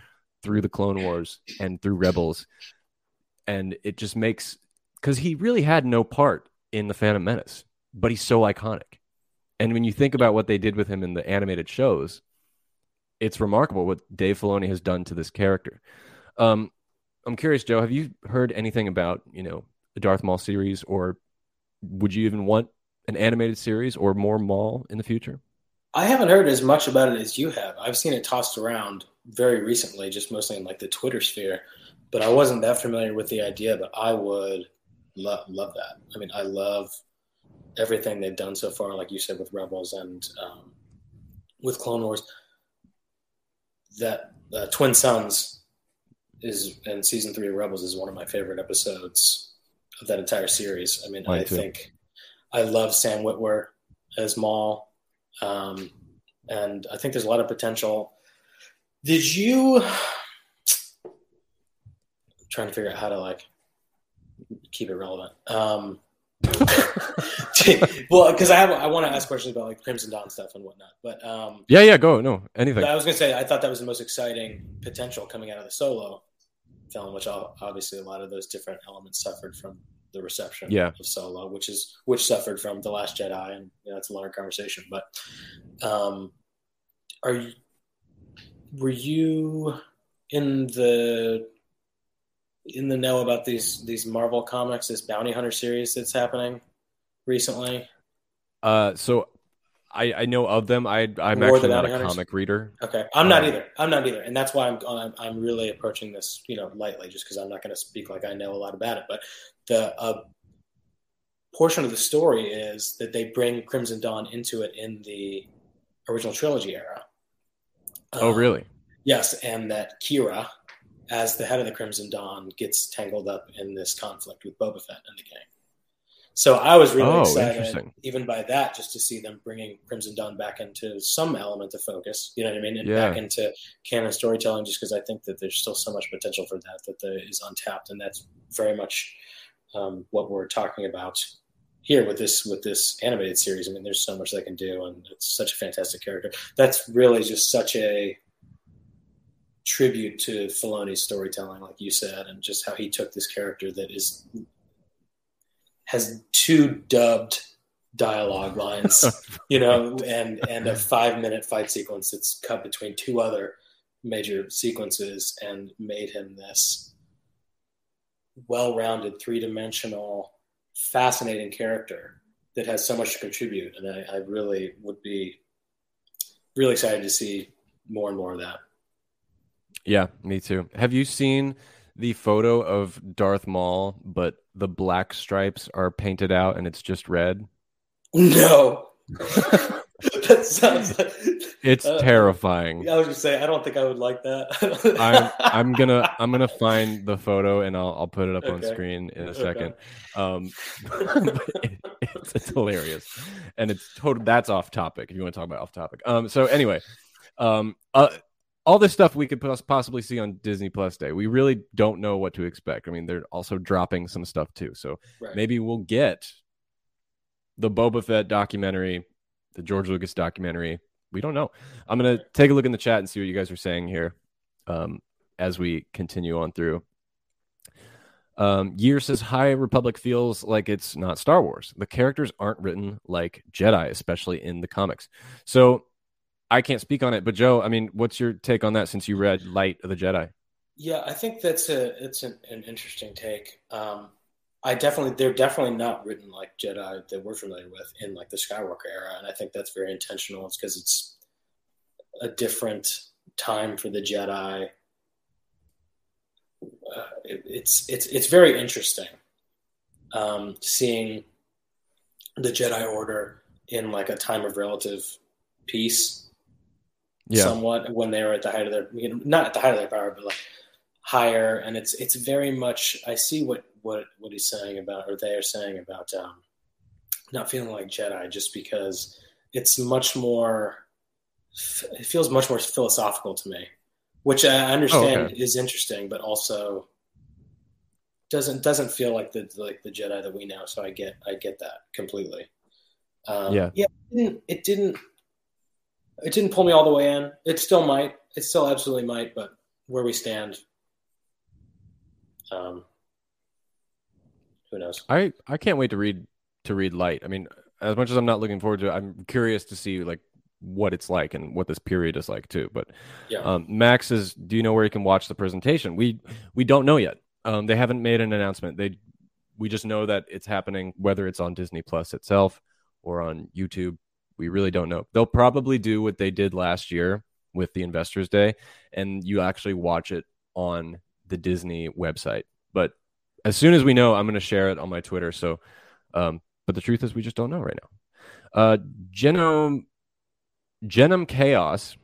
through 0.42 0.60
the 0.60 0.68
Clone 0.68 1.02
Wars 1.02 1.40
and 1.58 1.80
through 1.80 1.94
Rebels. 1.94 2.46
And 3.46 3.74
it 3.82 3.96
just 3.96 4.16
makes 4.16 4.58
because 4.96 5.16
he 5.16 5.34
really 5.34 5.62
had 5.62 5.86
no 5.86 6.04
part 6.04 6.50
in 6.74 6.88
the 6.88 6.94
Phantom 6.94 7.22
Menace, 7.22 7.64
but 7.94 8.10
he's 8.10 8.20
so 8.20 8.40
iconic. 8.40 8.98
And 9.60 9.72
when 9.72 9.84
you 9.84 9.92
think 9.92 10.14
about 10.14 10.34
what 10.34 10.48
they 10.48 10.58
did 10.58 10.74
with 10.74 10.88
him 10.88 11.04
in 11.04 11.14
the 11.14 11.26
animated 11.28 11.68
shows, 11.68 12.20
it's 13.20 13.40
remarkable 13.40 13.86
what 13.86 14.00
Dave 14.14 14.40
Filoni 14.40 14.66
has 14.68 14.80
done 14.80 15.04
to 15.04 15.14
this 15.14 15.30
character. 15.30 15.80
Um, 16.36 16.72
I'm 17.24 17.36
curious, 17.36 17.62
Joe, 17.62 17.80
have 17.80 17.92
you 17.92 18.10
heard 18.24 18.50
anything 18.50 18.88
about, 18.88 19.22
you 19.32 19.44
know, 19.44 19.64
the 19.94 20.00
Darth 20.00 20.24
Maul 20.24 20.36
series, 20.36 20.82
or 20.82 21.16
would 21.80 22.12
you 22.12 22.26
even 22.26 22.44
want 22.44 22.68
an 23.06 23.16
animated 23.16 23.56
series 23.56 23.96
or 23.96 24.12
more 24.12 24.40
Maul 24.40 24.84
in 24.90 24.98
the 24.98 25.04
future? 25.04 25.40
I 25.94 26.06
haven't 26.06 26.28
heard 26.28 26.48
as 26.48 26.60
much 26.60 26.88
about 26.88 27.12
it 27.12 27.20
as 27.20 27.38
you 27.38 27.50
have. 27.50 27.76
I've 27.78 27.96
seen 27.96 28.12
it 28.12 28.24
tossed 28.24 28.58
around 28.58 29.04
very 29.26 29.62
recently, 29.62 30.10
just 30.10 30.32
mostly 30.32 30.56
in 30.56 30.64
like 30.64 30.80
the 30.80 30.88
Twitter 30.88 31.20
sphere, 31.20 31.60
but 32.10 32.20
I 32.20 32.28
wasn't 32.28 32.62
that 32.62 32.82
familiar 32.82 33.14
with 33.14 33.28
the 33.28 33.42
idea. 33.42 33.76
But 33.76 33.92
I 33.94 34.12
would 34.12 34.66
love 35.16 35.44
love 35.48 35.74
that. 35.74 35.96
I 36.14 36.18
mean, 36.18 36.30
I 36.34 36.42
love 36.42 36.90
everything 37.78 38.20
they've 38.20 38.36
done 38.36 38.54
so 38.54 38.70
far, 38.70 38.94
like 38.94 39.10
you 39.10 39.18
said, 39.18 39.38
with 39.38 39.52
Rebels 39.52 39.92
and 39.92 40.26
um, 40.42 40.72
with 41.62 41.78
Clone 41.78 42.02
Wars. 42.02 42.22
That 43.98 44.32
uh, 44.52 44.66
Twin 44.66 44.92
Suns 44.94 45.62
is 46.42 46.80
in 46.86 47.02
season 47.02 47.32
three 47.32 47.48
of 47.48 47.54
Rebels 47.54 47.82
is 47.82 47.96
one 47.96 48.08
of 48.08 48.14
my 48.14 48.24
favorite 48.24 48.58
episodes 48.58 49.54
of 50.00 50.08
that 50.08 50.18
entire 50.18 50.48
series. 50.48 51.04
I 51.06 51.10
mean, 51.10 51.26
I 51.28 51.44
too. 51.44 51.56
think 51.56 51.92
I 52.52 52.62
love 52.62 52.94
Sam 52.94 53.22
Witwer 53.22 53.66
as 54.18 54.36
Maul. 54.36 54.92
Um, 55.42 55.90
and 56.48 56.86
I 56.92 56.96
think 56.96 57.12
there's 57.12 57.24
a 57.24 57.30
lot 57.30 57.40
of 57.40 57.48
potential. 57.48 58.12
Did 59.04 59.34
you 59.34 59.82
I'm 61.06 61.12
trying 62.50 62.68
to 62.68 62.74
figure 62.74 62.90
out 62.90 62.98
how 62.98 63.08
to 63.08 63.18
like 63.18 63.46
keep 64.72 64.90
it 64.90 64.94
relevant? 64.94 65.32
Um, 65.46 66.00
well, 68.10 68.32
because 68.32 68.50
I 68.50 68.56
have, 68.56 68.70
I 68.70 68.86
want 68.86 69.06
to 69.06 69.12
ask 69.12 69.28
questions 69.28 69.56
about 69.56 69.68
like 69.68 69.82
Crimson 69.82 70.10
Dawn 70.10 70.28
stuff 70.28 70.54
and 70.54 70.64
whatnot. 70.64 70.90
But 71.02 71.24
um, 71.24 71.64
yeah, 71.68 71.80
yeah, 71.80 71.96
go 71.96 72.20
no 72.20 72.42
anything. 72.54 72.84
I 72.84 72.94
was 72.94 73.04
gonna 73.04 73.16
say 73.16 73.32
I 73.32 73.44
thought 73.44 73.62
that 73.62 73.70
was 73.70 73.80
the 73.80 73.86
most 73.86 74.00
exciting 74.00 74.62
potential 74.82 75.26
coming 75.26 75.50
out 75.50 75.58
of 75.58 75.64
the 75.64 75.70
solo 75.70 76.22
film, 76.92 77.14
which 77.14 77.26
obviously 77.26 77.98
a 77.98 78.02
lot 78.02 78.20
of 78.20 78.30
those 78.30 78.46
different 78.46 78.80
elements 78.86 79.22
suffered 79.22 79.56
from 79.56 79.78
the 80.14 80.22
reception 80.22 80.70
yeah. 80.70 80.92
of 80.98 81.06
Solo, 81.06 81.48
which 81.48 81.68
is 81.68 81.98
which 82.06 82.24
suffered 82.24 82.60
from 82.60 82.80
the 82.80 82.90
Last 82.90 83.18
Jedi, 83.18 83.56
and 83.56 83.70
you 83.84 83.92
know, 83.92 83.98
it's 83.98 84.08
a 84.08 84.12
longer 84.14 84.30
conversation. 84.30 84.84
But 84.90 85.04
um, 85.82 86.32
are 87.22 87.34
you 87.34 87.52
were 88.78 88.90
you 88.90 89.74
in 90.30 90.68
the 90.68 91.48
in 92.66 92.88
the 92.88 92.96
know 92.96 93.20
about 93.20 93.44
these 93.44 93.84
these 93.84 94.06
Marvel 94.06 94.42
comics, 94.42 94.88
this 94.88 95.02
Bounty 95.02 95.32
Hunter 95.32 95.50
series 95.50 95.94
that's 95.94 96.12
happening 96.12 96.60
recently? 97.26 97.88
Uh, 98.62 98.94
so 98.94 99.28
I, 99.92 100.12
I 100.12 100.24
know 100.26 100.46
of 100.46 100.66
them. 100.66 100.86
I 100.86 101.10
I'm 101.18 101.40
More 101.40 101.54
actually 101.54 101.68
not 101.68 101.84
a 101.84 101.90
hunters? 101.90 102.08
comic 102.08 102.32
reader. 102.32 102.72
Okay, 102.82 103.04
I'm 103.14 103.28
not 103.28 103.44
um, 103.44 103.50
either. 103.50 103.66
I'm 103.78 103.90
not 103.90 104.06
either, 104.06 104.22
and 104.22 104.36
that's 104.36 104.54
why 104.54 104.68
I'm 104.68 104.78
I'm, 104.86 105.14
I'm 105.18 105.40
really 105.40 105.70
approaching 105.70 106.12
this 106.12 106.42
you 106.48 106.56
know 106.56 106.70
lightly, 106.74 107.08
just 107.08 107.24
because 107.24 107.36
I'm 107.36 107.48
not 107.48 107.62
going 107.62 107.70
to 107.70 107.80
speak 107.80 108.10
like 108.10 108.24
I 108.24 108.34
know 108.34 108.52
a 108.52 108.56
lot 108.56 108.74
about 108.74 108.98
it. 108.98 109.04
But 109.08 109.20
the 109.68 109.94
uh, 110.00 110.22
portion 111.54 111.84
of 111.84 111.90
the 111.90 111.96
story 111.96 112.46
is 112.46 112.96
that 112.98 113.12
they 113.12 113.26
bring 113.26 113.62
Crimson 113.62 114.00
Dawn 114.00 114.26
into 114.32 114.62
it 114.62 114.72
in 114.74 115.00
the 115.02 115.46
original 116.08 116.32
trilogy 116.32 116.74
era. 116.74 117.04
Oh, 118.14 118.30
um, 118.30 118.36
really? 118.36 118.64
Yes, 119.04 119.34
and 119.34 119.70
that 119.70 120.00
Qi'ra, 120.02 120.48
as 121.10 121.36
the 121.36 121.46
head 121.46 121.60
of 121.60 121.66
the 121.66 121.72
Crimson 121.72 122.10
Dawn, 122.10 122.50
gets 122.56 122.88
tangled 122.88 123.28
up 123.28 123.48
in 123.58 123.74
this 123.74 123.98
conflict 123.98 124.44
with 124.44 124.58
Boba 124.58 124.82
Fett 124.82 125.02
and 125.08 125.18
the 125.18 125.22
gang. 125.22 125.42
So 126.36 126.56
I 126.56 126.76
was 126.76 126.94
really 126.94 127.10
oh, 127.10 127.20
excited, 127.20 127.92
even 128.02 128.26
by 128.26 128.42
that, 128.42 128.74
just 128.74 128.92
to 128.94 129.00
see 129.00 129.20
them 129.20 129.40
bringing 129.44 129.78
Crimson 129.86 130.16
Dawn 130.16 130.36
back 130.36 130.58
into 130.58 131.00
some 131.00 131.36
element 131.36 131.74
of 131.74 131.82
focus. 131.82 132.32
You 132.34 132.42
know 132.42 132.50
what 132.50 132.58
I 132.58 132.62
mean, 132.62 132.76
and 132.76 132.88
yeah. 132.88 133.08
back 133.08 133.16
into 133.16 133.52
canon 133.88 134.10
storytelling, 134.10 134.64
just 134.64 134.80
because 134.80 134.92
I 134.92 135.00
think 135.02 135.22
that 135.24 135.38
there's 135.38 135.56
still 135.56 135.76
so 135.76 135.92
much 135.92 136.10
potential 136.10 136.44
for 136.46 136.56
that 136.56 136.80
that 136.88 136.98
the, 136.98 137.20
is 137.28 137.40
untapped, 137.48 137.90
and 137.90 138.00
that's 138.00 138.26
very 138.50 138.76
much 138.76 139.14
um, 139.76 140.06
what 140.10 140.28
we're 140.28 140.48
talking 140.48 140.86
about 140.86 141.24
here 141.82 142.04
with 142.04 142.18
this 142.18 142.44
with 142.44 142.62
this 142.62 142.98
animated 143.04 143.38
series. 143.38 143.68
I 143.68 143.72
mean, 143.72 143.84
there's 143.84 144.04
so 144.04 144.18
much 144.18 144.32
they 144.32 144.42
can 144.42 144.56
do, 144.56 144.86
and 144.86 145.06
it's 145.12 145.36
such 145.36 145.52
a 145.52 145.56
fantastic 145.56 146.02
character. 146.02 146.32
That's 146.56 146.88
really 146.88 147.22
just 147.22 147.48
such 147.48 147.76
a 147.76 148.18
tribute 149.64 150.18
to 150.20 150.46
Filoni's 150.46 151.02
storytelling, 151.02 151.62
like 151.62 151.80
you 151.80 151.90
said, 151.90 152.26
and 152.26 152.42
just 152.42 152.66
how 152.66 152.74
he 152.74 152.88
took 152.88 153.12
this 153.12 153.26
character 153.26 153.72
that 153.72 153.90
is 153.90 154.26
has 155.86 156.22
two 156.32 156.82
dubbed 156.88 157.42
dialogue 157.96 158.56
lines, 158.56 159.04
you 159.48 159.58
know, 159.58 159.96
and 160.06 160.40
and 160.48 160.66
a 160.66 160.76
five 160.76 161.20
minute 161.20 161.44
fight 161.44 161.70
sequence 161.70 162.10
that's 162.10 162.40
cut 162.40 162.62
between 162.62 162.94
two 162.96 163.20
other 163.20 163.54
major 164.02 164.50
sequences 164.50 165.36
and 165.42 165.72
made 165.78 166.10
him 166.10 166.36
this 166.36 166.94
well 168.48 168.76
rounded, 168.76 169.20
three 169.20 169.40
dimensional, 169.40 170.32
fascinating 170.74 171.50
character 171.50 172.20
that 172.56 172.66
has 172.66 172.86
so 172.86 172.96
much 172.96 173.14
to 173.14 173.18
contribute. 173.18 173.74
And 173.76 173.90
I, 173.90 174.14
I 174.14 174.16
really 174.18 174.72
would 174.82 175.00
be 175.02 175.40
really 176.56 176.72
excited 176.72 177.02
to 177.02 177.10
see 177.10 177.48
more 177.88 178.08
and 178.08 178.18
more 178.18 178.32
of 178.32 178.40
that. 178.40 178.58
Yeah, 179.84 180.08
me 180.22 180.40
too. 180.40 180.68
Have 180.74 180.92
you 180.92 181.04
seen 181.04 181.56
the 181.96 182.12
photo 182.12 182.60
of 182.60 183.00
Darth 183.14 183.46
Maul, 183.46 183.96
but 184.04 184.36
the 184.54 184.68
black 184.68 185.14
stripes 185.14 185.68
are 185.74 185.90
painted 185.90 186.32
out 186.32 186.56
and 186.56 186.66
it's 186.66 186.82
just 186.82 187.08
red? 187.08 187.46
No. 188.12 188.88
that 189.08 190.46
sounds 190.46 190.98
like 190.98 191.12
it's 191.62 191.84
uh, 191.84 191.98
terrifying. 191.98 192.88
I 192.88 192.96
was 192.96 193.06
gonna 193.06 193.14
say 193.14 193.42
I 193.42 193.46
don't 193.46 193.62
think 193.62 193.76
I 193.76 193.84
would 193.84 193.98
like 193.98 194.22
that. 194.22 194.96
I'm 195.00 195.30
I'm 195.38 195.72
gonna 195.72 196.10
I'm 196.18 196.30
gonna 196.30 196.48
find 196.48 197.06
the 197.06 197.16
photo 197.16 197.60
and 197.60 197.76
I'll 197.76 197.94
I'll 197.98 198.06
put 198.06 198.28
it 198.28 198.36
up 198.36 198.44
okay. 198.44 198.52
on 198.52 198.62
screen 198.62 199.10
in 199.14 199.28
a 199.28 199.34
second. 199.34 199.74
Okay. 200.16 200.22
Um, 200.22 200.50
it, 201.62 201.80
it's, 202.00 202.34
it's 202.34 202.48
hilarious, 202.48 203.06
and 203.58 203.70
it's 203.70 203.94
total. 203.94 204.24
That's 204.24 204.48
off 204.48 204.70
topic. 204.70 205.10
If 205.10 205.16
you 205.16 205.22
want 205.22 205.34
to 205.34 205.40
talk 205.40 205.46
about 205.46 205.60
off 205.60 205.72
topic. 205.72 206.00
Um. 206.06 206.28
So 206.28 206.46
anyway, 206.46 206.80
um. 207.38 207.76
Uh 207.92 208.08
all 208.66 208.78
this 208.78 208.92
stuff 208.92 209.14
we 209.14 209.26
could 209.26 209.40
possibly 209.66 210.02
see 210.02 210.18
on 210.18 210.34
Disney 210.42 210.70
Plus 210.70 210.96
Day. 210.96 211.12
We 211.12 211.26
really 211.26 211.62
don't 211.74 212.00
know 212.00 212.16
what 212.16 212.34
to 212.34 212.44
expect. 212.44 212.88
I 212.88 212.90
mean, 212.90 213.06
they're 213.06 213.24
also 213.30 213.58
dropping 213.58 214.08
some 214.08 214.24
stuff 214.24 214.52
too. 214.54 214.72
So 214.74 214.98
right. 215.20 215.36
maybe 215.36 215.58
we'll 215.58 215.78
get 215.78 216.26
the 217.58 217.70
Boba 217.70 218.02
Fett 218.02 218.28
documentary 218.28 219.04
the 219.54 219.62
George 219.62 219.88
Lucas 219.88 220.14
documentary. 220.14 220.80
We 221.12 221.20
don't 221.20 221.34
know. 221.34 221.50
I'm 221.88 221.98
gonna 221.98 222.20
take 222.32 222.50
a 222.50 222.54
look 222.54 222.66
in 222.66 222.72
the 222.72 222.78
chat 222.78 222.98
and 222.98 223.08
see 223.08 223.20
what 223.20 223.26
you 223.26 223.34
guys 223.34 223.50
are 223.50 223.56
saying 223.56 223.88
here 223.88 224.14
um, 224.66 225.00
as 225.38 225.58
we 225.58 225.86
continue 225.92 226.40
on 226.40 226.52
through. 226.52 226.82
Um, 228.36 228.74
Year 228.76 228.98
says 228.98 229.20
High 229.20 229.52
Republic 229.52 229.96
feels 229.96 230.42
like 230.42 230.68
it's 230.68 230.96
not 230.96 231.18
Star 231.18 231.40
Wars. 231.40 231.72
The 231.76 231.86
characters 231.86 232.32
aren't 232.40 232.58
written 232.58 233.00
like 233.06 233.44
Jedi, 233.52 233.88
especially 233.90 234.42
in 234.42 234.60
the 234.60 234.66
comics. 234.66 235.08
So 235.44 235.84
I 236.50 236.62
can't 236.62 236.80
speak 236.80 237.02
on 237.02 237.14
it, 237.14 237.24
but 237.24 237.34
Joe, 237.34 237.62
I 237.62 237.68
mean, 237.68 237.90
what's 237.92 238.20
your 238.20 238.34
take 238.34 238.64
on 238.64 238.74
that 238.74 238.88
since 238.88 239.08
you 239.08 239.16
read 239.16 239.42
Light 239.42 239.78
of 239.82 239.90
the 239.90 239.96
Jedi? 239.96 240.30
Yeah, 240.76 241.02
I 241.06 241.12
think 241.12 241.40
that's 241.40 241.68
a 241.68 242.04
it's 242.04 242.22
an, 242.22 242.38
an 242.50 242.62
interesting 242.64 243.14
take. 243.14 243.60
Um, 243.70 244.08
I 244.62 244.74
definitely 244.74 245.14
they're 245.14 245.32
definitely 245.32 245.76
not 245.76 246.04
written 246.04 246.30
like 246.30 246.52
Jedi 246.58 247.06
that 247.08 247.24
we're 247.24 247.34
familiar 247.34 247.68
with 247.70 247.92
in 248.00 248.14
like 248.14 248.30
the 248.30 248.36
Skywalker 248.36 248.90
era, 248.92 249.14
and 249.18 249.26
I 249.26 249.32
think 249.32 249.52
that's 249.52 249.72
very 249.72 249.92
intentional. 249.92 250.46
It's 250.46 250.56
because 250.56 250.76
it's 250.76 251.16
a 252.20 252.28
different 252.28 253.00
time 253.36 253.76
for 253.76 253.88
the 253.88 254.00
Jedi. 254.00 254.68
Uh, 256.64 257.06
it, 257.24 257.42
it's 257.44 257.88
it's 257.88 258.06
it's 258.06 258.28
very 258.28 258.58
interesting 258.58 259.06
um, 260.14 260.56
seeing 260.60 261.24
the 262.36 262.50
Jedi 262.50 262.88
Order 262.88 263.42
in 263.68 263.90
like 263.90 264.08
a 264.08 264.16
time 264.16 264.44
of 264.44 264.56
relative 264.56 265.02
peace, 265.66 266.23
Yeah. 267.28 267.44
somewhat 267.44 267.90
when 267.92 268.10
they 268.10 268.22
were 268.22 268.34
at 268.34 268.42
the 268.42 268.50
height 268.50 268.66
of 268.66 268.72
their 268.72 268.88
you 268.92 269.08
know 269.08 269.20
not 269.24 269.46
at 269.46 269.54
the 269.54 269.60
height 269.60 269.74
of 269.74 269.78
their 269.80 269.88
power, 269.88 270.12
but 270.14 270.24
like 270.24 270.36
higher. 271.00 271.56
And 271.58 271.76
it's 271.76 271.94
it's 271.94 272.14
very 272.14 272.50
much 272.50 272.98
I 273.06 273.14
see 273.14 273.44
what 273.44 273.64
what 273.82 274.04
what 274.18 274.32
he's 274.32 274.46
saying 274.48 274.78
about 274.78 275.04
or 275.08 275.16
they 275.16 275.34
are 275.34 275.42
saying 275.42 275.78
about 275.78 276.12
um, 276.14 276.36
not 277.32 277.50
feeling 277.50 277.70
like 277.70 277.88
Jedi 277.88 278.30
just 278.30 278.52
because 278.52 279.18
it's 279.52 279.78
much 279.78 280.16
more 280.16 280.86
it 281.98 282.04
feels 282.06 282.30
much 282.30 282.50
more 282.50 282.58
philosophical 282.58 283.34
to 283.34 283.48
me, 283.48 283.68
which 284.24 284.44
I 284.44 284.72
understand 284.72 285.22
Oh, 285.22 285.24
okay. 285.26 285.36
is 285.36 285.56
interesting, 285.56 286.08
but 286.08 286.20
also 286.20 286.88
doesn't 288.30 288.62
doesn't 288.62 288.90
feel 288.90 289.14
like 289.14 289.32
the 289.32 289.48
like 289.56 289.82
the 289.82 289.90
Jedi 289.90 290.22
that 290.22 290.34
we 290.34 290.44
know. 290.44 290.66
So 290.66 290.82
I 290.82 290.90
get 290.90 291.14
I 291.26 291.34
get 291.34 291.58
that 291.60 291.82
completely. 291.94 292.46
Um, 293.28 293.54
Yeah. 293.54 293.70
yeah. 293.74 293.86
It 294.10 294.16
didn't, 294.16 294.42
it 294.48 294.64
didn't 294.64 294.96
it 296.22 296.32
didn't 296.32 296.52
pull 296.52 296.64
me 296.64 296.72
all 296.72 296.84
the 296.84 296.92
way 296.92 297.12
in. 297.12 297.32
It 297.44 297.58
still 297.58 297.86
might. 297.86 298.14
It 298.36 298.42
still 298.44 298.68
absolutely 298.68 299.04
might. 299.06 299.34
But 299.34 299.50
where 299.86 300.04
we 300.04 300.12
stand, 300.12 300.56
um, 302.50 302.84
who 304.70 304.78
knows? 304.78 305.04
I 305.08 305.32
I 305.46 305.56
can't 305.56 305.78
wait 305.78 305.90
to 305.90 305.96
read 305.96 306.26
to 306.64 306.74
read 306.74 306.94
Light. 306.94 307.22
I 307.24 307.28
mean, 307.28 307.46
as 307.80 307.96
much 307.96 308.10
as 308.10 308.16
I'm 308.16 308.26
not 308.26 308.40
looking 308.40 308.60
forward 308.60 308.80
to 308.80 308.88
it, 308.88 308.92
I'm 308.92 309.24
curious 309.26 309.64
to 309.66 309.76
see 309.76 310.02
like 310.04 310.20
what 310.60 310.94
it's 310.94 311.10
like 311.10 311.34
and 311.34 311.54
what 311.54 311.68
this 311.68 311.78
period 311.78 312.16
is 312.16 312.28
like 312.28 312.48
too. 312.48 312.70
But 312.72 312.88
Yeah. 313.28 313.40
um, 313.40 313.66
Max 313.68 314.10
is, 314.10 314.32
do 314.32 314.56
you 314.56 314.62
know 314.62 314.72
where 314.72 314.84
you 314.84 314.90
can 314.90 315.04
watch 315.04 315.28
the 315.28 315.34
presentation? 315.34 315.96
We 315.96 316.20
we 316.54 316.64
don't 316.64 316.86
know 316.86 316.96
yet. 316.96 317.18
Um, 317.44 317.66
they 317.66 317.76
haven't 317.76 318.00
made 318.00 318.20
an 318.22 318.32
announcement. 318.32 318.78
They 318.78 318.98
we 319.58 319.68
just 319.68 319.84
know 319.84 320.06
that 320.06 320.24
it's 320.28 320.46
happening, 320.46 320.94
whether 320.96 321.26
it's 321.26 321.40
on 321.40 321.54
Disney 321.54 321.82
Plus 321.82 322.14
itself 322.14 322.60
or 323.02 323.20
on 323.20 323.48
YouTube. 323.56 323.98
We 324.36 324.48
really 324.48 324.70
don't 324.70 324.88
know. 324.88 325.06
They'll 325.12 325.26
probably 325.26 325.78
do 325.78 326.02
what 326.02 326.18
they 326.18 326.30
did 326.30 326.54
last 326.54 326.90
year 326.90 327.24
with 327.54 327.72
the 327.72 327.82
Investors 327.82 328.28
Day, 328.28 328.54
and 328.92 329.22
you 329.24 329.40
actually 329.40 329.74
watch 329.74 330.10
it 330.10 330.24
on 330.54 330.98
the 331.26 331.36
Disney 331.36 331.88
website. 331.88 332.42
But 332.72 332.92
as 333.44 333.56
soon 333.56 333.74
as 333.74 333.84
we 333.84 333.94
know, 333.94 334.14
I'm 334.14 334.26
going 334.26 334.34
to 334.34 334.40
share 334.40 334.70
it 334.70 334.78
on 334.78 334.88
my 334.88 335.00
Twitter. 335.00 335.32
So, 335.32 335.60
um, 336.12 336.40
but 336.66 336.74
the 336.74 336.80
truth 336.80 337.02
is, 337.02 337.14
we 337.14 337.22
just 337.22 337.36
don't 337.36 337.50
know 337.50 337.60
right 337.60 337.78
now. 337.80 338.60
Uh, 338.60 338.76
Genome, 339.12 339.86
Genome 340.84 341.26
Chaos, 341.26 341.96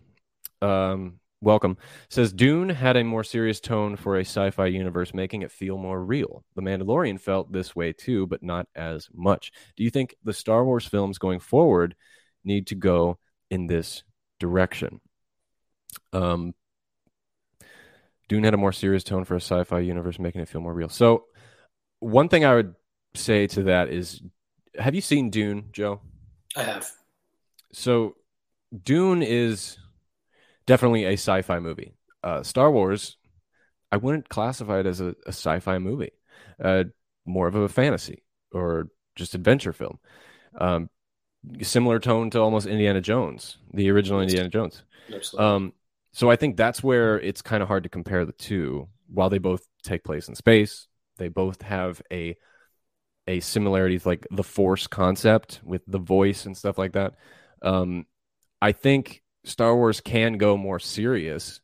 um, 0.62 1.20
welcome, 1.40 1.78
says 2.08 2.32
Dune 2.32 2.68
had 2.68 2.96
a 2.96 3.04
more 3.04 3.24
serious 3.24 3.60
tone 3.60 3.96
for 3.96 4.16
a 4.16 4.20
sci 4.20 4.50
fi 4.50 4.66
universe, 4.66 5.14
making 5.14 5.42
it 5.42 5.52
feel 5.52 5.78
more 5.78 6.02
real. 6.02 6.44
The 6.56 6.62
Mandalorian 6.62 7.20
felt 7.20 7.52
this 7.52 7.74
way 7.74 7.92
too, 7.92 8.26
but 8.26 8.42
not 8.42 8.66
as 8.74 9.08
much. 9.12 9.52
Do 9.76 9.84
you 9.84 9.90
think 9.90 10.16
the 10.24 10.32
Star 10.32 10.64
Wars 10.64 10.86
films 10.86 11.18
going 11.18 11.40
forward 11.40 11.94
need 12.44 12.66
to 12.68 12.74
go 12.74 13.18
in 13.50 13.66
this 13.66 14.02
direction? 14.38 15.00
Um, 16.12 16.54
Dune 18.28 18.44
had 18.44 18.54
a 18.54 18.58
more 18.58 18.72
serious 18.72 19.04
tone 19.04 19.24
for 19.24 19.34
a 19.34 19.40
sci-fi 19.40 19.80
universe, 19.80 20.18
making 20.18 20.40
it 20.40 20.48
feel 20.48 20.60
more 20.60 20.74
real. 20.74 20.88
So, 20.88 21.24
one 21.98 22.28
thing 22.28 22.44
I 22.44 22.54
would 22.54 22.74
say 23.14 23.46
to 23.48 23.64
that 23.64 23.88
is, 23.88 24.22
have 24.78 24.94
you 24.94 25.00
seen 25.00 25.30
Dune, 25.30 25.70
Joe? 25.72 26.00
I 26.56 26.62
have. 26.62 26.88
So, 27.72 28.14
Dune 28.84 29.22
is 29.22 29.78
definitely 30.66 31.04
a 31.04 31.14
sci-fi 31.14 31.58
movie. 31.58 31.94
Uh, 32.22 32.42
Star 32.42 32.70
Wars, 32.70 33.16
I 33.90 33.96
wouldn't 33.96 34.28
classify 34.28 34.78
it 34.78 34.86
as 34.86 35.00
a, 35.00 35.16
a 35.26 35.30
sci-fi 35.30 35.78
movie, 35.78 36.12
uh, 36.62 36.84
more 37.26 37.48
of 37.48 37.56
a 37.56 37.68
fantasy 37.68 38.22
or 38.52 38.88
just 39.16 39.34
adventure 39.34 39.72
film. 39.72 39.98
Um, 40.56 40.88
similar 41.62 41.98
tone 41.98 42.30
to 42.30 42.40
almost 42.40 42.66
Indiana 42.66 43.00
Jones, 43.00 43.58
the 43.72 43.90
original 43.90 44.20
Indiana 44.20 44.48
Jones. 44.48 44.82
Um, 45.38 45.72
so 46.12 46.30
I 46.30 46.36
think 46.36 46.56
that's 46.56 46.82
where 46.82 47.20
it's 47.20 47.42
kind 47.42 47.62
of 47.62 47.68
hard 47.68 47.84
to 47.84 47.88
compare 47.88 48.24
the 48.24 48.32
two. 48.32 48.88
While 49.12 49.30
they 49.30 49.38
both 49.38 49.66
take 49.82 50.04
place 50.04 50.28
in 50.28 50.34
space, 50.34 50.86
they 51.18 51.28
both 51.28 51.62
have 51.62 52.00
a 52.12 52.36
a 53.26 53.40
similarity 53.40 54.00
like 54.04 54.26
the 54.30 54.42
force 54.42 54.86
concept 54.86 55.60
with 55.64 55.82
the 55.86 55.98
voice 55.98 56.46
and 56.46 56.56
stuff 56.56 56.78
like 56.78 56.92
that. 56.92 57.14
Um, 57.62 58.06
I 58.62 58.72
think 58.72 59.22
Star 59.44 59.74
Wars 59.76 60.00
can 60.00 60.34
go 60.34 60.56
more 60.56 60.78
serious, 60.78 61.60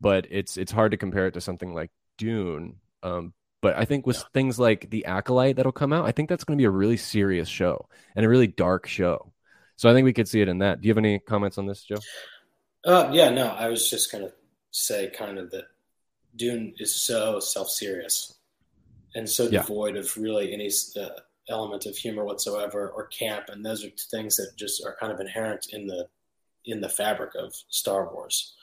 but 0.00 0.26
it's 0.30 0.56
it's 0.56 0.72
hard 0.72 0.92
to 0.92 0.96
compare 0.96 1.26
it 1.26 1.34
to 1.34 1.40
something 1.40 1.74
like 1.74 1.90
Dune. 2.18 2.76
Um, 3.02 3.34
but 3.60 3.76
I 3.76 3.84
think 3.84 4.06
with 4.06 4.22
things 4.32 4.58
like 4.58 4.90
the 4.90 5.04
Acolyte 5.06 5.56
that'll 5.56 5.72
come 5.72 5.92
out, 5.92 6.06
I 6.06 6.12
think 6.12 6.28
that's 6.28 6.44
going 6.44 6.56
to 6.56 6.60
be 6.60 6.66
a 6.66 6.70
really 6.70 6.96
serious 6.96 7.48
show 7.48 7.88
and 8.16 8.24
a 8.24 8.28
really 8.28 8.46
dark 8.46 8.86
show. 8.86 9.32
So 9.76 9.90
I 9.90 9.94
think 9.94 10.04
we 10.04 10.12
could 10.12 10.28
see 10.28 10.40
it 10.40 10.48
in 10.48 10.58
that. 10.58 10.80
Do 10.80 10.88
you 10.88 10.90
have 10.90 10.98
any 10.98 11.18
comments 11.18 11.58
on 11.58 11.66
this, 11.66 11.82
Joe? 11.82 11.98
Uh, 12.84 13.10
yeah, 13.12 13.30
no, 13.30 13.48
I 13.48 13.68
was 13.68 13.88
just 13.90 14.10
going 14.10 14.24
to 14.24 14.32
say 14.70 15.10
kind 15.10 15.38
of 15.38 15.50
that 15.50 15.64
Dune 16.36 16.74
is 16.78 16.94
so 16.94 17.40
self 17.40 17.68
serious 17.68 18.34
and 19.14 19.28
so 19.28 19.44
Yeah. 19.44 19.60
devoid 19.60 19.96
of 19.96 20.16
really 20.16 20.52
any 20.52 20.70
uh, 20.98 21.08
element 21.48 21.86
of 21.86 21.96
humor 21.96 22.24
whatsoever 22.24 22.88
or 22.90 23.06
camp, 23.08 23.48
and 23.48 23.64
those 23.64 23.84
are 23.84 23.90
things 24.10 24.36
that 24.36 24.52
just 24.56 24.84
are 24.84 24.96
kind 25.00 25.12
of 25.12 25.20
inherent 25.20 25.66
in 25.72 25.86
the 25.86 26.08
in 26.66 26.80
the 26.80 26.88
fabric 26.88 27.34
of 27.34 27.54
Star 27.70 28.12
Wars. 28.12 28.54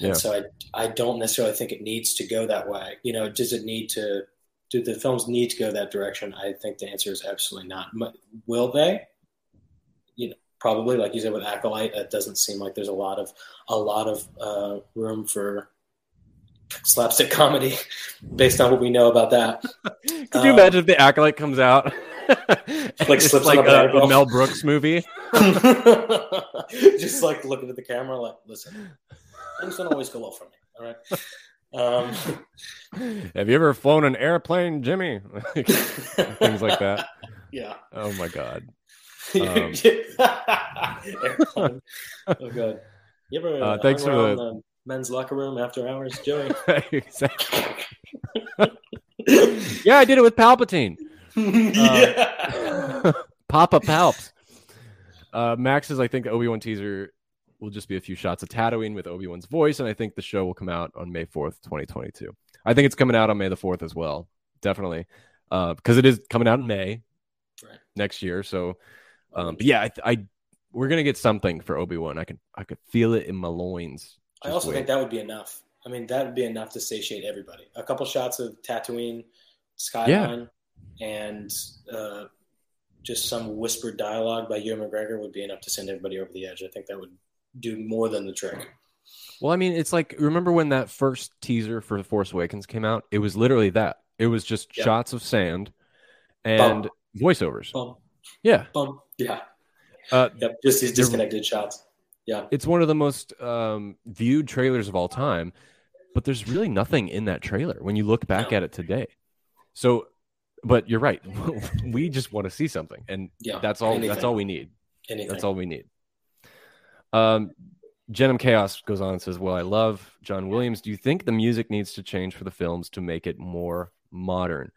And 0.00 0.08
Yeah. 0.08 0.14
so 0.14 0.32
I 0.32 0.84
I 0.84 0.86
don't 0.88 1.18
necessarily 1.18 1.54
think 1.54 1.72
it 1.72 1.82
needs 1.82 2.14
to 2.14 2.26
go 2.26 2.46
that 2.46 2.68
way. 2.68 2.94
You 3.02 3.12
know, 3.12 3.28
does 3.28 3.52
it 3.52 3.64
need 3.64 3.88
to? 3.90 4.22
Do 4.70 4.82
the 4.82 4.94
films 4.94 5.28
need 5.28 5.50
to 5.50 5.56
go 5.58 5.70
that 5.70 5.92
direction? 5.92 6.34
I 6.34 6.52
think 6.52 6.78
the 6.78 6.88
answer 6.88 7.12
is 7.12 7.24
absolutely 7.24 7.68
not. 7.68 7.88
Will 8.46 8.72
they? 8.72 9.02
You 10.16 10.30
know, 10.30 10.34
probably 10.58 10.96
like 10.96 11.14
you 11.14 11.20
said 11.20 11.32
with 11.32 11.44
acolyte 11.44 11.94
it 11.94 12.10
doesn't 12.10 12.38
seem 12.38 12.58
like 12.58 12.74
there's 12.74 12.88
a 12.88 12.92
lot 12.92 13.18
of 13.18 13.32
a 13.68 13.76
lot 13.76 14.08
of 14.08 14.26
uh, 14.40 14.78
room 14.96 15.26
for 15.26 15.68
slapstick 16.84 17.30
comedy 17.30 17.76
based 18.36 18.60
on 18.60 18.70
what 18.72 18.80
we 18.80 18.88
know 18.90 19.10
about 19.10 19.30
that 19.30 19.62
Could 20.30 20.44
you 20.44 20.50
Um, 20.52 20.58
imagine 20.58 20.80
if 20.80 20.86
the 20.86 20.98
acolyte 21.00 21.36
comes 21.36 21.58
out 21.58 21.92
Like 23.08 23.20
slips 23.20 23.44
like 23.44 23.58
a, 23.66 23.90
a 23.90 24.08
Mel 24.08 24.24
Brooks 24.24 24.64
movie? 24.64 25.04
just 26.98 27.22
like 27.22 27.44
looking 27.44 27.68
at 27.68 27.76
the 27.76 27.82
camera 27.86 28.18
like 28.18 28.36
listen 28.46 28.90
things 29.60 29.76
don't 29.76 29.88
always 29.88 30.08
go 30.08 30.20
well 30.20 30.30
for 30.30 30.44
me 30.44 30.50
all 30.78 30.86
right 30.86 30.96
um, 31.74 32.14
Have 33.34 33.48
you 33.48 33.54
ever 33.56 33.74
flown 33.74 34.04
an 34.04 34.14
airplane, 34.14 34.82
Jimmy? 34.84 35.20
Things 35.54 36.62
like 36.62 36.78
that. 36.78 37.08
yeah 37.52 37.74
Oh 37.92 38.12
my 38.12 38.28
god. 38.28 38.62
Um, 39.34 39.72
Airplane. 41.22 41.82
oh 42.28 42.50
god 42.54 42.80
you 43.30 43.40
ever 43.40 43.54
Uh, 43.62 43.66
uh, 43.66 43.78
thanks 43.82 44.04
for 44.04 44.12
the- 44.12 44.36
the 44.36 44.62
men's 44.86 45.10
locker 45.10 45.34
room 45.34 45.58
after 45.58 45.88
hours 45.88 46.18
joey 46.24 46.52
exactly. 46.92 47.64
Yeah, 49.84 49.98
I 49.98 50.04
did 50.04 50.18
it 50.18 50.22
with 50.22 50.36
Palpatine. 50.36 50.96
yeah 51.34 53.12
Papa 53.48 53.80
Palps. 53.80 54.30
Uh, 55.32 55.56
Max 55.58 55.90
is, 55.90 55.98
I 55.98 56.06
think 56.08 56.24
the 56.26 56.30
Obi 56.30 56.46
Wan 56.48 56.60
teaser 56.60 57.12
will 57.64 57.70
just 57.70 57.88
be 57.88 57.96
a 57.96 58.00
few 58.00 58.14
shots 58.14 58.42
of 58.42 58.48
Tatooine 58.48 58.94
with 58.94 59.06
Obi 59.06 59.26
Wan's 59.26 59.46
voice, 59.46 59.80
and 59.80 59.88
I 59.88 59.94
think 59.94 60.14
the 60.14 60.22
show 60.22 60.44
will 60.44 60.54
come 60.54 60.68
out 60.68 60.92
on 60.94 61.10
May 61.10 61.24
4th, 61.24 61.60
2022. 61.62 62.30
I 62.64 62.74
think 62.74 62.86
it's 62.86 62.94
coming 62.94 63.16
out 63.16 63.30
on 63.30 63.38
May 63.38 63.48
the 63.48 63.56
4th 63.56 63.82
as 63.82 63.94
well. 63.94 64.28
Definitely. 64.60 65.06
Uh, 65.50 65.74
because 65.74 65.98
it 65.98 66.06
is 66.06 66.20
coming 66.30 66.48
out 66.48 66.58
in 66.60 66.66
May 66.66 67.02
Right. 67.62 67.78
next 67.96 68.22
year. 68.22 68.42
So, 68.42 68.78
um, 69.34 69.56
but 69.56 69.64
yeah, 69.66 69.80
I, 69.82 69.90
I 70.04 70.26
we're 70.72 70.88
gonna 70.88 71.04
get 71.04 71.16
something 71.16 71.60
for 71.60 71.76
Obi 71.76 71.96
Wan. 71.96 72.18
I 72.18 72.24
can 72.24 72.38
I 72.54 72.64
could 72.64 72.78
feel 72.90 73.14
it 73.14 73.26
in 73.26 73.36
my 73.36 73.48
loins. 73.48 74.18
I 74.42 74.50
also 74.50 74.68
wait. 74.68 74.74
think 74.74 74.86
that 74.88 74.98
would 74.98 75.10
be 75.10 75.20
enough. 75.20 75.62
I 75.86 75.88
mean, 75.88 76.06
that 76.08 76.26
would 76.26 76.34
be 76.34 76.44
enough 76.44 76.70
to 76.70 76.80
satiate 76.80 77.24
everybody. 77.24 77.64
A 77.76 77.82
couple 77.82 78.04
shots 78.06 78.40
of 78.40 78.56
Tatooine 78.62 79.24
skyline 79.76 80.48
and 81.00 81.52
uh, 81.92 82.24
just 83.02 83.28
some 83.28 83.56
whispered 83.56 83.96
dialogue 83.96 84.48
by 84.48 84.56
Ewan 84.56 84.80
McGregor 84.80 85.20
would 85.20 85.32
be 85.32 85.44
enough 85.44 85.60
to 85.60 85.70
send 85.70 85.88
everybody 85.88 86.18
over 86.18 86.32
the 86.32 86.46
edge. 86.46 86.62
I 86.64 86.68
think 86.68 86.86
that 86.86 86.98
would 86.98 87.10
do 87.58 87.78
more 87.78 88.08
than 88.08 88.26
the 88.26 88.32
trick. 88.32 88.68
Well, 89.40 89.52
I 89.52 89.56
mean, 89.56 89.72
it's 89.72 89.92
like 89.92 90.14
remember 90.18 90.52
when 90.52 90.70
that 90.70 90.90
first 90.90 91.32
teaser 91.40 91.80
for 91.80 91.98
The 91.98 92.04
Force 92.04 92.32
Awakens 92.32 92.66
came 92.66 92.84
out? 92.84 93.04
It 93.10 93.18
was 93.18 93.36
literally 93.36 93.70
that. 93.70 93.98
It 94.18 94.26
was 94.28 94.44
just 94.44 94.76
Yep. 94.76 94.84
shots 94.84 95.12
of 95.12 95.22
sand 95.22 95.72
and 96.44 96.84
Bum. 96.84 96.90
voiceovers. 97.20 97.72
Bum, 97.72 97.96
Yeah. 98.42 98.66
bum. 98.72 99.00
Yeah. 99.18 99.40
Uh, 100.12 100.30
Yep. 100.36 100.56
Just 100.64 100.80
these 100.80 100.92
disconnected 100.92 101.44
shots. 101.44 101.84
Yeah. 102.26 102.46
it's 102.50 102.66
one 102.66 102.80
of 102.80 102.88
the 102.88 102.94
most 102.94 103.38
um, 103.42 103.96
viewed 104.06 104.48
trailers 104.48 104.88
of 104.88 104.94
all 104.96 105.08
time, 105.08 105.52
but 106.14 106.24
there's 106.24 106.48
really 106.48 106.68
nothing 106.70 107.08
in 107.08 107.26
that 107.26 107.42
trailer 107.42 107.76
when 107.82 107.96
you 107.96 108.04
look 108.04 108.26
back 108.26 108.50
No. 108.50 108.56
at 108.56 108.62
it 108.62 108.72
today. 108.72 109.08
So, 109.74 110.06
but 110.62 110.88
you're 110.88 111.00
right. 111.00 111.20
we 111.84 112.08
just 112.08 112.32
want 112.32 112.44
to 112.46 112.50
see 112.50 112.66
something, 112.68 113.04
and 113.08 113.28
Yeah. 113.40 113.58
that's 113.58 113.82
all. 113.82 113.98
That's 113.98 114.24
all 114.24 114.34
we 114.34 114.44
need. 114.46 114.70
Anything. 115.10 115.28
That's 115.28 115.44
all 115.44 115.54
we 115.54 115.66
need. 115.66 115.84
Um, 117.14 117.52
Jenim 118.10 118.38
Chaos 118.38 118.82
goes 118.82 119.00
on 119.00 119.12
and 119.12 119.22
says, 119.22 119.38
"Well, 119.38 119.54
I 119.54 119.62
love 119.62 120.18
John 120.22 120.48
Williams. 120.48 120.80
Do 120.80 120.90
you 120.90 120.96
think 120.96 121.24
the 121.24 121.32
music 121.32 121.70
needs 121.70 121.94
to 121.94 122.02
change 122.02 122.34
for 122.34 122.44
the 122.44 122.50
films 122.50 122.90
to 122.90 123.00
make 123.00 123.26
it 123.26 123.38
more 123.38 123.92
modern?" 124.10 124.72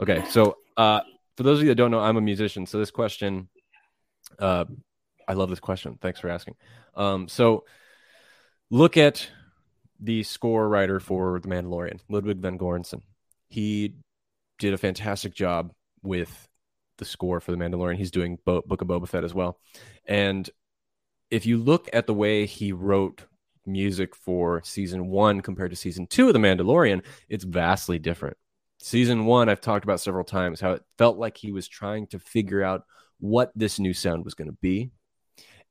Okay, 0.00 0.24
so 0.28 0.56
uh, 0.76 1.00
for 1.36 1.42
those 1.42 1.58
of 1.58 1.62
you 1.62 1.68
that 1.68 1.76
don't 1.76 1.90
know, 1.90 2.00
I'm 2.00 2.16
a 2.16 2.20
musician. 2.20 2.66
So 2.66 2.78
this 2.78 2.90
question, 2.90 3.48
uh, 4.38 4.64
I 5.26 5.32
love 5.34 5.48
this 5.48 5.60
question. 5.60 5.98
Thanks 6.02 6.20
for 6.20 6.28
asking. 6.28 6.56
Um, 6.94 7.28
so 7.28 7.64
look 8.70 8.96
at 8.96 9.28
the 10.00 10.22
score 10.22 10.68
writer 10.68 11.00
for 11.00 11.40
The 11.40 11.48
Mandalorian, 11.48 12.00
Ludwig 12.08 12.38
van 12.38 12.58
Göransson. 12.58 13.00
He 13.48 13.94
did 14.58 14.74
a 14.74 14.78
fantastic 14.78 15.34
job 15.34 15.72
with 16.02 16.48
the 16.98 17.04
score 17.04 17.40
for 17.40 17.52
The 17.52 17.58
Mandalorian. 17.58 17.96
He's 17.96 18.10
doing 18.10 18.38
Bo- 18.44 18.62
Book 18.66 18.82
of 18.82 18.88
Boba 18.88 19.08
Fett 19.08 19.24
as 19.24 19.32
well. 19.32 19.58
And 20.04 20.48
if 21.30 21.46
you 21.46 21.58
look 21.58 21.88
at 21.92 22.06
the 22.06 22.14
way 22.14 22.46
he 22.46 22.72
wrote 22.72 23.24
music 23.64 24.14
for 24.14 24.62
season 24.64 25.08
one 25.08 25.40
compared 25.40 25.70
to 25.70 25.76
season 25.76 26.06
two 26.06 26.28
of 26.28 26.32
The 26.32 26.38
Mandalorian, 26.38 27.02
it's 27.28 27.44
vastly 27.44 27.98
different. 27.98 28.36
Season 28.78 29.24
one, 29.24 29.48
I've 29.48 29.60
talked 29.60 29.84
about 29.84 30.00
several 30.00 30.24
times 30.24 30.60
how 30.60 30.72
it 30.72 30.84
felt 30.98 31.18
like 31.18 31.36
he 31.36 31.50
was 31.50 31.66
trying 31.66 32.06
to 32.08 32.18
figure 32.18 32.62
out 32.62 32.84
what 33.18 33.50
this 33.56 33.78
new 33.78 33.94
sound 33.94 34.24
was 34.24 34.34
going 34.34 34.48
to 34.48 34.56
be. 34.60 34.90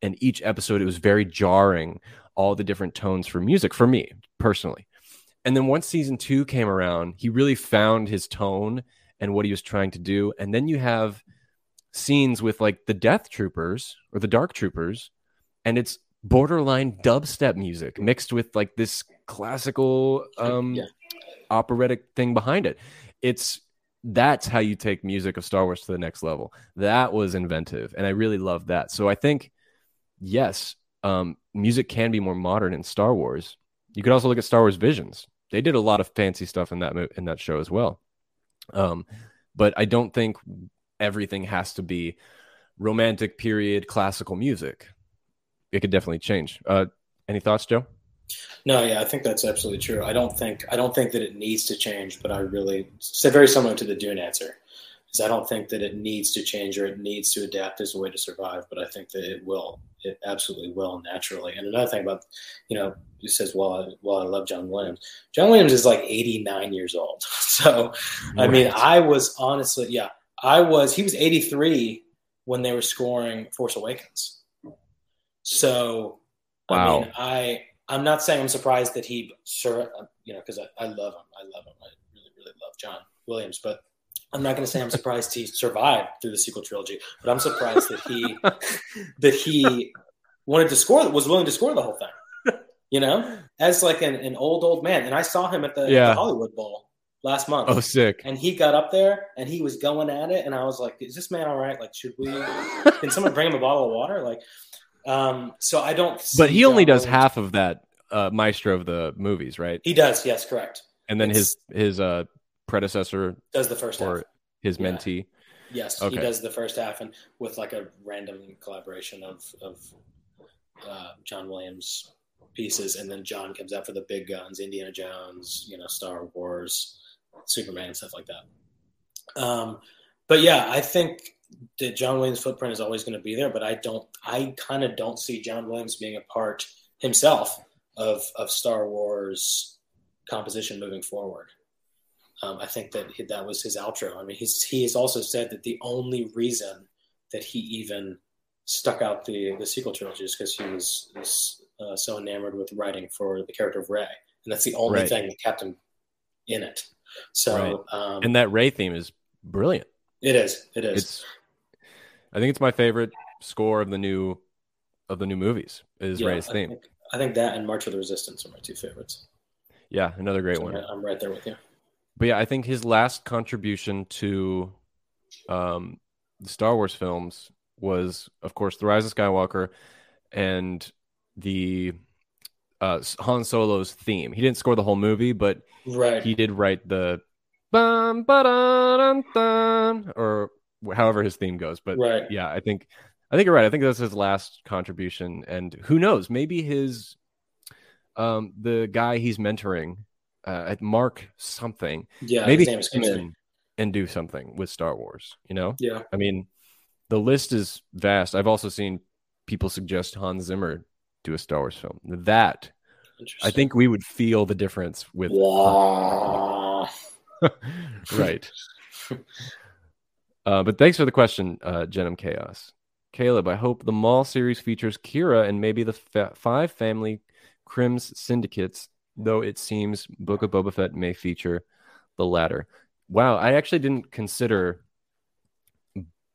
And 0.02 0.22
each 0.22 0.42
episode, 0.42 0.82
it 0.82 0.86
was 0.86 0.98
very 0.98 1.24
jarring, 1.24 2.02
all 2.36 2.56
the 2.56 2.64
different 2.64 2.96
tones 2.96 3.28
for 3.28 3.40
music 3.40 3.74
for 3.74 3.88
me 3.88 4.12
personally. 4.40 4.88
And 5.46 5.56
then 5.56 5.68
once 5.68 5.86
season 5.86 6.18
two 6.18 6.44
came 6.44 6.68
around, 6.68 7.16
he 7.18 7.30
really 7.30 7.56
found 7.56 8.10
his 8.10 8.28
tone 8.28 8.84
and 9.20 9.34
what 9.34 9.46
he 9.46 9.52
was 9.52 9.62
trying 9.62 9.92
to 9.92 10.00
do. 10.00 10.34
And 10.38 10.54
then 10.54 10.68
you 10.68 10.80
have 10.80 11.24
scenes 11.94 12.42
with 12.42 12.60
like 12.60 12.86
the 12.88 12.94
Death 12.94 13.30
Troopers 13.30 13.96
or 14.12 14.20
the 14.20 14.28
Dark 14.28 14.52
Troopers, 14.54 15.12
and 15.66 15.78
it's 15.78 16.00
borderline 16.24 16.94
dubstep 17.04 17.56
music 17.56 18.02
mixed 18.02 18.32
with 18.34 18.56
like 18.56 18.76
this 18.76 19.04
classical 19.28 20.26
um 20.38 20.76
Yeah. 20.76 20.86
operatic 21.52 22.06
thing 22.16 22.34
behind 22.34 22.66
it. 22.66 22.80
It's 23.22 23.62
that's 24.04 24.46
how 24.48 24.60
you 24.60 24.76
take 24.76 25.04
music 25.04 25.38
of 25.38 25.44
Star 25.46 25.66
Wars 25.66 25.82
to 25.82 25.92
the 25.92 25.98
next 25.98 26.22
level. 26.24 26.54
That 26.76 27.12
was 27.12 27.34
inventive, 27.36 27.94
and 27.98 28.06
I 28.06 28.10
really 28.12 28.38
love 28.38 28.68
that. 28.68 28.92
So 28.92 29.10
I 29.10 29.16
think 29.16 29.52
yes, 30.20 30.76
um, 31.04 31.38
music 31.54 31.90
can 31.90 32.12
be 32.12 32.20
more 32.20 32.36
modern 32.36 32.74
in 32.74 32.84
Star 32.84 33.14
Wars. 33.14 33.58
You 33.94 34.04
could 34.04 34.14
also 34.14 34.28
look 34.28 34.38
at 34.38 34.44
Star 34.44 34.62
Wars 34.62 34.76
Visions. 34.76 35.28
They 35.52 35.62
did 35.62 35.76
a 35.76 35.80
lot 35.80 36.00
of 36.02 36.12
fancy 36.16 36.46
stuff 36.46 36.72
in 36.72 36.80
that 36.80 36.96
mo- 36.96 37.08
in 37.18 37.26
that 37.26 37.40
show 37.40 37.60
as 37.60 37.72
well. 37.72 38.00
Um, 38.74 39.06
but 39.56 39.74
I 39.78 39.86
don't 39.86 40.14
think 40.14 40.38
everything 41.00 41.44
has 41.44 41.74
to 41.76 41.84
be 41.84 42.18
romantic 42.78 43.38
period 43.38 43.88
classical 43.88 44.36
music. 44.36 44.88
It 45.76 45.82
could 45.82 45.92
definitely 45.92 46.20
change. 46.20 46.62
Uh, 46.66 46.86
any 47.28 47.42
thoughts, 47.42 47.66
Joe? 47.66 47.86
No, 48.66 48.84
yeah, 48.86 49.02
I 49.02 49.04
think 49.04 49.24
that's 49.24 49.44
absolutely 49.44 49.80
true. 49.80 50.06
I 50.06 50.14
don't 50.14 50.36
think 50.36 50.64
I 50.72 50.78
don't 50.78 50.96
think 50.96 51.12
that 51.12 51.22
it 51.22 51.36
needs 51.36 51.66
to 51.66 51.76
change, 51.76 52.22
but 52.22 52.32
I 52.32 52.40
really 52.40 52.88
it's 52.96 53.22
very 53.26 53.48
similar 53.48 53.76
to 53.76 53.84
the 53.84 53.94
Dune 53.94 54.18
answer. 54.18 54.56
Is 55.14 55.20
I 55.20 55.28
don't 55.28 55.48
think 55.48 55.68
that 55.70 55.82
it 55.82 55.98
needs 55.98 56.32
to 56.32 56.44
change 56.44 56.80
or 56.80 56.86
it 56.86 57.00
needs 57.00 57.34
to 57.34 57.44
adapt 57.44 57.82
as 57.82 57.94
a 57.94 58.00
way 58.00 58.10
to 58.10 58.18
survive, 58.18 58.64
but 58.70 58.80
I 58.80 58.88
think 58.88 59.10
that 59.10 59.30
it 59.30 59.46
will. 59.46 59.82
It 60.06 60.18
absolutely 60.26 60.72
will 60.72 61.02
naturally. 61.02 61.54
And 61.58 61.68
another 61.68 61.92
thing 61.92 62.04
about, 62.04 62.24
you 62.70 62.78
know, 62.78 62.96
it 63.22 63.32
says, 63.32 63.54
well, 63.54 63.74
I, 63.74 63.88
well, 64.02 64.20
I 64.20 64.24
love 64.24 64.48
John 64.48 64.70
Williams. 64.70 65.00
John 65.34 65.50
Williams 65.50 65.74
is 65.74 65.86
like 65.86 66.00
89 66.04 66.74
years 66.74 66.96
old. 66.96 67.24
So, 67.56 67.94
I 68.38 68.50
mean, 68.50 68.70
I 68.76 69.00
was 69.00 69.34
honestly, 69.40 69.88
yeah, 69.88 70.10
I 70.44 70.60
was, 70.60 70.94
he 70.94 71.04
was 71.04 71.16
83 71.16 72.04
when 72.44 72.64
they 72.64 72.74
were 72.74 72.82
scoring 72.82 73.48
Force 73.56 73.78
Awakens. 73.78 74.42
So, 75.50 76.20
I 76.70 76.74
Wow. 76.74 77.00
mean, 77.02 77.12
I, 77.16 77.62
I'm 77.88 78.04
not 78.04 78.24
saying 78.24 78.42
I'm 78.42 78.48
surprised 78.48 78.96
that 78.96 79.06
he, 79.06 79.32
sir, 79.44 79.92
you 80.24 80.34
know, 80.34 80.40
because 80.40 80.58
I, 80.60 80.64
I 80.84 80.88
love 80.88 81.14
him. 81.14 81.22
I 81.40 81.44
love 81.44 81.66
him. 81.68 81.74
I 81.84 81.88
really, 82.16 82.32
really 82.36 82.52
love 82.62 82.74
John 82.80 82.98
Williams, 83.28 83.60
but 83.64 83.80
I'm 84.34 84.42
not 84.42 84.56
going 84.56 84.66
to 84.66 84.72
say 84.72 84.82
I'm 84.82 84.90
surprised 84.90 85.34
he 85.36 85.46
survived 85.46 86.10
through 86.22 86.32
the 86.32 86.38
sequel 86.40 86.64
trilogy, 86.64 87.00
but 87.24 87.30
I'm 87.32 87.38
surprised 87.40 87.90
that 87.90 88.00
he, 88.00 88.36
that 89.20 89.36
he 89.36 89.94
wanted 90.48 90.70
to 90.70 90.76
score, 90.76 91.08
was 91.10 91.28
willing 91.28 91.46
to 91.46 91.52
score 91.52 91.76
the 91.76 91.82
whole 91.84 91.98
thing, 91.98 92.56
you 92.90 93.00
know, 93.00 93.38
as 93.60 93.84
like 93.84 94.02
an, 94.02 94.16
an 94.16 94.36
old, 94.36 94.64
old 94.64 94.84
man. 94.84 95.04
And 95.06 95.14
I 95.14 95.22
saw 95.22 95.50
him 95.52 95.64
at 95.64 95.76
the, 95.76 95.90
Yeah. 95.92 96.08
the 96.10 96.16
Hollywood 96.16 96.56
Bowl 96.56 96.90
last 97.24 97.48
month. 97.48 97.70
Oh, 97.70 97.80
sick. 97.82 98.24
and 98.26 98.36
he 98.36 98.56
got 98.56 98.74
up 98.74 98.92
there 98.92 99.28
and 99.38 99.48
he 99.48 99.62
was 99.62 99.78
going 99.78 100.10
at 100.10 100.32
it, 100.32 100.48
and 100.48 100.56
I 100.56 100.64
was 100.64 100.80
like, 100.80 100.96
"Is 101.00 101.14
this 101.16 101.30
man 101.30 101.48
all 101.48 101.56
right? 101.58 101.80
Like, 101.80 101.94
should 101.94 102.14
we? 102.18 102.32
Can 103.00 103.12
someone 103.12 103.34
bring 103.34 103.48
him 103.50 103.54
a 103.56 103.60
bottle 103.60 103.86
of 103.86 103.92
water? 103.92 104.22
Like, 104.24 104.40
um, 105.06 105.54
so 105.60 105.82
I 105.82 105.94
don't. 105.94 106.22
But 106.38 106.50
he 106.50 106.66
only 106.66 106.86
does 106.86 107.06
half 107.06 107.38
of 107.38 107.54
that 107.54 107.82
uh, 108.12 108.30
maestro 108.32 108.76
of 108.76 108.86
the 108.86 109.14
movies, 109.18 109.60
right? 109.60 109.82
He 109.84 109.94
does, 109.94 110.26
yes, 110.26 110.46
correct. 110.46 110.84
And 111.08 111.20
then 111.22 111.30
his 111.30 111.58
his 111.72 112.00
uh, 112.00 112.26
predecessor 112.68 113.36
Does 113.54 113.68
the 113.68 113.76
first 113.76 114.00
half? 114.00 114.08
or 114.10 114.24
his 114.62 114.78
Yeah. 114.80 114.92
mentee. 114.92 115.26
Yes, 115.72 116.02
Okay. 116.02 116.16
he 116.16 116.22
does 116.22 116.42
the 116.42 116.50
first 116.52 116.76
half, 116.76 117.02
and 117.02 117.14
with 117.40 117.58
like 117.58 117.74
a 117.74 117.88
random 118.04 118.56
collaboration 118.60 119.24
of 119.24 119.44
of 119.62 119.78
uh, 120.88 121.12
John 121.24 121.50
Williams 121.50 122.12
pieces, 122.54 122.96
and 122.96 123.10
then 123.12 123.24
John 123.24 123.54
comes 123.54 123.74
out 123.74 123.86
for 123.86 123.92
the 123.92 124.06
big 124.08 124.28
guns, 124.28 124.60
Indiana 124.60 124.92
Jones, 124.92 125.66
you 125.68 125.78
know, 125.78 125.88
Star 125.88 126.26
Wars, 126.34 127.00
Superman, 127.46 127.88
and 127.88 127.98
stuff 127.98 128.14
like 128.14 128.28
that. 128.28 129.42
Um, 129.42 129.80
but 130.28 130.42
yeah, 130.42 130.66
I 130.70 130.82
think 130.82 131.20
that 131.80 131.96
John 131.96 132.18
Williams' 132.18 132.42
footprint 132.42 132.72
is 132.74 132.82
always 132.82 133.04
going 133.04 133.18
to 133.18 133.24
be 133.24 133.36
there, 133.36 133.50
but 133.50 133.64
I 133.64 133.76
don't, 133.76 134.08
I 134.26 134.54
kind 134.58 134.84
of 134.84 134.96
don't 134.96 135.20
see 135.20 135.42
John 135.42 135.68
Williams 135.68 135.96
being 135.98 136.18
a 136.18 136.22
part 136.22 136.66
himself 137.00 137.60
of 137.98 138.24
of 138.36 138.50
Star 138.50 138.88
Wars 138.90 139.78
composition 140.30 140.80
moving 140.80 141.02
forward. 141.02 141.48
Um, 142.44 142.58
I 142.60 142.66
think 142.66 142.92
that 142.92 143.08
that 143.30 143.46
was 143.46 143.62
his 143.62 143.78
outro. 143.78 144.18
I 144.18 144.24
mean, 144.24 144.36
he's 144.38 144.62
he 144.64 144.84
has 144.84 144.96
also 144.96 145.22
said 145.22 145.50
that 145.52 145.64
the 145.64 145.78
only 145.82 146.32
reason 146.36 146.88
that 147.32 147.44
he 147.44 147.60
even 147.60 148.18
stuck 148.66 149.02
out 149.02 149.26
the 149.26 149.56
the 149.60 149.66
sequel 149.66 149.94
trilogy 149.94 150.24
is 150.24 150.36
because 150.36 150.56
he 150.56 150.66
was, 150.66 151.12
was 151.16 151.62
uh, 151.80 151.96
so 151.96 152.18
enamored 152.18 152.56
with 152.56 152.70
writing 152.76 153.08
for 153.16 153.42
the 153.46 153.54
character 153.54 153.80
of 153.80 153.90
Rey, 153.90 154.08
and 154.46 154.52
that's 154.52 154.64
the 154.64 154.76
only 154.76 155.00
Right. 155.02 155.10
thing 155.10 155.28
that 155.28 155.40
kept 155.42 155.62
him 155.62 155.78
in 156.48 156.64
it. 156.64 156.84
So 157.34 157.86
um, 157.92 158.24
And 158.24 158.36
that 158.36 158.52
Rey 158.52 158.70
theme 158.70 158.96
is 158.96 159.12
brilliant. 159.44 159.88
It 160.26 160.36
is, 160.36 160.66
it 160.76 160.84
is. 160.84 161.04
It's 161.04 161.26
I 162.34 162.40
think 162.40 162.50
it's 162.50 162.60
my 162.60 162.72
favorite 162.72 163.12
score 163.42 163.80
of 163.82 163.90
the 163.90 163.98
new 163.98 164.38
of 165.08 165.20
the 165.20 165.26
new 165.26 165.38
movies 165.38 165.84
is 166.00 166.20
Yeah, 166.20 166.28
Rey's 166.30 166.48
I 166.48 166.52
theme. 166.54 166.70
think, 166.70 166.82
I 167.14 167.18
think 167.18 167.36
that 167.36 167.56
and 167.56 167.66
March 167.68 167.86
of 167.86 167.94
the 167.94 168.00
Resistance 168.00 168.46
are 168.46 168.50
my 168.50 168.58
two 168.62 168.74
favorites. 168.76 169.28
Yeah, 169.90 170.12
another 170.18 170.42
great 170.42 170.58
So 170.58 170.64
one. 170.66 170.76
I'm, 170.76 170.84
I'm 170.90 171.06
right 171.06 171.20
there 171.20 171.30
with 171.30 171.46
you. 171.46 171.56
But 172.18 172.30
yeah, 172.30 172.38
I 172.40 172.46
think 172.46 172.66
his 172.66 172.84
last 172.84 173.24
contribution 173.24 174.06
to 174.06 174.74
um, 175.48 176.00
the 176.40 176.50
Star 176.50 176.76
Wars 176.76 176.96
films 176.96 177.52
was, 177.80 178.30
of 178.42 178.56
course, 178.56 178.78
The 178.78 178.86
Rise 178.86 179.06
of 179.06 179.14
Skywalker 179.14 179.70
and 180.32 180.90
the 181.38 181.94
uh, 182.82 183.02
Han 183.20 183.44
Solo's 183.44 183.94
theme. 183.94 184.32
He 184.32 184.42
didn't 184.42 184.58
score 184.58 184.76
the 184.76 184.84
whole 184.84 184.96
movie, 184.96 185.34
but 185.34 185.62
Right. 185.86 186.24
he 186.24 186.36
did 186.36 186.52
write 186.52 186.88
the 186.88 187.22
bum, 187.72 188.26
or 190.16 190.50
however 190.94 191.24
his 191.24 191.36
theme 191.36 191.58
goes. 191.58 191.80
But 191.80 191.98
right. 191.98 192.24
yeah, 192.30 192.48
I 192.48 192.60
think 192.60 192.88
I 193.32 193.36
think 193.36 193.46
you're 193.46 193.56
right. 193.56 193.66
I 193.66 193.70
think 193.70 193.84
that's 193.84 193.98
his 193.98 194.14
last 194.14 194.62
contribution, 194.66 195.44
and 195.48 195.74
who 195.86 196.00
knows? 196.00 196.30
Maybe 196.30 196.62
his 196.62 197.18
um 198.16 198.54
the 198.62 198.88
guy 198.92 199.18
he's 199.18 199.38
mentoring 199.38 199.98
uh, 200.48 200.66
at 200.68 200.82
Mark 200.82 201.30
something. 201.38 202.08
Yeah. 202.22 202.46
maybe 202.46 202.66
his 202.66 202.94
name 202.94 203.34
and 203.78 203.92
do 203.92 204.08
something 204.08 204.56
with 204.56 204.70
Star 204.70 204.96
Wars. 204.96 205.36
You 205.50 205.56
know, 205.56 205.76
Yeah. 205.80 206.04
I 206.14 206.16
mean, 206.16 206.48
the 207.10 207.20
list 207.20 207.52
is 207.52 207.82
vast. 207.94 208.36
I've 208.36 208.48
also 208.48 208.70
seen 208.70 209.02
people 209.48 209.70
suggest 209.70 210.16
Hans 210.16 210.46
Zimmer 210.46 210.86
do 211.24 211.34
a 211.34 211.38
Star 211.38 211.60
Wars 211.60 211.76
film. 211.76 212.00
That 212.04 212.72
I 213.44 213.52
think 213.52 213.76
we 213.76 213.88
would 213.88 214.04
feel 214.04 214.46
the 214.46 214.56
difference 214.56 215.06
with. 215.14 215.32
right. 218.14 218.52
Uh, 220.46 220.64
but 220.64 220.78
thanks 220.78 220.98
for 220.98 221.06
the 221.06 221.12
question, 221.12 221.58
uh, 221.64 221.86
Genom 221.86 222.18
Chaos. 222.18 222.72
Caleb, 223.14 223.48
I 223.48 223.56
hope 223.56 223.86
the 223.86 223.92
Maul 223.92 224.24
series 224.24 224.60
features 224.60 224.98
Qi'ra 224.98 225.48
and 225.48 225.62
maybe 225.62 225.84
the 225.84 225.94
fa- 225.94 226.34
five 226.36 226.72
family 226.72 227.22
Crims 227.66 228.18
syndicates, 228.20 228.90
though 229.16 229.42
it 229.42 229.58
seems 229.58 230.06
Book 230.20 230.44
of 230.44 230.52
Boba 230.52 230.74
Fett 230.74 230.94
may 230.94 231.14
feature 231.14 231.64
the 232.18 232.26
latter. 232.26 232.68
Wow, 233.10 233.38
I 233.38 233.54
actually 233.54 233.80
didn't 233.80 234.12
consider 234.12 234.82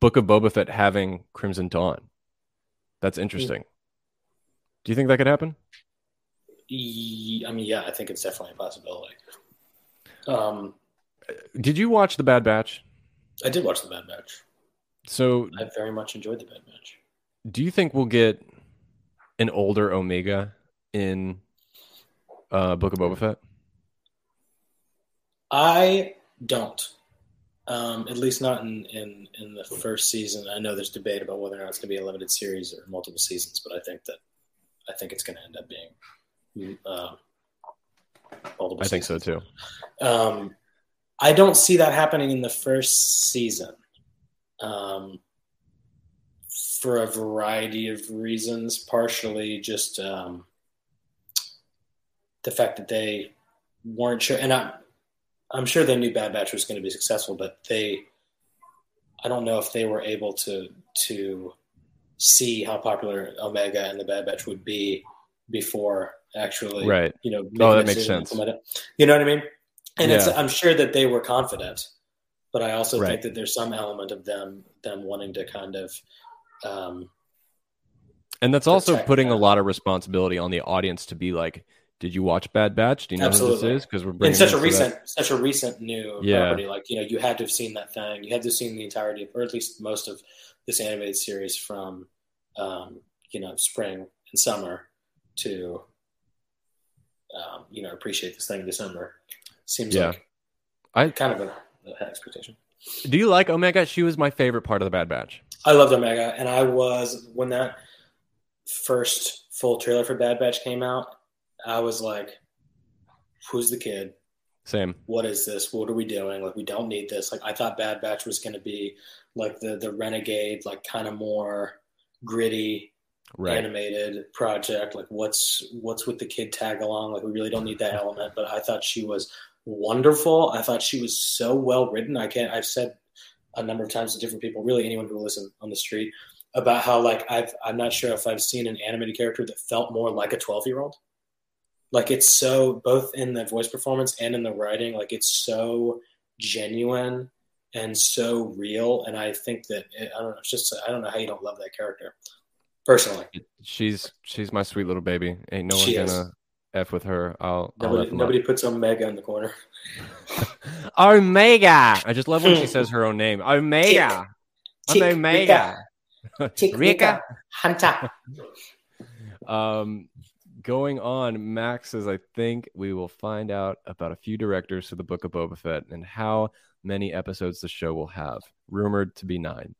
Book 0.01 0.17
of 0.17 0.25
Boba 0.25 0.51
Fett 0.51 0.69
having 0.69 1.25
Crimson 1.33 1.69
Dawn. 1.69 2.01
That's 3.01 3.19
interesting. 3.19 3.65
Do 4.85 4.93
you 4.93 4.97
think 4.97 5.09
that 5.09 5.19
could 5.19 5.27
happen? 5.27 5.57
I 6.71 7.53
mean, 7.53 7.67
yeah, 7.67 7.83
I 7.87 7.91
think 7.91 8.11
it's 8.11 8.23
definitely 8.23 8.55
a 8.55 8.57
possibility. 8.57 9.15
Um, 10.27 10.75
Did 11.61 11.78
you 11.78 11.89
watch 11.89 12.16
The 12.16 12.22
Bad 12.22 12.45
Batch? 12.45 12.85
I 13.45 13.49
did 13.49 13.64
watch 13.64 13.83
the 13.83 13.89
Bad 13.89 14.07
Batch. 14.07 14.43
So, 15.07 15.49
I 15.59 15.68
very 15.74 15.91
much 15.93 16.14
enjoyed 16.14 16.41
the 16.41 16.45
Bad 16.45 16.64
Batch. 16.66 16.99
do 17.51 17.62
you 17.64 17.70
think 17.70 17.95
we'll 17.95 18.05
get 18.05 18.43
an 19.39 19.51
older 19.51 19.93
Omega 19.93 20.53
in 20.93 21.41
uh, 22.51 22.76
Book 22.76 22.93
of 22.93 22.99
Boba 22.99 23.16
Fett? 23.16 23.39
I 25.51 26.14
don't. 26.45 26.81
Um, 27.66 28.07
at 28.09 28.16
least 28.16 28.43
not 28.43 28.62
in, 28.62 28.85
in, 28.87 29.28
in 29.41 29.55
the 29.55 29.64
first 29.64 30.11
season. 30.11 30.47
I 30.55 30.59
know 30.59 30.74
there's 30.74 30.91
debate 30.91 31.22
about 31.22 31.39
whether 31.41 31.57
or 31.57 31.61
not 31.61 31.68
it's 31.68 31.78
going 31.78 31.89
to 31.89 31.97
be 31.97 32.03
a 32.03 32.05
limited 32.05 32.31
series 32.31 32.74
or 32.74 32.89
multiple 32.89 33.18
seasons, 33.18 33.61
but 33.61 33.76
I 33.76 33.81
think 33.81 34.05
that 34.07 34.16
I 34.89 34.93
think 34.95 35.12
it's 35.12 35.22
going 35.22 35.37
to 35.37 35.45
end 35.45 35.57
up 35.57 35.68
being 35.68 36.78
uh, 36.85 37.12
multiple. 38.59 38.83
Seasons. 38.83 38.83
I 38.83 38.89
think 38.89 39.05
so 39.05 39.18
too. 39.18 40.05
Um, 40.05 40.57
I 41.21 41.33
don't 41.33 41.57
see 41.57 41.77
that 41.77 41.93
happening 41.93 42.31
in 42.31 42.41
the 42.41 42.49
first 42.49 43.31
season, 43.31 43.75
um, 44.61 45.21
for 46.81 46.99
a 46.99 47.07
variety 47.07 47.89
of 47.89 48.01
reasons. 48.11 48.79
Partially, 48.79 49.61
just 49.61 49.99
um, 49.99 50.45
the 52.43 52.51
fact 52.51 52.77
that 52.79 52.89
they 52.89 53.33
weren't 53.85 54.23
sure, 54.23 54.39
and 54.39 54.53
I, 54.53 54.73
I'm 55.51 55.66
sure 55.66 55.85
they 55.85 55.97
knew 55.97 56.12
Bad 56.12 56.33
Batch 56.33 56.53
was 56.53 56.64
going 56.64 56.77
to 56.77 56.83
be 56.83 56.91
successful, 56.91 57.35
but 57.35 57.59
they, 57.68 58.01
I 59.23 59.29
don't 59.29 59.45
know 59.45 59.59
if 59.59 59.73
they 59.73 59.85
were 59.85 60.03
able 60.03 60.33
to 60.35 60.68
to 61.07 61.53
see 62.18 62.64
how 62.64 62.77
popular 62.77 63.35
Omega 63.41 63.89
and 63.89 63.99
the 63.99 64.05
Bad 64.05 64.27
Batch 64.27 64.47
would 64.47 64.64
be 64.64 65.03
before 65.51 66.14
actually, 66.37 66.87
Right. 66.87 67.14
You 67.23 67.31
know, 67.31 67.51
Oh, 67.61 67.75
that 67.75 67.87
makes 67.87 68.07
sense. 68.07 68.33
You 68.33 69.07
know 69.07 69.14
what 69.14 69.23
I 69.23 69.25
mean? 69.25 69.43
And 70.01 70.11
it's, 70.11 70.27
Yeah. 70.27 70.33
I'm 70.37 70.49
sure 70.49 70.75
that 70.75 70.93
they 70.93 71.07
were 71.07 71.21
confident, 71.21 71.87
but 72.53 72.63
I 72.63 72.73
also 72.73 72.99
Right. 72.99 73.09
think 73.09 73.23
that 73.23 73.35
there's 73.35 73.55
some 73.55 73.73
element 73.73 74.11
of 74.11 74.25
them 74.25 74.65
them 74.83 75.05
wanting 75.05 75.33
to 75.35 75.45
kind 75.45 75.77
of 75.77 75.93
um, 76.65 77.11
And 78.43 78.53
that's 78.55 78.67
also 78.67 78.97
putting 79.05 79.31
a 79.31 79.37
lot 79.37 79.59
of 79.59 79.67
responsibility 79.67 80.39
on 80.39 80.51
the 80.51 80.61
audience 80.63 81.05
to 81.07 81.15
be 81.15 81.33
like, 81.33 81.65
"Did 82.01 82.15
you 82.15 82.23
watch 82.23 82.51
Bad 82.55 82.75
Batch? 82.75 83.07
Do 83.07 83.15
you 83.15 83.21
know 83.21 83.29
who 83.31 83.51
this 83.53 83.63
is?" 83.63 83.85
Because 83.85 84.05
we're 84.07 84.13
bringing 84.13 84.33
in 84.33 84.39
such 84.39 84.53
a 84.55 84.59
recent 84.59 84.95
that- 84.95 85.09
such 85.09 85.31
a 85.31 85.37
recent 85.37 85.81
new 85.83 86.21
Yeah. 86.23 86.39
property 86.47 86.67
like 86.67 86.89
you 86.89 86.97
know 86.97 87.03
you 87.07 87.19
had 87.19 87.37
to 87.39 87.45
have 87.45 87.51
seen 87.51 87.75
that 87.75 87.93
thing 87.93 88.25
you 88.25 88.33
had 88.33 88.41
to 88.43 88.49
have 88.49 88.55
seen 88.55 88.77
the 88.77 88.85
entirety 88.85 89.25
of 89.25 89.29
or 89.35 89.43
at 89.43 89.53
least 89.53 89.81
most 89.83 90.09
of 90.09 90.23
this 90.67 90.81
animated 90.81 91.17
series 91.17 91.57
from 91.57 92.09
um, 92.57 93.03
you 93.31 93.41
know 93.41 93.55
spring 93.57 94.07
and 94.33 94.39
summer 94.39 94.89
to 95.37 95.85
um, 97.35 97.67
you 97.71 97.83
know 97.83 97.93
appreciate 97.93 98.35
this 98.35 98.47
thing 98.47 98.61
in 98.61 98.67
december 98.67 99.17
seems 99.71 99.95
Yeah. 99.95 100.09
like 100.09 100.27
I- 100.95 101.09
kind 101.11 101.33
of 101.33 101.41
a, 101.41 101.53
a 101.89 102.03
expectation 102.09 102.57
Do 103.09 103.16
you 103.18 103.27
like 103.29 103.51
Omega? 103.51 103.85
She 103.87 104.03
was 104.03 104.16
my 104.18 104.31
favorite 104.31 104.62
part 104.62 104.83
of 104.83 104.87
the 104.87 104.91
Bad 104.91 105.09
Batch. 105.09 105.43
i 105.66 105.73
loved 105.73 105.93
omega 105.93 106.35
and 106.39 106.49
i 106.49 106.62
was 106.62 107.29
when 107.35 107.51
that 107.51 107.77
first 108.66 109.47
full 109.53 109.79
trailer 109.79 110.05
for 110.05 110.14
bad 110.14 110.39
batch 110.39 110.62
came 110.62 110.83
out 110.83 111.07
i 111.66 111.79
was 111.81 112.01
like 112.01 112.31
who's 113.51 113.71
the 113.71 113.77
kid 113.77 114.12
Same. 114.64 114.95
what 115.07 115.25
is 115.27 115.45
this? 115.47 115.73
What 115.73 115.89
are 115.91 115.95
we 115.95 116.05
doing? 116.05 116.43
Like, 116.43 116.55
we 116.55 116.62
don't 116.62 116.87
need 116.89 117.09
this. 117.09 117.33
Like, 117.33 117.41
I 117.43 117.53
thought 117.53 117.77
Bad 117.79 118.01
Batch 118.03 118.27
was 118.27 118.39
going 118.39 118.53
to 118.53 118.61
be 118.61 118.95
like 119.35 119.59
the 119.59 119.77
the 119.79 119.91
renegade, 119.93 120.61
like 120.66 120.85
kind 120.85 121.09
of 121.09 121.14
more 121.14 121.81
gritty, 122.25 122.93
Right. 123.39 123.57
animated 123.57 124.31
project. 124.33 124.95
Like, 124.95 125.07
what's 125.09 125.64
what's 125.73 126.07
with 126.07 126.18
the 126.18 126.27
kid 126.27 126.53
tag 126.53 126.83
along? 126.83 127.12
Like, 127.14 127.25
we 127.25 127.33
really 127.33 127.51
don't 127.51 127.64
need 127.64 127.79
that 127.81 127.95
element. 127.95 128.35
But 128.37 128.49
I 128.51 128.61
thought 128.61 128.85
she 128.85 129.05
was 129.05 129.33
wonderful. 129.65 130.51
I 130.51 130.63
thought 130.63 130.83
she 130.83 131.01
was 131.01 131.23
so 131.23 131.55
well 131.55 131.91
written. 131.91 132.17
I 132.17 132.27
can't. 132.27 132.53
I've 132.53 132.67
said 132.67 132.95
a 133.57 133.63
number 133.63 133.85
of 133.85 133.91
times 133.91 134.15
to 134.15 134.21
different 134.21 134.43
people, 134.43 134.63
really 134.63 134.85
anyone 134.85 135.09
who 135.09 135.15
will 135.17 135.25
listen 135.25 135.51
on 135.61 135.71
the 135.71 135.77
street, 135.77 136.13
about 136.55 136.83
how 136.83 137.01
like 137.01 137.31
I've 137.31 137.55
I'm 137.65 137.77
not 137.77 137.93
sure 137.93 138.13
if 138.13 138.27
I've 138.27 138.43
seen 138.43 138.67
an 138.67 138.79
animated 138.87 139.17
character 139.17 139.45
that 139.47 139.59
felt 139.59 139.93
more 139.93 140.11
like 140.11 140.33
a 140.33 140.39
12 140.39 140.67
year 140.67 140.81
old. 140.81 140.97
Like 141.93 142.11
it's 142.11 142.37
so 142.37 142.81
both 142.85 143.11
in 143.15 143.35
the 143.35 143.45
voice 143.45 143.69
performance 143.69 144.21
and 144.21 144.35
in 144.35 144.43
the 144.43 144.53
writing, 144.53 144.95
like 144.95 145.13
it's 145.13 145.45
so 145.45 146.01
genuine 146.39 147.31
and 147.75 147.97
so 147.97 148.55
real. 148.57 149.05
And 149.05 149.17
I 149.17 149.33
think 149.33 149.67
that 149.69 149.87
it, 149.93 150.11
I 150.17 150.21
don't 150.21 150.31
know. 150.31 150.39
It's 150.39 150.51
just 150.51 150.75
I 150.87 150.91
don't 150.91 151.03
know 151.03 151.11
how 151.11 151.19
you 151.19 151.27
don't 151.27 151.43
love 151.43 151.59
that 151.59 151.77
character 151.77 152.15
personally. 152.87 153.27
She's 153.63 154.13
she's 154.23 154.53
my 154.53 154.63
sweet 154.63 154.87
little 154.87 155.03
baby. 155.03 155.37
Ain't 155.51 155.69
no 155.69 155.77
one 155.77 155.89
is. 155.89 156.25
F 156.73 156.93
with 156.93 157.03
her. 157.05 157.37
I'll, 157.41 157.75
I'll 157.81 157.91
Nobody, 157.91 158.11
'em 158.11 158.16
nobody 158.16 158.43
puts 158.43 158.62
Omega 158.64 159.09
in 159.09 159.16
the 159.16 159.23
corner. 159.23 159.53
Omega. 160.99 162.01
I 162.05 162.12
just 162.12 162.29
love 162.29 162.45
when 162.45 162.57
she 162.57 162.66
says 162.66 162.91
her 162.91 163.05
own 163.05 163.16
name. 163.16 163.41
Omega. 163.41 164.29
I'm 164.89 164.95
Tick, 164.95 165.03
Omega. 165.03 165.77
Tick, 166.55 166.77
Wrecker. 166.77 167.21
Hunter. 167.53 168.11
Um, 169.49 170.09
going 170.62 171.01
on, 171.01 171.55
Max 171.55 171.91
says, 171.91 172.07
I 172.07 172.21
think 172.37 172.68
we 172.73 172.93
will 172.93 173.09
find 173.09 173.51
out 173.51 173.79
about 173.85 174.12
a 174.12 174.16
few 174.16 174.37
directors 174.37 174.89
for 174.89 174.95
the 174.95 175.03
Book 175.03 175.25
of 175.25 175.33
Boba 175.33 175.59
Fett 175.59 175.87
and 175.91 176.05
how 176.07 176.51
many 176.85 177.12
episodes 177.12 177.61
the 177.61 177.66
show 177.66 177.93
will 177.93 178.07
have. 178.07 178.39
Rumored 178.71 179.16
to 179.16 179.27
be 179.27 179.41
nine. 179.41 179.75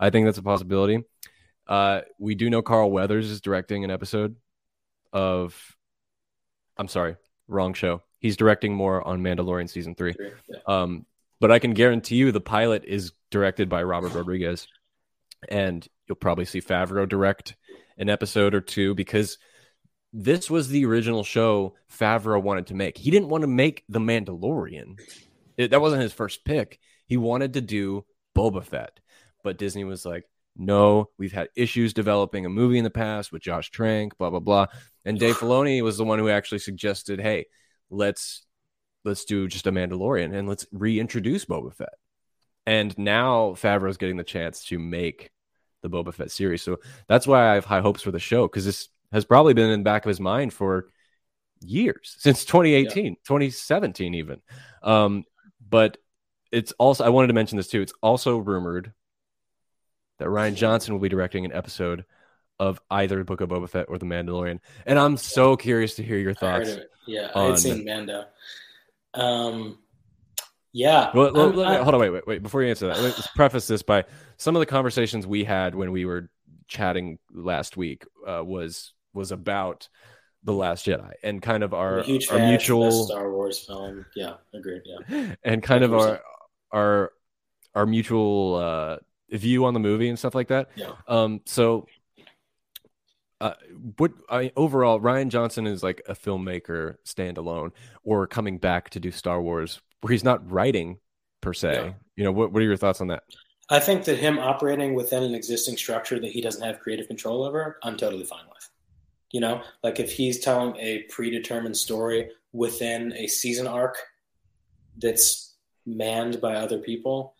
I 0.00 0.08
think 0.08 0.24
that's 0.24 0.38
a 0.38 0.42
possibility. 0.42 1.04
Uh, 1.66 2.02
we 2.18 2.34
do 2.34 2.48
know 2.48 2.62
Carl 2.62 2.90
Weathers 2.90 3.28
is 3.30 3.42
directing 3.42 3.84
an 3.84 3.90
episode 3.90 4.36
of. 5.12 5.76
I'm 6.76 6.88
sorry, 6.88 7.16
wrong 7.48 7.74
show. 7.74 8.02
He's 8.18 8.36
directing 8.36 8.74
more 8.74 9.06
on 9.06 9.20
Mandalorian 9.20 9.68
season 9.68 9.94
three. 9.94 10.14
Yeah. 10.48 10.56
Um, 10.66 11.06
but 11.40 11.50
I 11.50 11.58
can 11.58 11.74
guarantee 11.74 12.16
you 12.16 12.30
the 12.32 12.40
pilot 12.40 12.84
is 12.84 13.12
directed 13.30 13.68
by 13.68 13.82
Robert 13.82 14.14
Rodriguez, 14.14 14.68
and 15.48 15.86
you'll 16.06 16.16
probably 16.16 16.44
see 16.44 16.60
Favreau 16.60 17.08
direct 17.08 17.56
an 17.98 18.08
episode 18.08 18.54
or 18.54 18.60
two 18.60 18.94
because 18.94 19.38
this 20.12 20.48
was 20.50 20.68
the 20.68 20.84
original 20.86 21.24
show 21.24 21.74
Favreau 21.90 22.40
wanted 22.42 22.68
to 22.68 22.74
make. 22.74 22.96
He 22.96 23.10
didn't 23.10 23.28
want 23.28 23.42
to 23.42 23.48
make 23.48 23.84
The 23.88 23.98
Mandalorian. 23.98 24.98
It- 25.56 25.70
that 25.72 25.80
wasn't 25.80 26.02
his 26.02 26.12
first 26.12 26.44
pick. 26.44 26.78
He 27.06 27.16
wanted 27.16 27.54
to 27.54 27.60
do 27.60 28.04
Boba 28.36 28.64
Fett, 28.64 29.00
but 29.42 29.58
Disney 29.58 29.84
was 29.84 30.04
like, 30.06 30.24
"No, 30.56 31.10
we've 31.18 31.32
had 31.32 31.48
issues 31.56 31.92
developing 31.94 32.46
a 32.46 32.50
movie 32.50 32.78
in 32.78 32.84
the 32.84 32.90
past 32.90 33.32
with 33.32 33.42
Josh 33.42 33.70
Trank, 33.70 34.16
blah 34.18 34.30
blah 34.30 34.40
blah." 34.40 34.66
And 35.04 35.18
Dave 35.18 35.36
Filoni 35.36 35.82
was 35.82 35.98
the 35.98 36.04
one 36.04 36.18
who 36.18 36.28
actually 36.28 36.60
suggested, 36.60 37.20
"Hey, 37.20 37.46
let's 37.90 38.46
let's 39.04 39.24
do 39.24 39.48
just 39.48 39.66
a 39.66 39.72
Mandalorian 39.72 40.34
and 40.34 40.48
let's 40.48 40.66
reintroduce 40.72 41.44
Boba 41.44 41.74
Fett." 41.74 41.94
And 42.66 42.96
now 42.96 43.52
Favreau's 43.52 43.96
getting 43.96 44.16
the 44.16 44.24
chance 44.24 44.64
to 44.66 44.78
make 44.78 45.30
the 45.82 45.90
Boba 45.90 46.14
Fett 46.14 46.30
series. 46.30 46.62
So 46.62 46.78
that's 47.08 47.26
why 47.26 47.50
I 47.50 47.54
have 47.54 47.64
high 47.64 47.80
hopes 47.80 48.02
for 48.02 48.12
the 48.12 48.20
show 48.20 48.46
because 48.46 48.64
this 48.64 48.88
has 49.12 49.24
probably 49.24 49.54
been 49.54 49.70
in 49.70 49.80
the 49.80 49.84
back 49.84 50.04
of 50.04 50.08
his 50.08 50.20
mind 50.20 50.52
for 50.52 50.86
years 51.60 52.16
since 52.18 52.44
2018, 52.44 53.16
2017, 53.24 54.14
even. 54.14 54.40
Um, 54.82 55.24
but 55.68 55.98
it's 56.50 56.72
also, 56.72 57.04
I 57.04 57.10
wanted 57.10 57.28
to 57.28 57.34
mention 57.34 57.56
this 57.56 57.68
too. 57.68 57.82
It's 57.82 57.94
also 58.02 58.38
rumored 58.38 58.92
that 60.22 60.28
Rian 60.28 60.54
Johnson 60.54 60.94
will 60.94 61.00
be 61.00 61.08
directing 61.08 61.44
an 61.44 61.52
episode 61.52 62.04
of 62.60 62.80
either 62.90 63.24
Book 63.24 63.40
of 63.40 63.48
Boba 63.48 63.68
Fett 63.68 63.86
or 63.88 63.98
The 63.98 64.06
Mandalorian. 64.06 64.60
And 64.86 64.98
I'm 64.98 65.16
so 65.16 65.56
curious 65.56 65.96
to 65.96 66.02
hear 66.04 66.16
your 66.16 66.30
I 66.30 66.34
thoughts. 66.34 66.68
it. 66.70 66.90
Yeah, 67.06 67.30
I 67.34 67.40
on- 67.40 67.50
had 67.50 67.58
seen 67.58 67.84
Mando. 67.84 68.24
Um, 69.14 69.78
yeah. 70.72 71.10
Well, 71.12 71.60
I- 71.60 71.82
hold 71.82 71.94
on, 71.94 72.00
wait, 72.00 72.10
wait, 72.10 72.26
wait. 72.26 72.42
Before 72.42 72.62
you 72.62 72.70
answer 72.70 72.86
that, 72.86 73.00
let's 73.00 73.26
preface 73.28 73.66
this 73.66 73.82
by 73.82 74.04
some 74.36 74.54
of 74.54 74.60
the 74.60 74.66
conversations 74.66 75.26
we 75.26 75.42
had 75.44 75.74
when 75.74 75.90
we 75.90 76.04
were 76.04 76.30
chatting 76.68 77.18
last 77.32 77.76
week 77.76 78.04
uh, 78.26 78.42
was 78.44 78.94
was 79.12 79.32
about 79.32 79.88
the 80.44 80.52
Last 80.52 80.86
Jedi 80.86 81.12
and 81.22 81.42
kind 81.42 81.62
of 81.62 81.74
our 81.74 81.98
our 81.98 82.04
fan. 82.04 82.14
It's 82.14 82.28
the 82.28 82.36
best 82.36 82.48
mutual 82.48 83.06
Star 83.06 83.30
Wars 83.30 83.58
film. 83.66 84.06
Yeah, 84.14 84.34
agreed. 84.54 84.82
Yeah. 84.84 85.34
and 85.44 85.62
kind 85.62 85.82
of 85.84 85.92
our 85.92 86.20
our 86.70 87.12
our 87.74 87.86
mutual 87.86 88.54
uh, 88.54 88.96
view 89.38 89.64
on 89.64 89.74
the 89.74 89.80
movie 89.80 90.08
and 90.08 90.18
stuff 90.18 90.34
like 90.34 90.48
that. 90.48 90.70
Yeah. 90.74 90.92
Um, 91.08 91.40
so, 91.46 91.86
uh, 93.40 93.54
what 93.96 94.12
I 94.30 94.52
overall, 94.56 95.00
Rian 95.00 95.28
Johnson 95.28 95.66
is 95.66 95.82
like 95.82 96.02
a 96.08 96.14
filmmaker 96.14 96.96
standalone, 97.04 97.72
or 98.04 98.26
coming 98.26 98.58
back 98.58 98.90
to 98.90 99.00
do 99.00 99.10
Star 99.10 99.42
Wars, 99.42 99.80
where 100.00 100.12
he's 100.12 100.24
not 100.24 100.48
writing 100.50 100.98
per 101.40 101.52
se. 101.52 101.74
Yeah. 101.74 101.92
You 102.16 102.24
know, 102.24 102.32
what 102.32 102.52
what 102.52 102.62
are 102.62 102.66
your 102.66 102.76
thoughts 102.76 103.00
on 103.00 103.08
that? 103.08 103.24
I 103.68 103.80
think 103.80 104.04
that 104.04 104.18
him 104.18 104.38
operating 104.38 104.94
within 104.94 105.22
an 105.22 105.34
existing 105.34 105.76
structure 105.76 106.20
that 106.20 106.30
he 106.30 106.40
doesn't 106.40 106.62
have 106.62 106.80
creative 106.80 107.08
control 107.08 107.42
over, 107.42 107.78
I'm 107.82 107.96
totally 107.96 108.24
fine 108.24 108.44
with. 108.52 108.68
You 109.30 109.40
know, 109.40 109.62
like 109.82 109.98
if 109.98 110.12
he's 110.12 110.40
telling 110.40 110.76
a 110.76 111.04
predetermined 111.04 111.76
story 111.76 112.30
within 112.52 113.14
a 113.14 113.26
season 113.26 113.66
arc 113.66 113.96
that's 114.98 115.54
manned 115.86 116.40
by 116.40 116.56
other 116.56 116.78
people, 116.78 117.34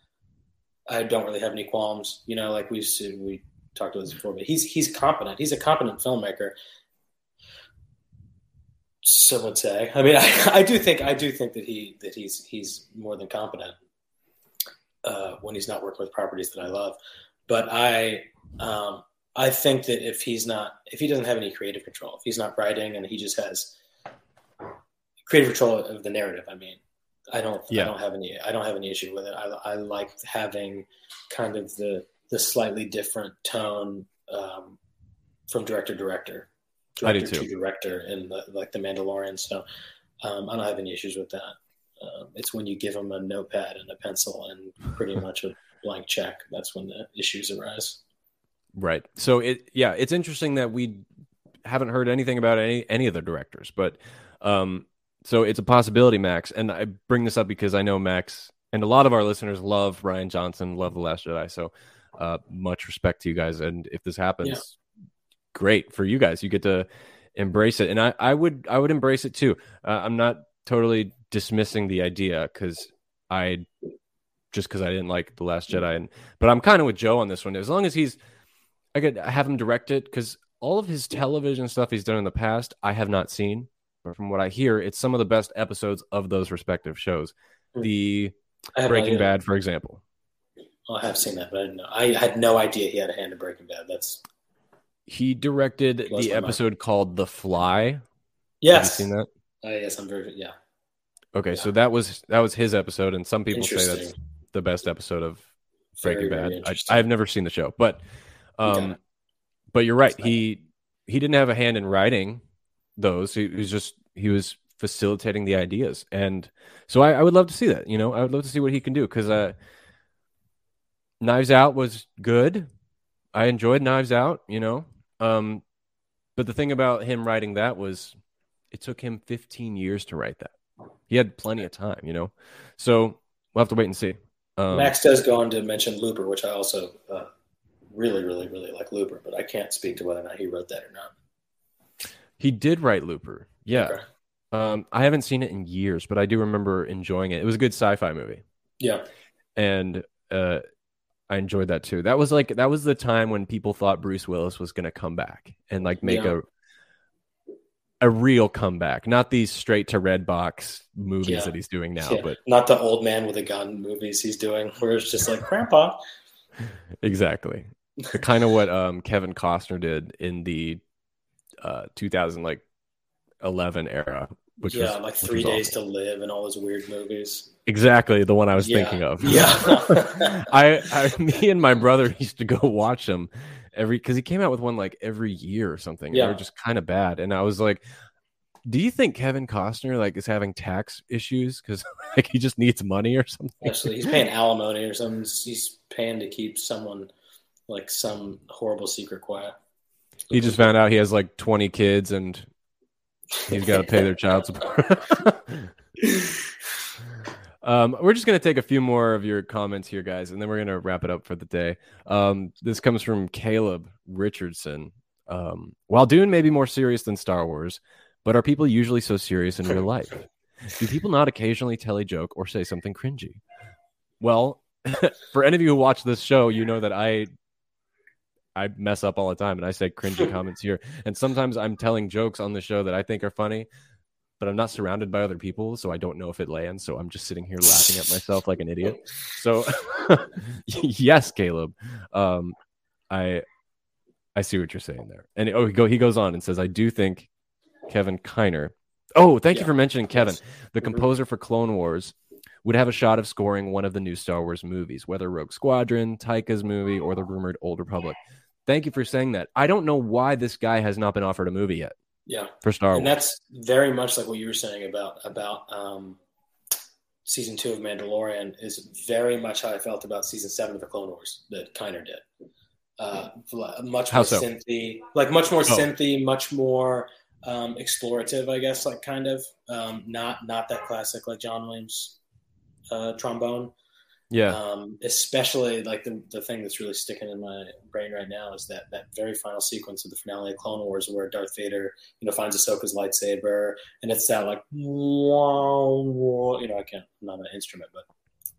I 0.89 1.03
don't 1.03 1.25
really 1.25 1.41
have 1.41 1.53
any 1.53 1.65
qualms. 1.65 2.23
You 2.27 2.37
know, 2.37 2.53
like 2.53 2.71
we've 2.71 2.89
we 3.19 3.43
talked 3.75 3.95
about 3.95 4.05
this 4.05 4.15
before, 4.15 4.35
but 4.35 4.43
he's 4.43 4.65
he's 4.65 4.95
competent. 4.95 5.39
He's 5.39 5.53
a 5.53 5.57
competent 5.57 6.01
filmmaker. 6.01 6.51
Some 9.05 9.45
would 9.45 9.59
say. 9.59 9.91
I 9.95 10.03
mean, 10.03 10.17
I, 10.19 10.51
I 10.53 10.63
do 10.63 10.79
think 10.79 11.01
I 11.01 11.15
do 11.15 11.31
think 11.33 11.53
that 11.55 11.65
he 11.65 11.97
that 12.01 12.15
he's 12.15 12.45
he's 12.45 12.89
more 12.95 13.17
than 13.17 13.29
competent 13.29 13.75
uh, 15.05 15.37
when 15.43 15.55
he's 15.55 15.69
not 15.69 15.83
working 15.83 16.05
with 16.05 16.13
properties 16.13 16.51
that 16.53 16.63
I 16.63 16.69
love. 16.69 16.97
But 17.49 17.69
I 17.71 18.25
um, 18.61 19.03
I 19.35 19.51
think 19.51 19.87
that 19.87 20.07
if 20.07 20.23
he's 20.23 20.47
not 20.47 20.73
if 20.87 21.01
he 21.01 21.07
doesn't 21.07 21.25
have 21.25 21.37
any 21.37 21.51
creative 21.51 21.85
control, 21.85 22.17
if 22.17 22.23
he's 22.25 22.39
not 22.39 22.57
writing 22.59 22.97
and 22.97 23.07
he 23.07 23.17
just 23.17 23.39
has 23.41 23.77
creative 25.27 25.51
control 25.51 25.79
of 25.79 26.03
the 26.03 26.11
narrative, 26.11 26.45
I 26.49 26.55
mean, 26.55 26.77
I 27.33 27.41
don't 27.41 27.63
Yeah. 27.71 27.83
I 27.83 27.85
don't 27.87 28.01
have 28.01 28.15
any 28.15 28.39
I 28.41 28.53
don't 28.53 28.65
have 28.65 28.77
any 28.77 28.91
issue 28.91 29.15
with 29.15 29.27
it. 29.27 29.35
I, 29.35 29.47
I 29.65 29.75
like 29.75 30.11
having 30.25 30.87
kind 31.31 31.57
of 31.57 31.75
the 31.77 32.05
the 32.31 32.39
slightly 32.39 32.87
different 32.87 33.35
tone 33.45 34.07
um, 34.33 34.79
from 35.51 35.65
director 35.65 35.93
to 35.93 35.99
director, 35.99 36.49
I 37.05 37.13
do 37.13 37.21
director 37.21 37.41
to 37.41 37.49
director 37.49 38.01
in 38.09 38.29
the, 38.29 38.45
like 38.53 38.73
the 38.73 38.79
Mandalorian. 38.79 39.39
So 39.39 39.65
um, 40.23 40.49
I 40.49 40.57
don't 40.57 40.65
have 40.65 40.79
any 40.79 40.93
issues 40.93 41.17
with 41.17 41.29
that. 41.31 41.43
Um, 42.03 42.29
it's 42.35 42.55
when 42.55 42.67
you 42.67 42.77
give 42.77 42.95
them 42.95 43.13
a 43.13 43.21
notepad 43.21 43.77
and 43.77 43.89
a 43.91 43.97
pencil 43.97 44.49
and 44.51 44.97
pretty 44.97 45.15
much 45.15 45.45
a 45.45 45.55
blank 45.85 46.07
check. 46.07 46.39
That's 46.51 46.75
when 46.75 46.89
the 46.89 47.07
issues 47.17 47.51
arise. 47.51 47.99
Right. 48.75 49.05
So 49.15 49.41
it 49.41 49.71
yeah, 49.73 49.93
it's 49.93 50.13
interesting 50.13 50.55
that 50.55 50.73
we 50.73 50.97
haven't 51.65 51.91
heard 51.91 52.09
anything 52.09 52.39
about 52.39 52.59
any 52.59 52.89
any 52.89 53.07
of 53.07 53.15
the 53.15 53.23
directors, 53.23 53.71
but 53.71 53.99
um 54.41 54.87
so 55.25 55.43
it's 55.43 55.59
a 55.59 55.63
possibility, 55.63 56.19
Max. 56.19 56.51
And 56.51 56.71
I 56.71 56.87
bring 57.09 57.25
this 57.25 57.37
up 57.37 57.47
because 57.49 57.75
I 57.75 57.83
know 57.83 57.99
Max 57.99 58.51
and 58.73 58.83
a 58.83 58.87
lot 58.87 59.07
of 59.07 59.13
our 59.13 59.23
listeners 59.25 59.61
love 59.61 60.03
Rian 60.03 60.29
Johnson, 60.29 60.77
love 60.77 60.95
The 60.95 61.01
Last 61.01 61.27
Jedi. 61.27 61.51
So 61.51 61.73
uh 62.19 62.39
much 62.51 62.87
respect 62.87 63.23
to 63.23 63.29
you 63.29 63.35
guys. 63.35 63.61
And 63.61 63.89
if 63.91 64.03
this 64.03 64.17
happens, 64.17 64.49
Yeah. 64.49 65.05
great 65.55 65.93
for 65.95 66.05
you 66.05 66.19
guys. 66.19 66.43
You 66.43 66.49
get 66.49 66.63
to 66.63 66.87
embrace 67.35 67.81
it. 67.81 67.89
And 67.91 68.01
I, 68.01 68.15
I 68.19 68.35
would 68.35 68.67
I 68.69 68.79
would 68.79 68.91
embrace 68.91 69.25
it 69.25 69.35
too. 69.35 69.57
Uh, 69.87 70.01
I'm 70.05 70.17
not 70.17 70.43
totally 70.67 71.13
dismissing 71.31 71.89
the 71.89 72.03
idea 72.03 72.49
because 72.53 72.87
I 73.31 73.67
just 74.53 74.69
because 74.69 74.83
I 74.83 74.91
didn't 74.91 75.09
like 75.09 75.37
The 75.37 75.45
Last 75.45 75.71
Jedi 75.71 75.97
and 75.97 76.09
but 76.39 76.51
I'm 76.51 76.61
kind 76.61 76.81
of 76.81 76.87
with 76.87 76.97
Joe 76.97 77.19
on 77.21 77.29
this 77.29 77.45
one. 77.45 77.57
As 77.57 77.71
long 77.71 77.87
as 77.87 77.95
he's 77.95 78.19
I 78.95 79.01
could 79.01 79.17
have 79.17 79.47
him 79.47 79.57
direct 79.57 79.91
it 79.91 80.05
because 80.05 80.37
all 80.61 80.79
of 80.79 80.87
his 80.87 81.09
television 81.09 81.67
stuff 81.69 81.91
he's 81.91 82.05
done 82.05 82.19
in 82.19 82.25
the 82.25 82.31
past, 82.31 82.75
I 82.83 82.93
have 82.93 83.09
not 83.09 83.31
seen. 83.31 83.69
But 84.05 84.17
from 84.17 84.31
what 84.31 84.41
I 84.41 84.49
hear, 84.49 84.81
it's 84.81 84.99
some 84.99 85.15
of 85.15 85.19
the 85.19 85.25
best 85.25 85.53
episodes 85.55 86.03
of 86.11 86.29
those 86.29 86.51
respective 86.51 86.99
shows. 86.99 87.35
Hmm. 87.75 87.83
The 87.83 88.33
have 88.77 88.89
Breaking. 88.89 89.19
Bad, 89.19 89.43
for 89.45 89.57
example. 89.57 90.03
Oh, 90.89 90.95
I 90.97 91.01
have 91.03 91.17
seen 91.17 91.37
that, 91.37 91.51
but 91.51 91.59
I 91.61 91.63
didn't 91.63 91.77
know. 91.77 91.89
I 91.91 92.13
had 92.13 92.37
no 92.39 92.59
idea 92.59 92.91
he 92.91 92.99
had 92.99 93.11
a 93.11 93.13
hand 93.15 93.33
in 93.33 93.39
Breaking 93.39 93.67
Bad. 93.67 93.87
That's 93.89 94.21
He 95.07 95.35
directed 95.35 95.99
the 95.99 96.09
my 96.11 96.17
mind. 96.19 96.33
episode 96.33 96.79
called 96.79 97.17
The 97.17 97.27
Fly. 97.27 98.01
yes. 98.61 98.99
Have 98.99 99.07
you 99.07 99.13
seen 99.13 99.17
that? 99.17 99.27
Uh, 99.65 99.81
yes, 99.81 99.99
I'm 99.99 100.09
very 100.09 100.33
yeah. 100.37 100.51
Okay, 101.35 101.55
so 101.55 101.71
that 101.71 101.91
was 101.93 102.23
that 102.29 102.41
was 102.41 102.55
his 102.55 102.75
episode, 102.75 103.15
and 103.15 103.27
some 103.27 103.45
people 103.45 103.63
say 103.63 103.77
that's 103.87 104.13
the 104.53 104.61
best 104.61 104.87
episode 104.87 105.23
of 105.23 105.41
Breaking 106.03 106.29
very 106.29 106.61
Bad. 106.61 106.77
I, 106.91 106.99
I've 106.99 107.07
never 107.07 107.27
seen 107.27 107.45
the 107.45 107.51
show, 107.51 107.73
but 107.79 108.01
um, 108.59 108.97
but 109.73 109.87
you're 109.87 109.97
right. 109.97 110.15
He 110.21 110.65
he 111.07 111.19
didn't 111.21 111.37
have 111.37 111.49
a 111.49 111.55
hand 111.55 111.77
in 111.77 111.87
writing 111.87 112.41
those. 112.97 113.35
He 113.35 113.47
was 113.47 113.71
just 113.71 113.95
he 114.15 114.29
was 114.29 114.57
facilitating 114.79 115.45
the 115.45 115.57
ideas, 115.57 116.05
and 116.13 116.51
so 116.87 117.03
I, 117.03 117.13
I 117.13 117.23
would 117.23 117.35
love 117.35 117.49
to 117.49 117.55
see 117.55 117.69
that. 117.69 117.89
You 117.89 117.99
know, 117.99 118.13
I 118.13 118.23
would 118.23 118.33
love 118.33 118.43
to 118.43 118.49
see 118.49 118.61
what 118.61 118.73
he 118.73 118.81
can 118.81 118.93
do 118.93 119.03
because 119.03 119.31
uh, 119.31 119.53
Knives 121.21 121.51
Out 121.51 121.75
was 121.75 122.07
good. 122.21 122.67
I 123.35 123.47
enjoyed 123.47 123.83
Knives 123.83 124.13
Out. 124.13 124.43
You 124.49 124.61
know, 124.61 124.85
um, 125.21 125.63
but 126.37 126.47
the 126.47 126.55
thing 126.55 126.73
about 126.73 127.05
him 127.05 127.27
writing 127.27 127.55
that 127.55 127.77
was 127.77 128.15
it 128.71 128.81
took 128.81 129.01
him 129.01 129.21
15 129.27 129.77
years 129.77 130.05
to 130.07 130.17
write 130.17 130.39
that. 130.39 130.53
He 131.07 131.17
had 131.17 131.37
plenty 131.37 131.65
of 131.65 131.71
time. 131.71 132.01
You 132.03 132.13
know, 132.13 132.31
so 132.77 133.19
we'll 133.55 133.63
have 133.63 133.69
to 133.69 133.75
wait 133.75 133.87
and 133.87 133.97
see. 133.97 134.15
Um, 134.59 134.77
Max 134.77 135.03
does 135.03 135.23
go 135.23 135.41
on 135.41 135.51
to 135.51 135.63
mention 135.63 135.99
Looper, 135.99 136.29
which 136.29 136.45
I 136.45 136.51
also 136.51 136.93
uh, 137.11 137.25
really, 137.95 138.23
really, 138.25 138.49
really 138.49 138.73
like 138.73 138.93
Looper, 138.93 139.21
but 139.25 139.35
I 139.35 139.43
can't 139.43 139.73
speak 139.73 139.97
to 139.99 140.05
whether 140.05 140.21
or 140.21 140.25
not 140.25 140.37
he 140.37 140.47
wrote 140.47 140.69
that 140.69 140.85
or 140.85 140.93
not. 140.93 141.15
He 142.43 142.51
did 142.51 142.81
write 142.81 143.05
Looper. 143.05 143.47
Yeah. 143.65 143.85
Okay. 143.91 144.03
Um, 144.53 144.87
I 144.93 145.05
haven't 145.05 145.23
seen 145.23 145.43
it 145.43 145.51
in 145.51 145.65
years, 145.67 146.05
but 146.07 146.19
I 146.19 146.27
do 146.27 146.39
remember 146.41 146.85
enjoying 146.85 147.31
it. 147.31 147.41
It 147.41 147.45
was 147.45 147.55
a 147.55 147.59
good 147.59 147.73
sci-fi 147.73 148.13
movie, 148.13 148.43
Yeah. 148.79 149.05
and 149.57 150.03
uh, 150.31 150.59
I 151.31 151.37
enjoyed 151.39 151.69
that 151.69 151.85
too. 151.85 152.03
That 152.03 152.19
was 152.19 152.31
like 152.33 152.49
that 152.57 152.69
was 152.69 152.85
the 152.85 152.95
time 152.95 153.31
when 153.31 153.47
people 153.47 153.73
thought 153.73 154.03
Bruce 154.03 154.29
Willis 154.29 154.59
was 154.59 154.73
going 154.73 154.85
to 154.85 154.91
come 154.91 155.17
back 155.17 155.55
and 155.71 155.85
like 155.85 156.03
make 156.03 156.23
Yeah. 156.25 156.41
a 156.41 156.41
a 158.03 158.11
real 158.11 158.49
comeback, 158.49 159.07
not 159.07 159.31
these 159.31 159.53
straight 159.53 159.89
to 159.89 160.01
Redbox 160.01 160.83
movies 160.97 161.29
Yeah. 161.29 161.41
that 161.45 161.55
he's 161.55 161.69
doing 161.69 161.95
now. 161.95 162.11
yeah. 162.11 162.21
But 162.23 162.39
Not 162.49 162.67
the 162.67 162.77
old 162.77 163.05
man 163.05 163.27
with 163.27 163.37
a 163.37 163.43
gun 163.43 163.81
movies 163.81 164.21
he's 164.21 164.37
doing, 164.37 164.73
where 164.81 164.97
it's 164.97 165.09
just 165.11 165.29
like, 165.29 165.41
Grandpa. 165.43 165.97
exactly, 167.03 167.67
kind 168.21 168.43
of 168.45 168.51
what 168.51 168.69
um, 168.69 169.01
Kevin 169.03 169.33
Costner 169.35 169.81
did 169.81 170.17
in 170.19 170.43
the 170.43 170.81
uh, 171.63 171.87
2000 171.95 172.43
like 172.43 172.61
11 173.43 173.89
era, 173.89 174.29
which 174.59 174.75
yeah, 174.75 174.93
was 174.97 175.01
like 175.01 175.15
Three 175.15 175.43
Days 175.43 175.69
awful. 175.71 175.83
to 175.87 175.89
Live 175.91 176.23
and 176.23 176.31
all 176.31 176.43
those 176.45 176.57
weird 176.57 176.89
movies. 176.89 177.51
Exactly 177.67 178.25
the 178.25 178.35
one 178.35 178.49
I 178.49 178.55
was 178.55 178.69
Yeah. 178.69 178.79
thinking 178.79 179.03
of. 179.03 179.23
Yeah. 179.25 179.45
I, 180.53 180.81
I, 180.93 181.13
me 181.23 181.51
and 181.51 181.61
my 181.61 181.75
brother 181.75 182.15
used 182.19 182.39
to 182.39 182.45
go 182.45 182.59
watch 182.69 183.07
them 183.07 183.31
every 183.75 183.97
because 183.99 184.17
he 184.17 184.23
came 184.23 184.41
out 184.41 184.51
with 184.51 184.61
one 184.61 184.77
like 184.77 184.97
every 185.01 185.33
year 185.33 185.73
or 185.73 185.79
something. 185.79 186.09
and 186.09 186.15
They 186.15 186.19
Yeah. 186.21 186.29
were 186.29 186.35
just 186.35 186.57
kind 186.57 186.79
of 186.79 186.87
bad, 186.87 187.21
and 187.21 187.33
I 187.33 187.43
was 187.43 187.61
like, 187.61 187.83
"Do 188.69 188.79
you 188.81 188.91
think 188.91 189.15
Kevin 189.15 189.47
Costner 189.47 189.99
like 189.99 190.17
is 190.17 190.27
having 190.27 190.55
tax 190.55 191.03
issues 191.09 191.61
because 191.61 191.85
like 192.17 192.29
he 192.29 192.39
just 192.39 192.59
needs 192.59 192.83
money 192.85 193.17
or 193.17 193.27
something?" 193.27 193.69
Actually, 193.69 193.97
he's 193.97 194.07
paying 194.07 194.29
alimony 194.29 194.85
or 194.85 194.95
something. 194.95 195.21
He's 195.21 195.79
paying 195.91 196.19
to 196.21 196.29
keep 196.29 196.59
someone 196.59 197.11
like 197.69 197.91
some 197.91 198.41
horrible 198.49 198.87
secret 198.87 199.21
quiet. 199.23 199.55
He 200.33 200.41
just 200.41 200.57
found 200.57 200.77
out 200.77 200.91
he 200.91 200.97
has 200.97 201.13
like 201.13 201.37
twenty 201.37 201.69
kids 201.69 202.13
and 202.13 202.45
he's 203.49 203.65
got 203.65 203.79
to 203.79 203.85
pay 203.85 204.03
their 204.03 204.15
child 204.15 204.47
support. 204.47 205.03
Um, 207.65 207.97
we're 208.01 208.13
just 208.13 208.27
going 208.27 208.39
to 208.39 208.43
take 208.43 208.57
a 208.57 208.63
few 208.63 208.81
more 208.81 209.15
of 209.15 209.25
your 209.25 209.43
comments 209.43 209.87
here, 209.87 210.03
guys, 210.03 210.31
and 210.31 210.43
then 210.43 210.49
we're 210.49 210.57
going 210.57 210.67
to 210.67 210.81
wrap 210.81 211.05
it 211.05 211.11
up 211.11 211.25
for 211.25 211.37
the 211.37 211.45
day. 211.45 211.77
Um, 212.07 212.53
this 212.61 212.81
comes 212.81 213.03
from 213.03 213.29
Caleb 213.29 213.89
Richardson. 214.09 214.93
Um, 215.29 215.75
while 215.87 216.07
Dune 216.07 216.31
may 216.31 216.43
be 216.43 216.51
more 216.51 216.67
serious 216.67 217.05
than 217.05 217.17
Star 217.17 217.47
Wars, 217.47 217.81
but 218.25 218.35
are 218.35 218.43
people 218.43 218.67
usually 218.67 219.01
so 219.01 219.17
serious 219.17 219.61
in 219.61 219.69
real 219.69 219.85
life? 219.85 220.13
Do 220.79 220.89
people 220.89 221.11
not 221.11 221.29
occasionally 221.29 221.77
tell 221.77 221.97
a 221.99 222.05
joke 222.05 222.37
or 222.37 222.47
say 222.47 222.65
something 222.65 222.95
cringy? 222.95 223.41
Well, 224.21 224.61
for 225.33 225.45
any 225.45 225.55
of 225.55 225.63
you 225.63 225.69
who 225.69 225.77
watch 225.77 226.03
this 226.03 226.21
show, 226.21 226.49
you 226.49 226.65
know 226.65 226.81
that 226.81 226.93
I 226.93 227.27
I 228.55 228.69
mess 228.77 229.03
up 229.05 229.19
all 229.19 229.29
the 229.29 229.35
time 229.35 229.59
and 229.59 229.67
I 229.67 229.71
say 229.71 229.91
cringy 229.91 230.31
comments 230.31 230.61
here. 230.61 230.81
And 231.07 231.17
sometimes 231.17 231.57
I'm 231.57 231.77
telling 231.77 232.09
jokes 232.09 232.41
on 232.41 232.53
the 232.53 232.61
show 232.61 232.83
that 232.85 232.95
I 232.95 233.03
think 233.03 233.25
are 233.25 233.31
funny, 233.31 233.67
but 234.41 234.49
I'm 234.49 234.57
not 234.57 234.71
surrounded 234.71 235.11
by 235.11 235.23
other 235.23 235.39
people, 235.39 235.77
so 235.77 235.91
I 235.91 235.97
don't 235.97 236.19
know 236.19 236.29
if 236.29 236.41
it 236.41 236.49
lands. 236.49 236.85
So 236.85 236.99
I'm 236.99 237.09
just 237.09 237.27
sitting 237.27 237.45
here 237.45 237.59
laughing 237.59 237.99
at 237.99 238.11
myself 238.11 238.47
like 238.47 238.61
an 238.61 238.69
idiot. 238.69 239.09
So 239.41 239.65
yes, 240.67 241.31
Caleb. 241.33 241.75
Um 242.13 242.55
I 243.11 243.43
I 244.35 244.43
see 244.43 244.59
what 244.59 244.73
you're 244.73 244.81
saying 244.81 245.09
there. 245.09 245.27
And 245.37 245.49
oh 245.51 245.67
he 245.67 245.73
go 245.73 245.87
he 245.87 245.99
goes 245.99 246.17
on 246.17 246.35
and 246.35 246.43
says, 246.43 246.59
I 246.59 246.67
do 246.67 246.91
think 246.91 247.29
Kevin 247.91 248.19
Kiner. 248.19 248.71
Oh, 249.15 249.39
thank 249.39 249.59
you 249.59 249.65
for 249.67 249.75
mentioning 249.75 250.07
Kevin, 250.07 250.35
the 250.73 250.81
Mhm. 250.81 250.85
composer 250.85 251.25
for 251.27 251.37
Clone 251.37 251.75
Wars 251.77 252.15
would 252.65 252.77
have 252.77 252.89
a 252.89 252.93
shot 252.93 253.19
of 253.19 253.27
scoring 253.27 253.73
one 253.73 253.85
of 253.85 253.93
the 253.93 254.01
new 254.01 254.15
Star 254.17 254.43
Wars 254.43 254.63
movies, 254.65 255.07
whether 255.07 255.29
Rogue 255.31 255.53
Squadron, 255.53 256.17
Taika's 256.17 256.63
movie, 256.65 256.99
or 256.99 257.15
the 257.15 257.25
rumored 257.25 257.57
Old 257.61 257.79
Republic. 257.81 258.17
Thank 258.67 258.87
you 258.87 258.93
for 258.93 259.05
saying 259.05 259.33
that. 259.33 259.49
I 259.57 259.67
don't 259.67 259.85
know 259.85 259.97
why 259.97 260.37
this 260.37 260.57
guy 260.57 260.81
has 260.81 260.97
not 260.99 261.15
been 261.15 261.23
offered 261.23 261.49
a 261.49 261.51
movie 261.51 261.77
yet 261.77 261.93
Yeah. 262.27 262.47
for 262.63 262.73
Star 262.73 262.91
Wars, 262.91 262.99
and 262.99 263.07
that's 263.07 263.41
very 263.51 263.93
much 263.93 264.17
like 264.17 264.27
what 264.29 264.39
you 264.39 264.47
were 264.47 264.53
saying 264.55 264.89
about 264.89 265.19
about 265.25 265.73
um, 265.73 266.19
season 267.25 267.57
two 267.57 267.73
of 267.73 267.79
Mandalorian 267.81 268.55
is 268.61 269.05
very 269.07 269.37
much 269.37 269.63
how 269.63 269.71
I 269.71 269.79
felt 269.79 270.05
about 270.05 270.25
season 270.25 270.51
seven 270.51 270.75
of 270.77 270.81
the 270.81 270.87
Clone 270.87 271.09
Wars 271.11 271.45
that 271.51 271.75
Kiner 271.75 272.05
did. 272.05 272.49
Uh, 272.99 273.31
much 273.83 274.11
How 274.11 274.19
more 274.19 274.25
so? 274.25 274.41
synthy, 274.41 275.01
like 275.15 275.31
much 275.33 275.51
more 275.51 275.63
Oh. 275.63 275.65
synthy, 275.65 276.23
much 276.23 276.53
more 276.53 277.09
um, 277.45 277.75
explorative, 277.77 278.49
I 278.49 278.59
guess, 278.61 278.87
like 278.87 279.03
kind 279.03 279.27
of 279.27 279.45
um, 279.69 280.05
not 280.07 280.47
not 280.47 280.69
that 280.69 280.87
classic 280.87 281.27
like 281.27 281.41
John 281.41 281.67
Williams 281.67 282.19
uh, 282.93 283.15
trombone. 283.15 283.73
Yeah. 284.33 284.55
Um, 284.57 284.99
especially 285.03 285.83
like 285.85 286.05
the, 286.05 286.23
the 286.31 286.41
thing 286.43 286.63
that's 286.63 286.81
really 286.81 286.95
sticking 286.95 287.29
in 287.29 287.41
my 287.41 287.65
brain 287.91 288.13
right 288.13 288.29
now 288.29 288.55
is 288.55 288.67
that 288.69 288.85
that 288.91 289.07
very 289.15 289.35
final 289.35 289.61
sequence 289.61 290.05
of 290.05 290.11
the 290.11 290.17
finale 290.17 290.53
of 290.53 290.57
Clone 290.57 290.81
Wars 290.81 291.09
where 291.11 291.29
Darth 291.29 291.55
Vader, 291.57 291.93
you 292.21 292.27
know, 292.27 292.33
finds 292.33 292.57
Ahsoka's 292.57 292.95
lightsaber 292.95 293.75
and 294.03 294.11
it's 294.11 294.27
that 294.29 294.47
like, 294.47 294.63
wah, 294.73 296.01
wah, 296.01 296.59
you 296.61 296.69
know, 296.69 296.79
I 296.79 296.83
can't, 296.83 297.05
I'm 297.21 297.27
not 297.27 297.39
an 297.41 297.47
instrument, 297.55 297.91
but 297.93 298.05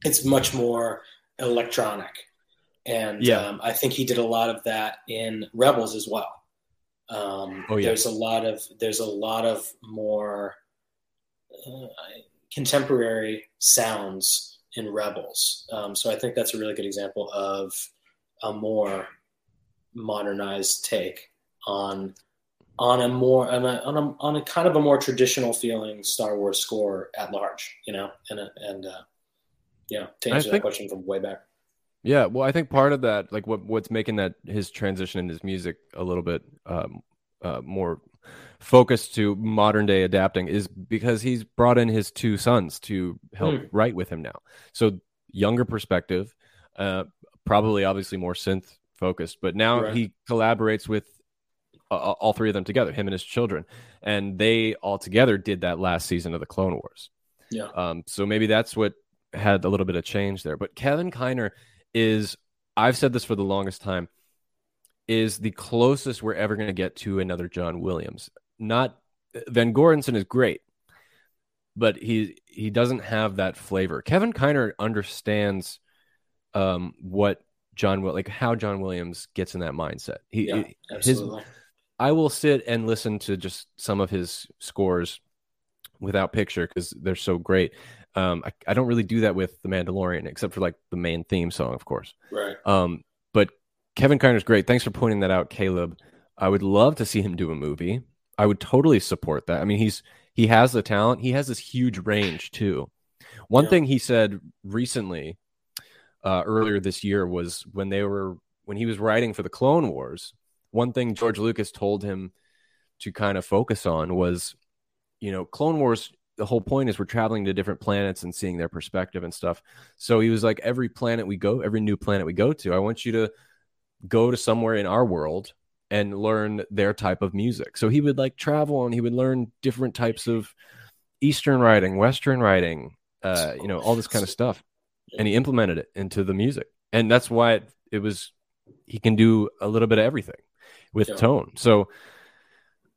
it's 0.06 0.24
much 0.24 0.54
more 0.54 1.02
electronic. 1.40 2.14
And 2.86 3.24
Yeah. 3.24 3.40
um, 3.40 3.60
I 3.64 3.74
think 3.74 3.94
he 3.94 4.06
did 4.06 4.18
a 4.18 4.24
lot 4.26 4.50
of 4.50 4.64
that 4.66 4.98
in 5.08 5.46
Rebels 5.54 5.96
as 5.96 6.08
well. 6.10 6.32
Um, 7.10 7.66
Oh, 7.70 7.78
yeah. 7.78 7.88
There's 7.88 8.06
a 8.06 8.12
lot 8.12 8.46
of 8.46 8.62
there's 8.80 9.00
a 9.00 9.06
lot 9.06 9.46
of 9.46 9.66
more 9.84 10.56
uh, 11.68 11.88
contemporary 12.54 13.46
sounds 13.60 14.53
in 14.76 14.92
Rebels. 14.92 15.68
Um, 15.72 15.96
so 15.96 16.12
I 16.12 16.16
think 16.16 16.36
that's 16.36 16.54
a 16.54 16.58
really 16.58 16.74
good 16.74 16.86
example 16.86 17.30
of 17.34 17.74
a 18.42 18.54
more 18.54 19.08
modernized 19.94 20.86
take 20.86 21.30
on 21.68 22.14
on 22.80 23.02
a 23.02 23.08
more 23.08 23.50
on 23.50 23.66
a, 23.66 23.82
on 23.86 23.98
a 23.98 24.16
on 24.20 24.36
a 24.36 24.42
kind 24.42 24.68
of 24.68 24.76
a 24.76 24.82
more 24.82 24.98
traditional 24.98 25.54
feeling 25.54 26.04
Star 26.04 26.38
Wars 26.38 26.60
score 26.60 27.10
at 27.18 27.32
large, 27.32 27.76
you 27.86 27.94
know, 27.94 28.10
and 28.30 28.40
and 28.58 28.86
uh, 28.86 29.02
yeah, 29.90 30.08
to 30.22 30.32
answer 30.32 30.52
that 30.52 30.62
question 30.62 30.90
from 30.90 31.06
way 31.06 31.20
back. 31.20 31.44
Yeah, 32.02 32.26
well, 32.26 32.46
I 32.46 32.52
think 32.52 32.70
part 32.70 32.92
of 32.92 33.02
that, 33.02 33.32
like 33.32 33.48
what 33.48 33.64
what's 33.64 33.92
making 33.92 34.18
that 34.18 34.36
his 34.46 34.72
transition 34.72 35.20
in 35.20 35.30
his 35.30 35.44
music 35.44 35.78
a 35.94 36.04
little 36.04 36.24
bit 36.24 36.42
um, 36.66 37.02
uh, 37.42 37.62
more 37.64 38.02
focused 38.64 39.16
to 39.16 39.36
modern 39.36 39.86
day 39.86 40.04
adapting 40.04 40.48
is 40.48 40.68
because 40.68 41.22
he's 41.22 41.44
brought 41.44 41.78
in 41.78 41.88
his 41.90 42.12
two 42.12 42.38
sons 42.38 42.80
to 42.82 43.20
help 43.34 43.56
Hmm. 43.60 43.66
write 43.72 43.96
with 43.96 44.10
him 44.10 44.22
now. 44.22 44.42
So 44.74 45.00
younger 45.32 45.66
perspective, 45.66 46.34
uh, 46.78 47.04
probably 47.46 47.84
obviously 47.84 48.18
more 48.18 48.34
synth 48.34 48.78
focused, 48.96 49.40
but 49.42 49.56
now 49.56 49.82
Right. 49.82 49.94
he 49.96 50.14
collaborates 50.30 50.88
with 50.88 51.06
uh, 51.92 51.96
all 52.14 52.34
three 52.34 52.50
of 52.50 52.54
them 52.54 52.64
together, 52.64 52.92
him 52.92 53.06
and 53.08 53.12
his 53.14 53.24
children, 53.24 53.66
and 54.02 54.40
they 54.40 54.74
all 54.76 54.98
together 54.98 55.38
did 55.38 55.62
that 55.62 55.78
last 55.80 56.08
season 56.08 56.34
of 56.34 56.40
the 56.40 56.46
Clone 56.46 56.74
Wars. 56.74 57.12
Yeah. 57.52 57.68
Um, 57.76 58.04
so 58.08 58.26
maybe 58.26 58.48
that's 58.48 58.76
what 58.76 58.94
had 59.34 59.64
a 59.66 59.70
little 59.70 59.86
bit 59.86 59.96
of 59.96 60.04
change 60.04 60.42
there. 60.42 60.58
But 60.58 60.74
Kevin 60.74 61.12
Kiner 61.12 61.52
is, 61.94 62.36
I've 62.76 62.98
said 62.98 63.14
this 63.14 63.26
for 63.26 63.36
the 63.36 63.44
longest 63.44 63.82
time, 63.84 64.08
is 65.08 65.38
the 65.38 65.52
closest 65.52 66.24
we're 66.24 66.34
ever 66.34 66.56
going 66.56 66.68
to 66.68 66.74
get 66.74 66.96
to 66.96 67.20
another 67.20 67.48
John 67.48 67.82
Williams. 67.82 68.30
Not 68.60 68.98
Van 69.48 69.74
Göransson 69.74 70.16
is 70.16 70.24
great, 70.24 70.62
but 71.76 71.98
he 71.98 72.38
he 72.46 72.70
doesn't 72.70 73.00
have 73.00 73.38
that 73.38 73.58
flavor. 73.58 74.02
Kevin 74.02 74.34
Kiner 74.34 74.72
understands 74.80 75.80
um, 76.54 76.94
what 77.02 77.42
John 77.76 78.04
like 78.04 78.28
how 78.28 78.56
John 78.56 78.82
Williams 78.82 79.28
gets 79.34 79.56
in 79.56 79.62
that 79.62 79.74
mindset. 79.74 80.18
He 80.30 80.48
Yeah, 80.48 80.64
his 80.90 81.10
absolutely. 81.10 81.44
I 82.00 82.12
will 82.12 82.30
sit 82.30 82.64
and 82.68 82.88
listen 82.88 83.20
to 83.20 83.38
just 83.38 83.68
some 83.78 84.02
of 84.02 84.10
his 84.10 84.48
scores 84.60 85.20
without 86.00 86.34
picture 86.34 86.68
because 86.68 86.94
they're 87.02 87.16
so 87.16 87.38
great. 87.38 87.74
Um, 88.16 88.44
I, 88.46 88.52
I 88.68 88.74
don't 88.74 88.88
really 88.88 89.04
do 89.04 89.22
that 89.22 89.36
with 89.36 89.62
The 89.62 89.70
Mandalorian, 89.70 90.28
except 90.28 90.54
for 90.54 90.62
like 90.62 90.76
the 90.92 90.98
main 90.98 91.24
theme 91.24 91.50
song, 91.50 91.74
of 91.74 91.86
course. 91.86 92.14
right. 92.32 92.56
Um, 92.66 93.04
but 93.34 93.50
Kevin 93.96 94.20
Kiner's 94.20 94.44
great. 94.44 94.68
Thanks 94.68 94.84
for 94.84 94.92
pointing 94.92 95.22
that 95.22 95.32
out, 95.32 95.50
Caleb. 95.50 95.98
I 96.38 96.50
would 96.50 96.64
love 96.64 96.96
to 96.96 97.06
see 97.06 97.22
him 97.22 97.36
do 97.36 97.52
a 97.52 97.56
movie. 97.56 98.02
I 98.38 98.46
would 98.46 98.60
totally 98.60 99.00
support 99.00 99.48
that. 99.48 99.62
I 99.62 99.66
mean, 99.66 99.78
he's 99.78 100.04
he 100.34 100.48
has 100.48 100.72
the 100.72 100.82
talent. 100.82 101.22
He 101.22 101.34
has 101.34 101.48
this 101.48 101.60
huge 101.60 102.00
range 102.00 102.52
too. 102.52 102.90
One 103.48 103.66
Yeah. 103.66 103.70
thing 103.70 103.84
he 103.86 104.00
said 104.00 104.40
recently, 104.64 105.38
uh, 106.24 106.44
earlier 106.46 106.80
this 106.80 107.04
year, 107.04 107.28
was 107.28 107.64
when 107.72 107.90
they 107.90 108.04
were 108.04 108.38
when 108.66 108.78
he 108.78 108.86
was 108.86 109.00
writing 109.00 109.34
for 109.34 109.44
the 109.44 109.50
Clone 109.50 109.90
Wars. 109.90 110.34
One 110.72 110.94
thing 110.94 111.16
George 111.16 111.38
Lucas 111.40 111.72
told 111.72 112.04
him 112.04 112.32
to 113.00 113.12
kind 113.12 113.38
of 113.38 113.46
focus 113.46 113.86
on 113.86 114.16
was, 114.16 114.56
you 115.20 115.32
know, 115.32 115.46
Clone 115.46 115.80
Wars. 115.80 116.12
The 116.38 116.46
whole 116.48 116.62
point 116.62 116.90
is 116.90 116.98
we're 116.98 117.06
traveling 117.06 117.46
to 117.46 117.54
different 117.54 117.80
planets 117.80 118.24
and 118.24 118.34
seeing 118.34 118.58
their 118.58 118.70
perspective 118.70 119.24
and 119.24 119.34
stuff. 119.34 119.62
So 119.98 120.20
he 120.20 120.30
was 120.30 120.44
like, 120.44 120.60
every 120.62 120.90
planet 120.90 121.28
we 121.28 121.38
go, 121.38 121.62
every 121.62 121.80
new 121.80 121.96
planet 121.96 122.26
we 122.26 122.34
go 122.34 122.54
to, 122.54 122.74
I 122.74 122.80
want 122.80 123.06
you 123.06 123.12
to 123.12 123.32
go 124.08 124.32
to 124.32 124.38
somewhere 124.38 124.76
in 124.76 124.86
our 124.88 125.06
world 125.06 125.54
and 125.94 126.18
learn 126.18 126.64
their 126.72 126.92
type 126.92 127.22
of 127.22 127.36
music. 127.36 127.78
So 127.78 127.88
he 127.88 128.02
would 128.02 128.18
like 128.18 128.36
travel 128.36 128.86
and 128.86 128.94
he 128.96 129.00
would 129.00 129.14
learn 129.14 129.52
different 129.62 129.94
types 129.94 130.26
of 130.26 130.52
Eastern 131.22 131.60
writing, 131.60 131.98
Western 131.98 132.40
writing, 132.40 132.96
uh, 133.22 133.54
you 133.62 133.68
know, 133.68 133.78
all 133.80 133.96
this 133.96 134.08
kind 134.08 134.24
of 134.24 134.30
stuff. 134.30 134.64
And 135.20 135.28
he 135.28 135.36
implemented 135.36 135.78
it 135.78 135.92
into 135.94 136.24
the 136.24 136.34
music. 136.34 136.66
And 136.92 137.12
that's 137.12 137.30
why 137.30 137.54
it, 137.54 137.70
it 137.92 138.00
was, 138.00 138.32
he 138.88 138.98
can 138.98 139.16
do 139.16 139.50
a 139.62 139.68
little 139.68 139.88
bit 139.88 140.00
of 140.00 140.06
everything 140.06 140.42
with 140.94 141.10
Yeah. 141.10 141.16
tone. 141.16 141.52
So, 141.58 141.90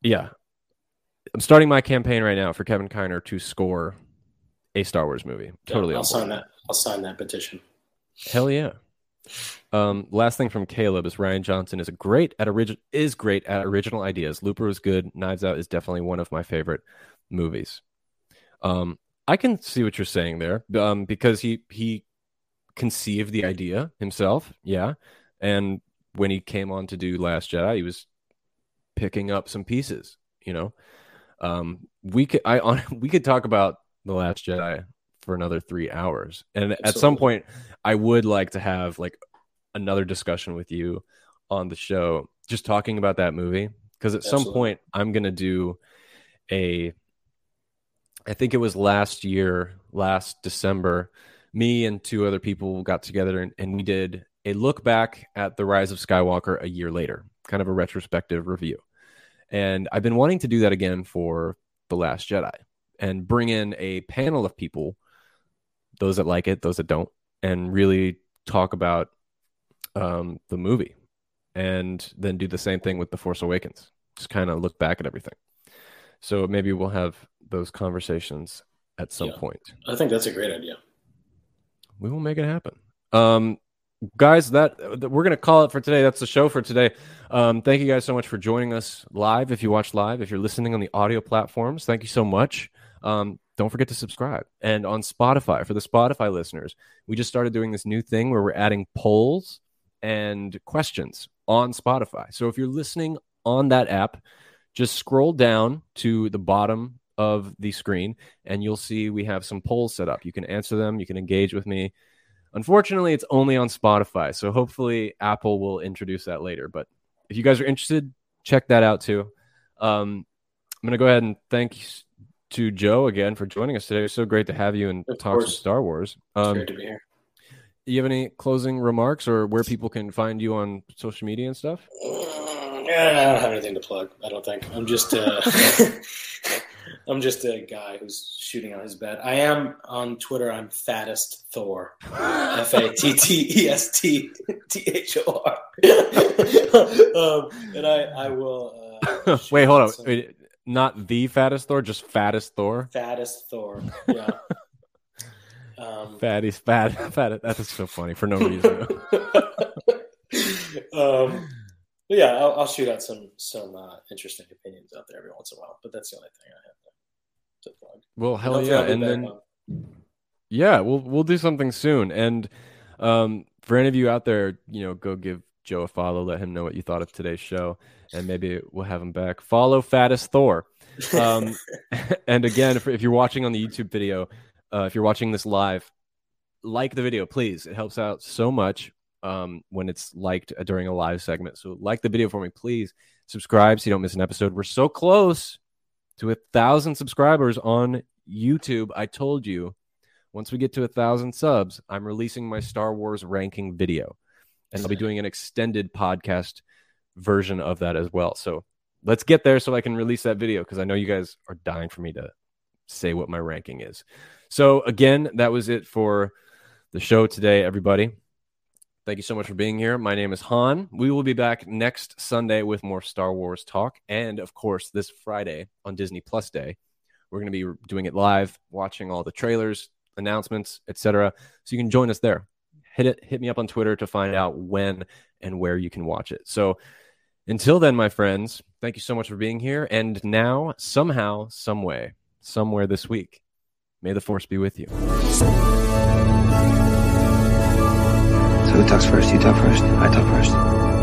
yeah, 0.01 0.31
I'm 1.35 1.40
starting 1.40 1.68
my 1.68 1.82
campaign 1.82 2.23
right 2.23 2.35
now 2.36 2.55
for 2.55 2.64
Kevin 2.64 2.89
Kiner 2.89 3.23
to 3.27 3.39
score 3.39 3.97
a 4.74 4.85
Star 4.85 5.05
Wars 5.05 5.27
movie. 5.27 5.52
Totally, 5.66 5.94
I'll 5.94 5.98
on 5.98 6.05
sign 6.06 6.28
that. 6.31 6.44
I'll 6.66 6.74
sign 6.74 7.02
that 7.02 7.18
petition. 7.18 7.60
Hell 8.31 8.51
yeah. 8.51 8.73
Um, 9.72 10.06
last 10.10 10.38
thing 10.38 10.48
from 10.48 10.66
Caleb 10.66 11.06
is 11.06 11.16
Rian 11.16 11.42
Johnson 11.42 11.80
is 11.80 11.90
great 11.90 12.34
at 12.38 12.48
original 12.48 12.80
is 12.92 13.14
great 13.14 13.44
at 13.46 13.64
original 13.64 14.02
ideas. 14.02 14.42
Looper 14.42 14.68
is 14.68 14.78
good. 14.78 15.10
Knives 15.14 15.44
Out 15.44 15.58
is 15.58 15.66
definitely 15.66 16.02
one 16.02 16.20
of 16.20 16.32
my 16.32 16.42
favorite 16.42 16.82
movies. 17.30 17.82
Um, 18.62 18.98
I 19.28 19.36
can 19.36 19.60
see 19.60 19.82
what 19.82 19.98
you're 19.98 20.04
saying 20.04 20.38
there, 20.38 20.64
um, 20.76 21.04
because 21.04 21.40
he 21.40 21.60
he 21.68 22.04
conceived 22.74 23.32
the 23.32 23.44
idea 23.44 23.90
himself, 23.98 24.52
yeah, 24.62 24.94
and 25.40 25.80
when 26.14 26.30
he 26.30 26.40
came 26.40 26.72
on 26.72 26.86
to 26.88 26.96
do 26.96 27.18
Last 27.18 27.50
Jedi, 27.50 27.76
he 27.76 27.82
was 27.82 28.06
picking 28.94 29.30
up 29.30 29.48
some 29.48 29.64
pieces, 29.64 30.16
you 30.44 30.52
know. 30.52 30.72
Um, 31.40 31.88
we 32.02 32.26
could 32.26 32.40
I 32.44 32.60
on 32.60 32.82
we 32.92 33.08
could 33.08 33.24
talk 33.24 33.44
about 33.44 33.76
the 34.04 34.14
Last 34.14 34.46
Jedi 34.46 34.84
for 35.26 35.34
another 35.34 35.60
three 35.60 35.90
hours, 35.90 36.44
and 36.54 36.72
at 36.72 36.96
some 36.96 37.16
point, 37.16 37.44
I 37.84 37.94
would 37.94 38.24
like 38.24 38.50
to 38.50 38.60
have 38.60 38.98
like 38.98 39.18
another 39.74 40.06
discussion 40.06 40.54
with 40.54 40.72
you 40.72 41.04
on 41.50 41.68
the 41.68 41.76
show, 41.76 42.30
just 42.48 42.64
talking 42.64 42.96
about 42.96 43.18
that 43.18 43.34
movie. 43.34 43.68
Because 43.98 44.14
at 44.14 44.24
some 44.24 44.44
point, 44.44 44.80
I'm 44.94 45.12
gonna 45.12 45.30
do 45.30 45.78
a. 46.50 46.94
I 48.26 48.34
think 48.34 48.54
it 48.54 48.58
was 48.58 48.74
last 48.74 49.24
year, 49.24 49.74
last 49.92 50.42
December. 50.42 51.10
Me 51.52 51.86
and 51.86 52.02
two 52.02 52.26
other 52.26 52.38
people 52.38 52.82
got 52.82 53.02
together 53.02 53.40
and, 53.40 53.52
and 53.56 53.74
we 53.74 53.82
did 53.82 54.26
a 54.46 54.52
look 54.52 54.84
back 54.84 55.26
at 55.34 55.56
the 55.56 55.64
Rise 55.64 55.90
of 55.90 55.98
Skywalker 55.98 56.62
a 56.62 56.68
year 56.68 56.90
later, 56.90 57.24
kind 57.48 57.60
of 57.60 57.68
a 57.68 57.72
retrospective 57.72 58.46
review. 58.46 58.78
And 59.50 59.88
I've 59.90 60.02
been 60.02 60.16
wanting 60.16 60.38
to 60.40 60.48
do 60.48 60.60
that 60.60 60.72
again 60.72 61.04
for 61.04 61.56
The 61.88 61.96
Last 61.96 62.28
Jedi 62.28 62.52
and 62.98 63.26
bring 63.26 63.48
in 63.48 63.74
a 63.78 64.02
panel 64.02 64.46
of 64.46 64.56
people, 64.56 64.96
those 66.01 66.16
that 66.16 66.27
like 66.27 66.48
it, 66.48 66.62
those 66.62 66.77
that 66.77 66.86
don't, 66.86 67.09
and 67.43 67.73
really 67.73 68.16
talk 68.47 68.73
about 68.73 69.09
um, 69.94 70.39
the 70.48 70.56
movie 70.56 70.94
and 71.55 72.12
then 72.18 72.36
do 72.36 72.47
the 72.47 72.59
same 72.59 72.81
thing 72.81 72.98
with 72.98 73.10
The 73.10 73.16
Force 73.16 73.43
Awakens. 73.43 73.90
Just 74.16 74.31
kind 74.31 74.51
of 74.51 74.60
look 74.60 74.78
back 74.78 75.01
at 75.01 75.06
everything. 75.06 75.35
So 76.20 76.47
maybe 76.47 76.73
we'll 76.73 76.90
have 76.90 77.16
those 77.48 77.70
conversations 77.70 78.62
at 78.98 79.12
some 79.12 79.28
Yeah. 79.28 79.36
point. 79.36 79.73
I 79.86 79.97
think 79.97 80.10
that's 80.10 80.27
a 80.27 80.32
great 80.32 80.52
idea. 80.52 80.78
We 81.98 82.10
will 82.10 82.20
make 82.20 82.39
it 82.39 82.44
happen. 82.44 82.77
Um, 83.12 83.59
guys, 84.16 84.51
that, 84.51 84.77
that 85.01 85.10
we're 85.10 85.23
gonna 85.23 85.36
call 85.36 85.64
it 85.64 85.73
for 85.73 85.81
today. 85.81 86.02
That's 86.02 86.20
the 86.20 86.27
show 86.27 86.48
for 86.48 86.60
today. 86.60 86.90
Um, 87.31 87.62
thank 87.62 87.81
you 87.81 87.86
guys 87.86 88.05
so 88.05 88.14
much 88.14 88.28
for 88.28 88.39
joining 88.39 88.73
us 88.73 89.06
live. 89.10 89.51
If 89.51 89.62
you 89.62 89.70
watch 89.70 89.94
live, 89.94 90.20
if 90.20 90.31
you're 90.31 90.40
listening 90.40 90.74
on 90.74 90.81
the 90.81 90.90
audio 90.93 91.20
platforms, 91.20 91.85
thank 91.85 92.02
you 92.02 92.09
so 92.09 92.24
much. 92.24 92.70
Um, 93.02 93.39
don't 93.56 93.70
forget 93.70 93.88
to 93.88 93.94
subscribe. 93.94 94.46
And 94.60 94.84
on 94.84 95.02
Spotify, 95.02 95.66
for 95.66 95.74
the 95.74 95.80
Spotify 95.80 96.32
listeners, 96.32 96.76
we 97.06 97.16
just 97.16 97.28
started 97.28 97.52
doing 97.52 97.72
this 97.72 97.86
new 97.86 98.02
thing 98.02 98.30
where 98.30 98.42
we're 98.42 98.52
adding 98.52 98.86
polls 98.94 99.60
and 100.02 100.58
questions 100.64 101.28
on 101.48 101.72
Spotify. 101.72 102.32
So 102.32 102.48
if 102.48 102.58
you're 102.58 102.66
listening 102.66 103.16
on 103.44 103.68
that 103.68 103.88
app, 103.88 104.22
just 104.74 104.94
scroll 104.94 105.32
down 105.32 105.82
to 105.96 106.28
the 106.28 106.38
bottom 106.38 106.98
of 107.18 107.54
the 107.58 107.72
screen 107.72 108.14
and 108.44 108.62
you'll 108.62 108.76
see 108.76 109.08
we 109.08 109.24
have 109.24 109.44
some 109.44 109.62
polls 109.62 109.94
set 109.96 110.08
up. 110.08 110.24
You 110.24 110.32
can 110.32 110.44
answer 110.44 110.76
them, 110.76 111.00
you 111.00 111.06
can 111.06 111.16
engage 111.16 111.54
with 111.54 111.66
me. 111.66 111.94
Unfortunately, 112.52 113.12
it's 113.12 113.24
only 113.30 113.56
on 113.56 113.68
Spotify. 113.68 114.34
So 114.34 114.52
hopefully 114.52 115.14
Apple 115.20 115.60
will 115.60 115.80
introduce 115.80 116.26
that 116.26 116.42
later. 116.42 116.68
But 116.68 116.88
if 117.28 117.36
you 117.36 117.42
guys 117.42 117.60
are 117.60 117.66
interested, 117.66 118.12
check 118.44 118.68
that 118.68 118.82
out 118.82 119.00
too. 119.00 119.30
Um, 119.80 120.26
I'm 120.82 120.88
going 120.88 120.92
to 120.92 120.98
go 120.98 121.06
ahead 121.06 121.22
and 121.22 121.36
thank 121.50 121.78
to 122.51 122.70
Joe 122.70 123.06
again 123.09 123.35
for 123.35 123.47
joining 123.47 123.77
us 123.77 123.86
today. 123.86 124.05
It's 124.05 124.14
so 124.14 124.24
great 124.24 124.47
to 124.48 124.52
have 124.52 124.77
you 124.77 124.89
and 124.90 125.05
Of 125.09 125.18
talk 125.18 125.40
some. 125.43 125.51
Star 125.51 125.82
Wars. 125.82 126.16
It's 126.36 126.47
Um, 126.47 126.55
great 126.55 126.68
to 126.68 126.74
be 126.74 126.82
here. 126.82 127.02
you 127.86 127.97
have 127.98 128.06
any 128.06 128.28
closing 128.31 128.78
remarks 128.78 129.27
or 129.28 129.47
where 129.47 129.64
people 129.64 129.89
can 129.89 130.10
find 130.10 130.40
you 130.40 130.55
on 130.55 130.82
social 130.97 131.27
media 131.27 131.47
and 131.47 131.56
stuff? 131.56 131.81
Mm, 132.05 132.86
Yeah, 132.86 133.09
I 133.10 133.32
don't 133.32 133.40
have 133.43 133.52
anything 133.52 133.74
to 133.74 133.81
plug. 133.81 134.10
I 134.24 134.28
don't 134.28 134.44
think. 134.44 134.64
I'm 134.74 134.86
just. 134.86 135.12
Uh, 135.14 135.40
I'm 137.09 137.20
just 137.20 137.44
a 137.44 137.64
guy 137.68 137.98
who's 137.98 138.36
shooting 138.40 138.74
on 138.74 138.81
his 138.81 138.94
bed. 138.97 139.18
I 139.23 139.35
am 139.35 139.77
on 139.85 140.16
Twitter. 140.18 140.51
I'm 140.52 140.68
fattest 140.70 141.47
Thor. 141.52 141.94
F 142.12 142.74
A 142.74 142.93
T 142.94 143.12
T 143.12 143.62
E 143.64 143.68
S 143.68 144.01
T 144.01 144.31
T 144.68 144.82
H 144.86 145.18
O 145.27 145.43
R. 145.44 145.59
Um, 147.16 147.48
and 147.74 147.86
I, 147.86 148.02
I 148.16 148.28
will. 148.28 148.98
Uh, 149.27 149.39
Wait, 149.51 149.64
hold 149.64 149.82
on. 149.82 149.90
Wait, 150.05 150.35
not 150.66 151.06
the 151.06 151.28
fattest 151.28 151.68
Thor, 151.68 151.80
just 151.80 152.06
fattest 152.06 152.55
Thor. 152.56 152.88
Fattest 152.93 153.48
Thor. 153.48 153.82
Yeah. 154.09 154.30
Um, 155.78 156.18
Fatty, 156.18 156.51
fat, 156.51 156.88
fat. 157.12 157.43
That 157.43 157.60
is 157.60 157.68
so 157.68 157.86
funny 157.86 158.14
for 158.14 158.26
no 158.26 158.38
reason. 158.38 158.80
um, 160.94 161.48
but 162.09 162.18
yeah, 162.18 162.36
I'll, 162.36 162.60
I'll 162.60 162.66
shoot 162.66 162.88
out 162.88 163.02
some 163.02 163.30
some 163.36 163.76
uh, 163.76 163.97
interesting 164.10 164.47
opinions 164.51 164.93
out 164.97 165.05
there 165.09 165.18
every 165.18 165.32
once 165.32 165.52
in 165.52 165.59
a 165.59 165.60
while. 165.60 165.78
But 165.82 165.93
that's 165.93 166.10
the 166.10 166.16
only 166.16 166.28
thing 166.30 166.51
I 166.51 166.60
have 166.66 166.76
to, 167.62 167.68
to 167.68 167.76
plug. 167.78 168.02
well, 168.16 168.36
hell 168.36 168.62
yeah, 168.62 168.82
and 168.82 169.02
then 169.02 169.28
yeah, 170.48 170.80
we'll 170.80 171.01
we'll 171.01 171.24
do 171.24 171.36
something 171.36 171.72
soon. 171.72 172.10
And 172.10 172.48
um, 172.98 173.44
for 173.60 173.76
any 173.76 173.88
of 173.88 173.94
you 173.94 174.09
out 174.09 174.24
there, 174.24 174.59
you 174.70 174.82
know, 174.82 174.94
go 174.94 175.14
give 175.16 175.43
Joe 175.66 175.82
a 175.82 175.88
follow. 175.88 176.22
Let 176.22 176.40
him 176.40 176.55
know 176.55 176.64
what 176.64 176.74
you 176.74 176.82
thought 176.82 177.02
of 177.02 177.12
today's 177.12 177.40
show, 177.40 177.76
and 178.14 178.26
maybe 178.26 178.60
we'll 178.70 178.84
have 178.84 179.02
him 179.02 179.12
back. 179.12 179.40
Follow 179.40 179.82
fattest 179.82 180.32
Thor. 180.32 180.64
Um, 181.12 181.55
and 182.26 182.44
again, 182.44 182.76
if, 182.76 182.88
if 182.88 183.02
you're 183.02 183.10
watching 183.10 183.44
on 183.44 183.52
the 183.52 183.66
YouTube 183.66 183.90
video, 183.90 184.28
uh, 184.72 184.84
if 184.84 184.94
you're 184.94 185.05
watching 185.05 185.32
this 185.32 185.44
live, 185.44 185.90
like 186.62 186.94
the 186.94 187.02
video, 187.02 187.26
please. 187.26 187.66
It 187.66 187.74
helps 187.74 187.98
out 187.98 188.22
so 188.22 188.51
much 188.51 188.93
um, 189.22 189.62
when 189.70 189.88
it's 189.88 190.14
liked 190.14 190.52
during 190.64 190.86
a 190.86 190.94
live 190.94 191.22
segment. 191.22 191.59
So 191.59 191.76
like 191.80 192.01
the 192.01 192.09
video 192.09 192.28
for 192.28 192.40
me, 192.40 192.48
please. 192.48 192.94
Subscribe 193.26 193.80
so 193.80 193.88
you 193.88 193.94
don't 193.94 194.02
miss 194.02 194.14
an 194.14 194.20
episode. 194.20 194.52
We're 194.52 194.62
so 194.62 194.88
close 194.88 195.59
to 196.18 196.30
a 196.30 196.36
thousand 196.52 196.94
subscribers 196.94 197.59
on 197.59 198.02
YouTube. 198.30 198.90
I 198.94 199.06
told 199.06 199.47
you, 199.47 199.74
once 200.32 200.52
we 200.52 200.59
get 200.59 200.74
to 200.74 200.84
a 200.84 200.88
thousand 200.88 201.34
subs, 201.34 201.80
I'm 201.88 202.05
releasing 202.05 202.48
my 202.48 202.60
Star 202.60 202.94
Wars 202.94 203.24
ranking 203.24 203.76
video, 203.76 204.16
and 204.72 204.82
I'll 204.82 204.88
be 204.88 204.97
doing 204.97 205.18
an 205.18 205.24
extended 205.24 205.93
podcast 205.93 206.62
version 207.16 207.60
of 207.60 207.80
that 207.80 207.97
as 207.97 208.12
well. 208.12 208.34
So 208.34 208.64
let's 209.05 209.24
get 209.24 209.44
there 209.44 209.60
so 209.60 209.74
I 209.74 209.80
can 209.80 209.97
release 209.97 210.24
that 210.24 210.36
video 210.36 210.62
because 210.62 210.78
I 210.78 210.84
know 210.84 210.94
you 210.94 211.06
guys 211.06 211.36
are 211.48 211.56
dying 211.64 211.88
for 211.88 212.01
me 212.01 212.12
to 212.14 212.30
say 212.86 213.14
what 213.14 213.28
my 213.28 213.38
ranking 213.38 213.80
is. 213.80 214.05
So 214.48 214.82
again, 214.82 215.30
that 215.34 215.52
was 215.52 215.68
it 215.68 215.86
for 215.86 216.32
the 216.93 217.01
show 217.01 217.26
today, 217.26 217.64
everybody. 217.64 218.12
Thank 219.06 219.18
you 219.18 219.22
so 219.22 219.36
much 219.36 219.47
for 219.47 219.55
being 219.55 219.78
here. 219.78 219.98
My 219.98 220.16
name 220.16 220.32
is 220.32 220.40
Han. 220.43 220.88
We 220.90 221.12
will 221.12 221.22
be 221.22 221.32
back 221.32 221.66
next 221.66 222.20
Sunday 222.20 222.62
with 222.62 222.82
more 222.82 223.01
Star 223.01 223.32
Wars 223.32 223.62
talk. 223.62 223.98
And 224.09 224.40
of 224.40 224.52
course, 224.52 224.90
this 224.90 225.10
Friday 225.10 225.68
on 225.84 225.94
Disney 225.94 226.20
Plus 226.20 226.51
Day, 226.51 226.76
we're 227.30 227.38
going 227.38 227.52
to 227.52 227.74
be 227.74 227.78
doing 227.86 228.06
it 228.06 228.14
live, 228.14 228.59
watching 228.70 229.12
all 229.12 229.22
the 229.22 229.30
trailers, 229.30 229.90
announcements, 230.16 230.80
etc. 230.88 231.32
So 231.64 231.76
you 231.76 231.80
can 231.80 231.90
join 231.90 232.10
us 232.10 232.18
there. 232.18 232.48
Hit 232.97 233.05
it, 233.05 233.23
hit 233.23 233.43
me 233.43 233.51
up 233.51 233.59
on 233.59 233.66
Twitter 233.66 233.94
to 233.94 234.06
find 234.06 234.35
out 234.35 234.56
when 234.56 235.05
and 235.43 235.60
where 235.60 235.77
you 235.77 235.90
can 235.90 236.06
watch 236.06 236.32
it. 236.32 236.40
So 236.47 236.78
until 237.47 237.78
then, 237.78 237.94
my 237.94 238.09
friends, 238.09 238.62
thank 238.81 238.97
you 238.97 239.02
so 239.02 239.14
much 239.14 239.28
for 239.28 239.36
being 239.36 239.60
here. 239.60 239.86
And 239.90 240.18
now, 240.24 240.73
somehow, 240.78 241.48
some 241.51 241.82
way, 241.82 242.14
somewhere 242.40 242.86
this 242.86 243.06
week, 243.06 243.43
may 244.01 244.14
the 244.14 244.23
force 244.23 244.47
be 244.47 244.56
with 244.56 244.78
you. 244.78 244.86
So 244.86 245.44
who 248.73 248.89
talks 248.89 249.05
first? 249.05 249.31
You 249.31 249.40
talk 249.40 249.62
first. 249.62 249.82
I 249.82 250.10
talk 250.10 250.27
first. 250.31 250.95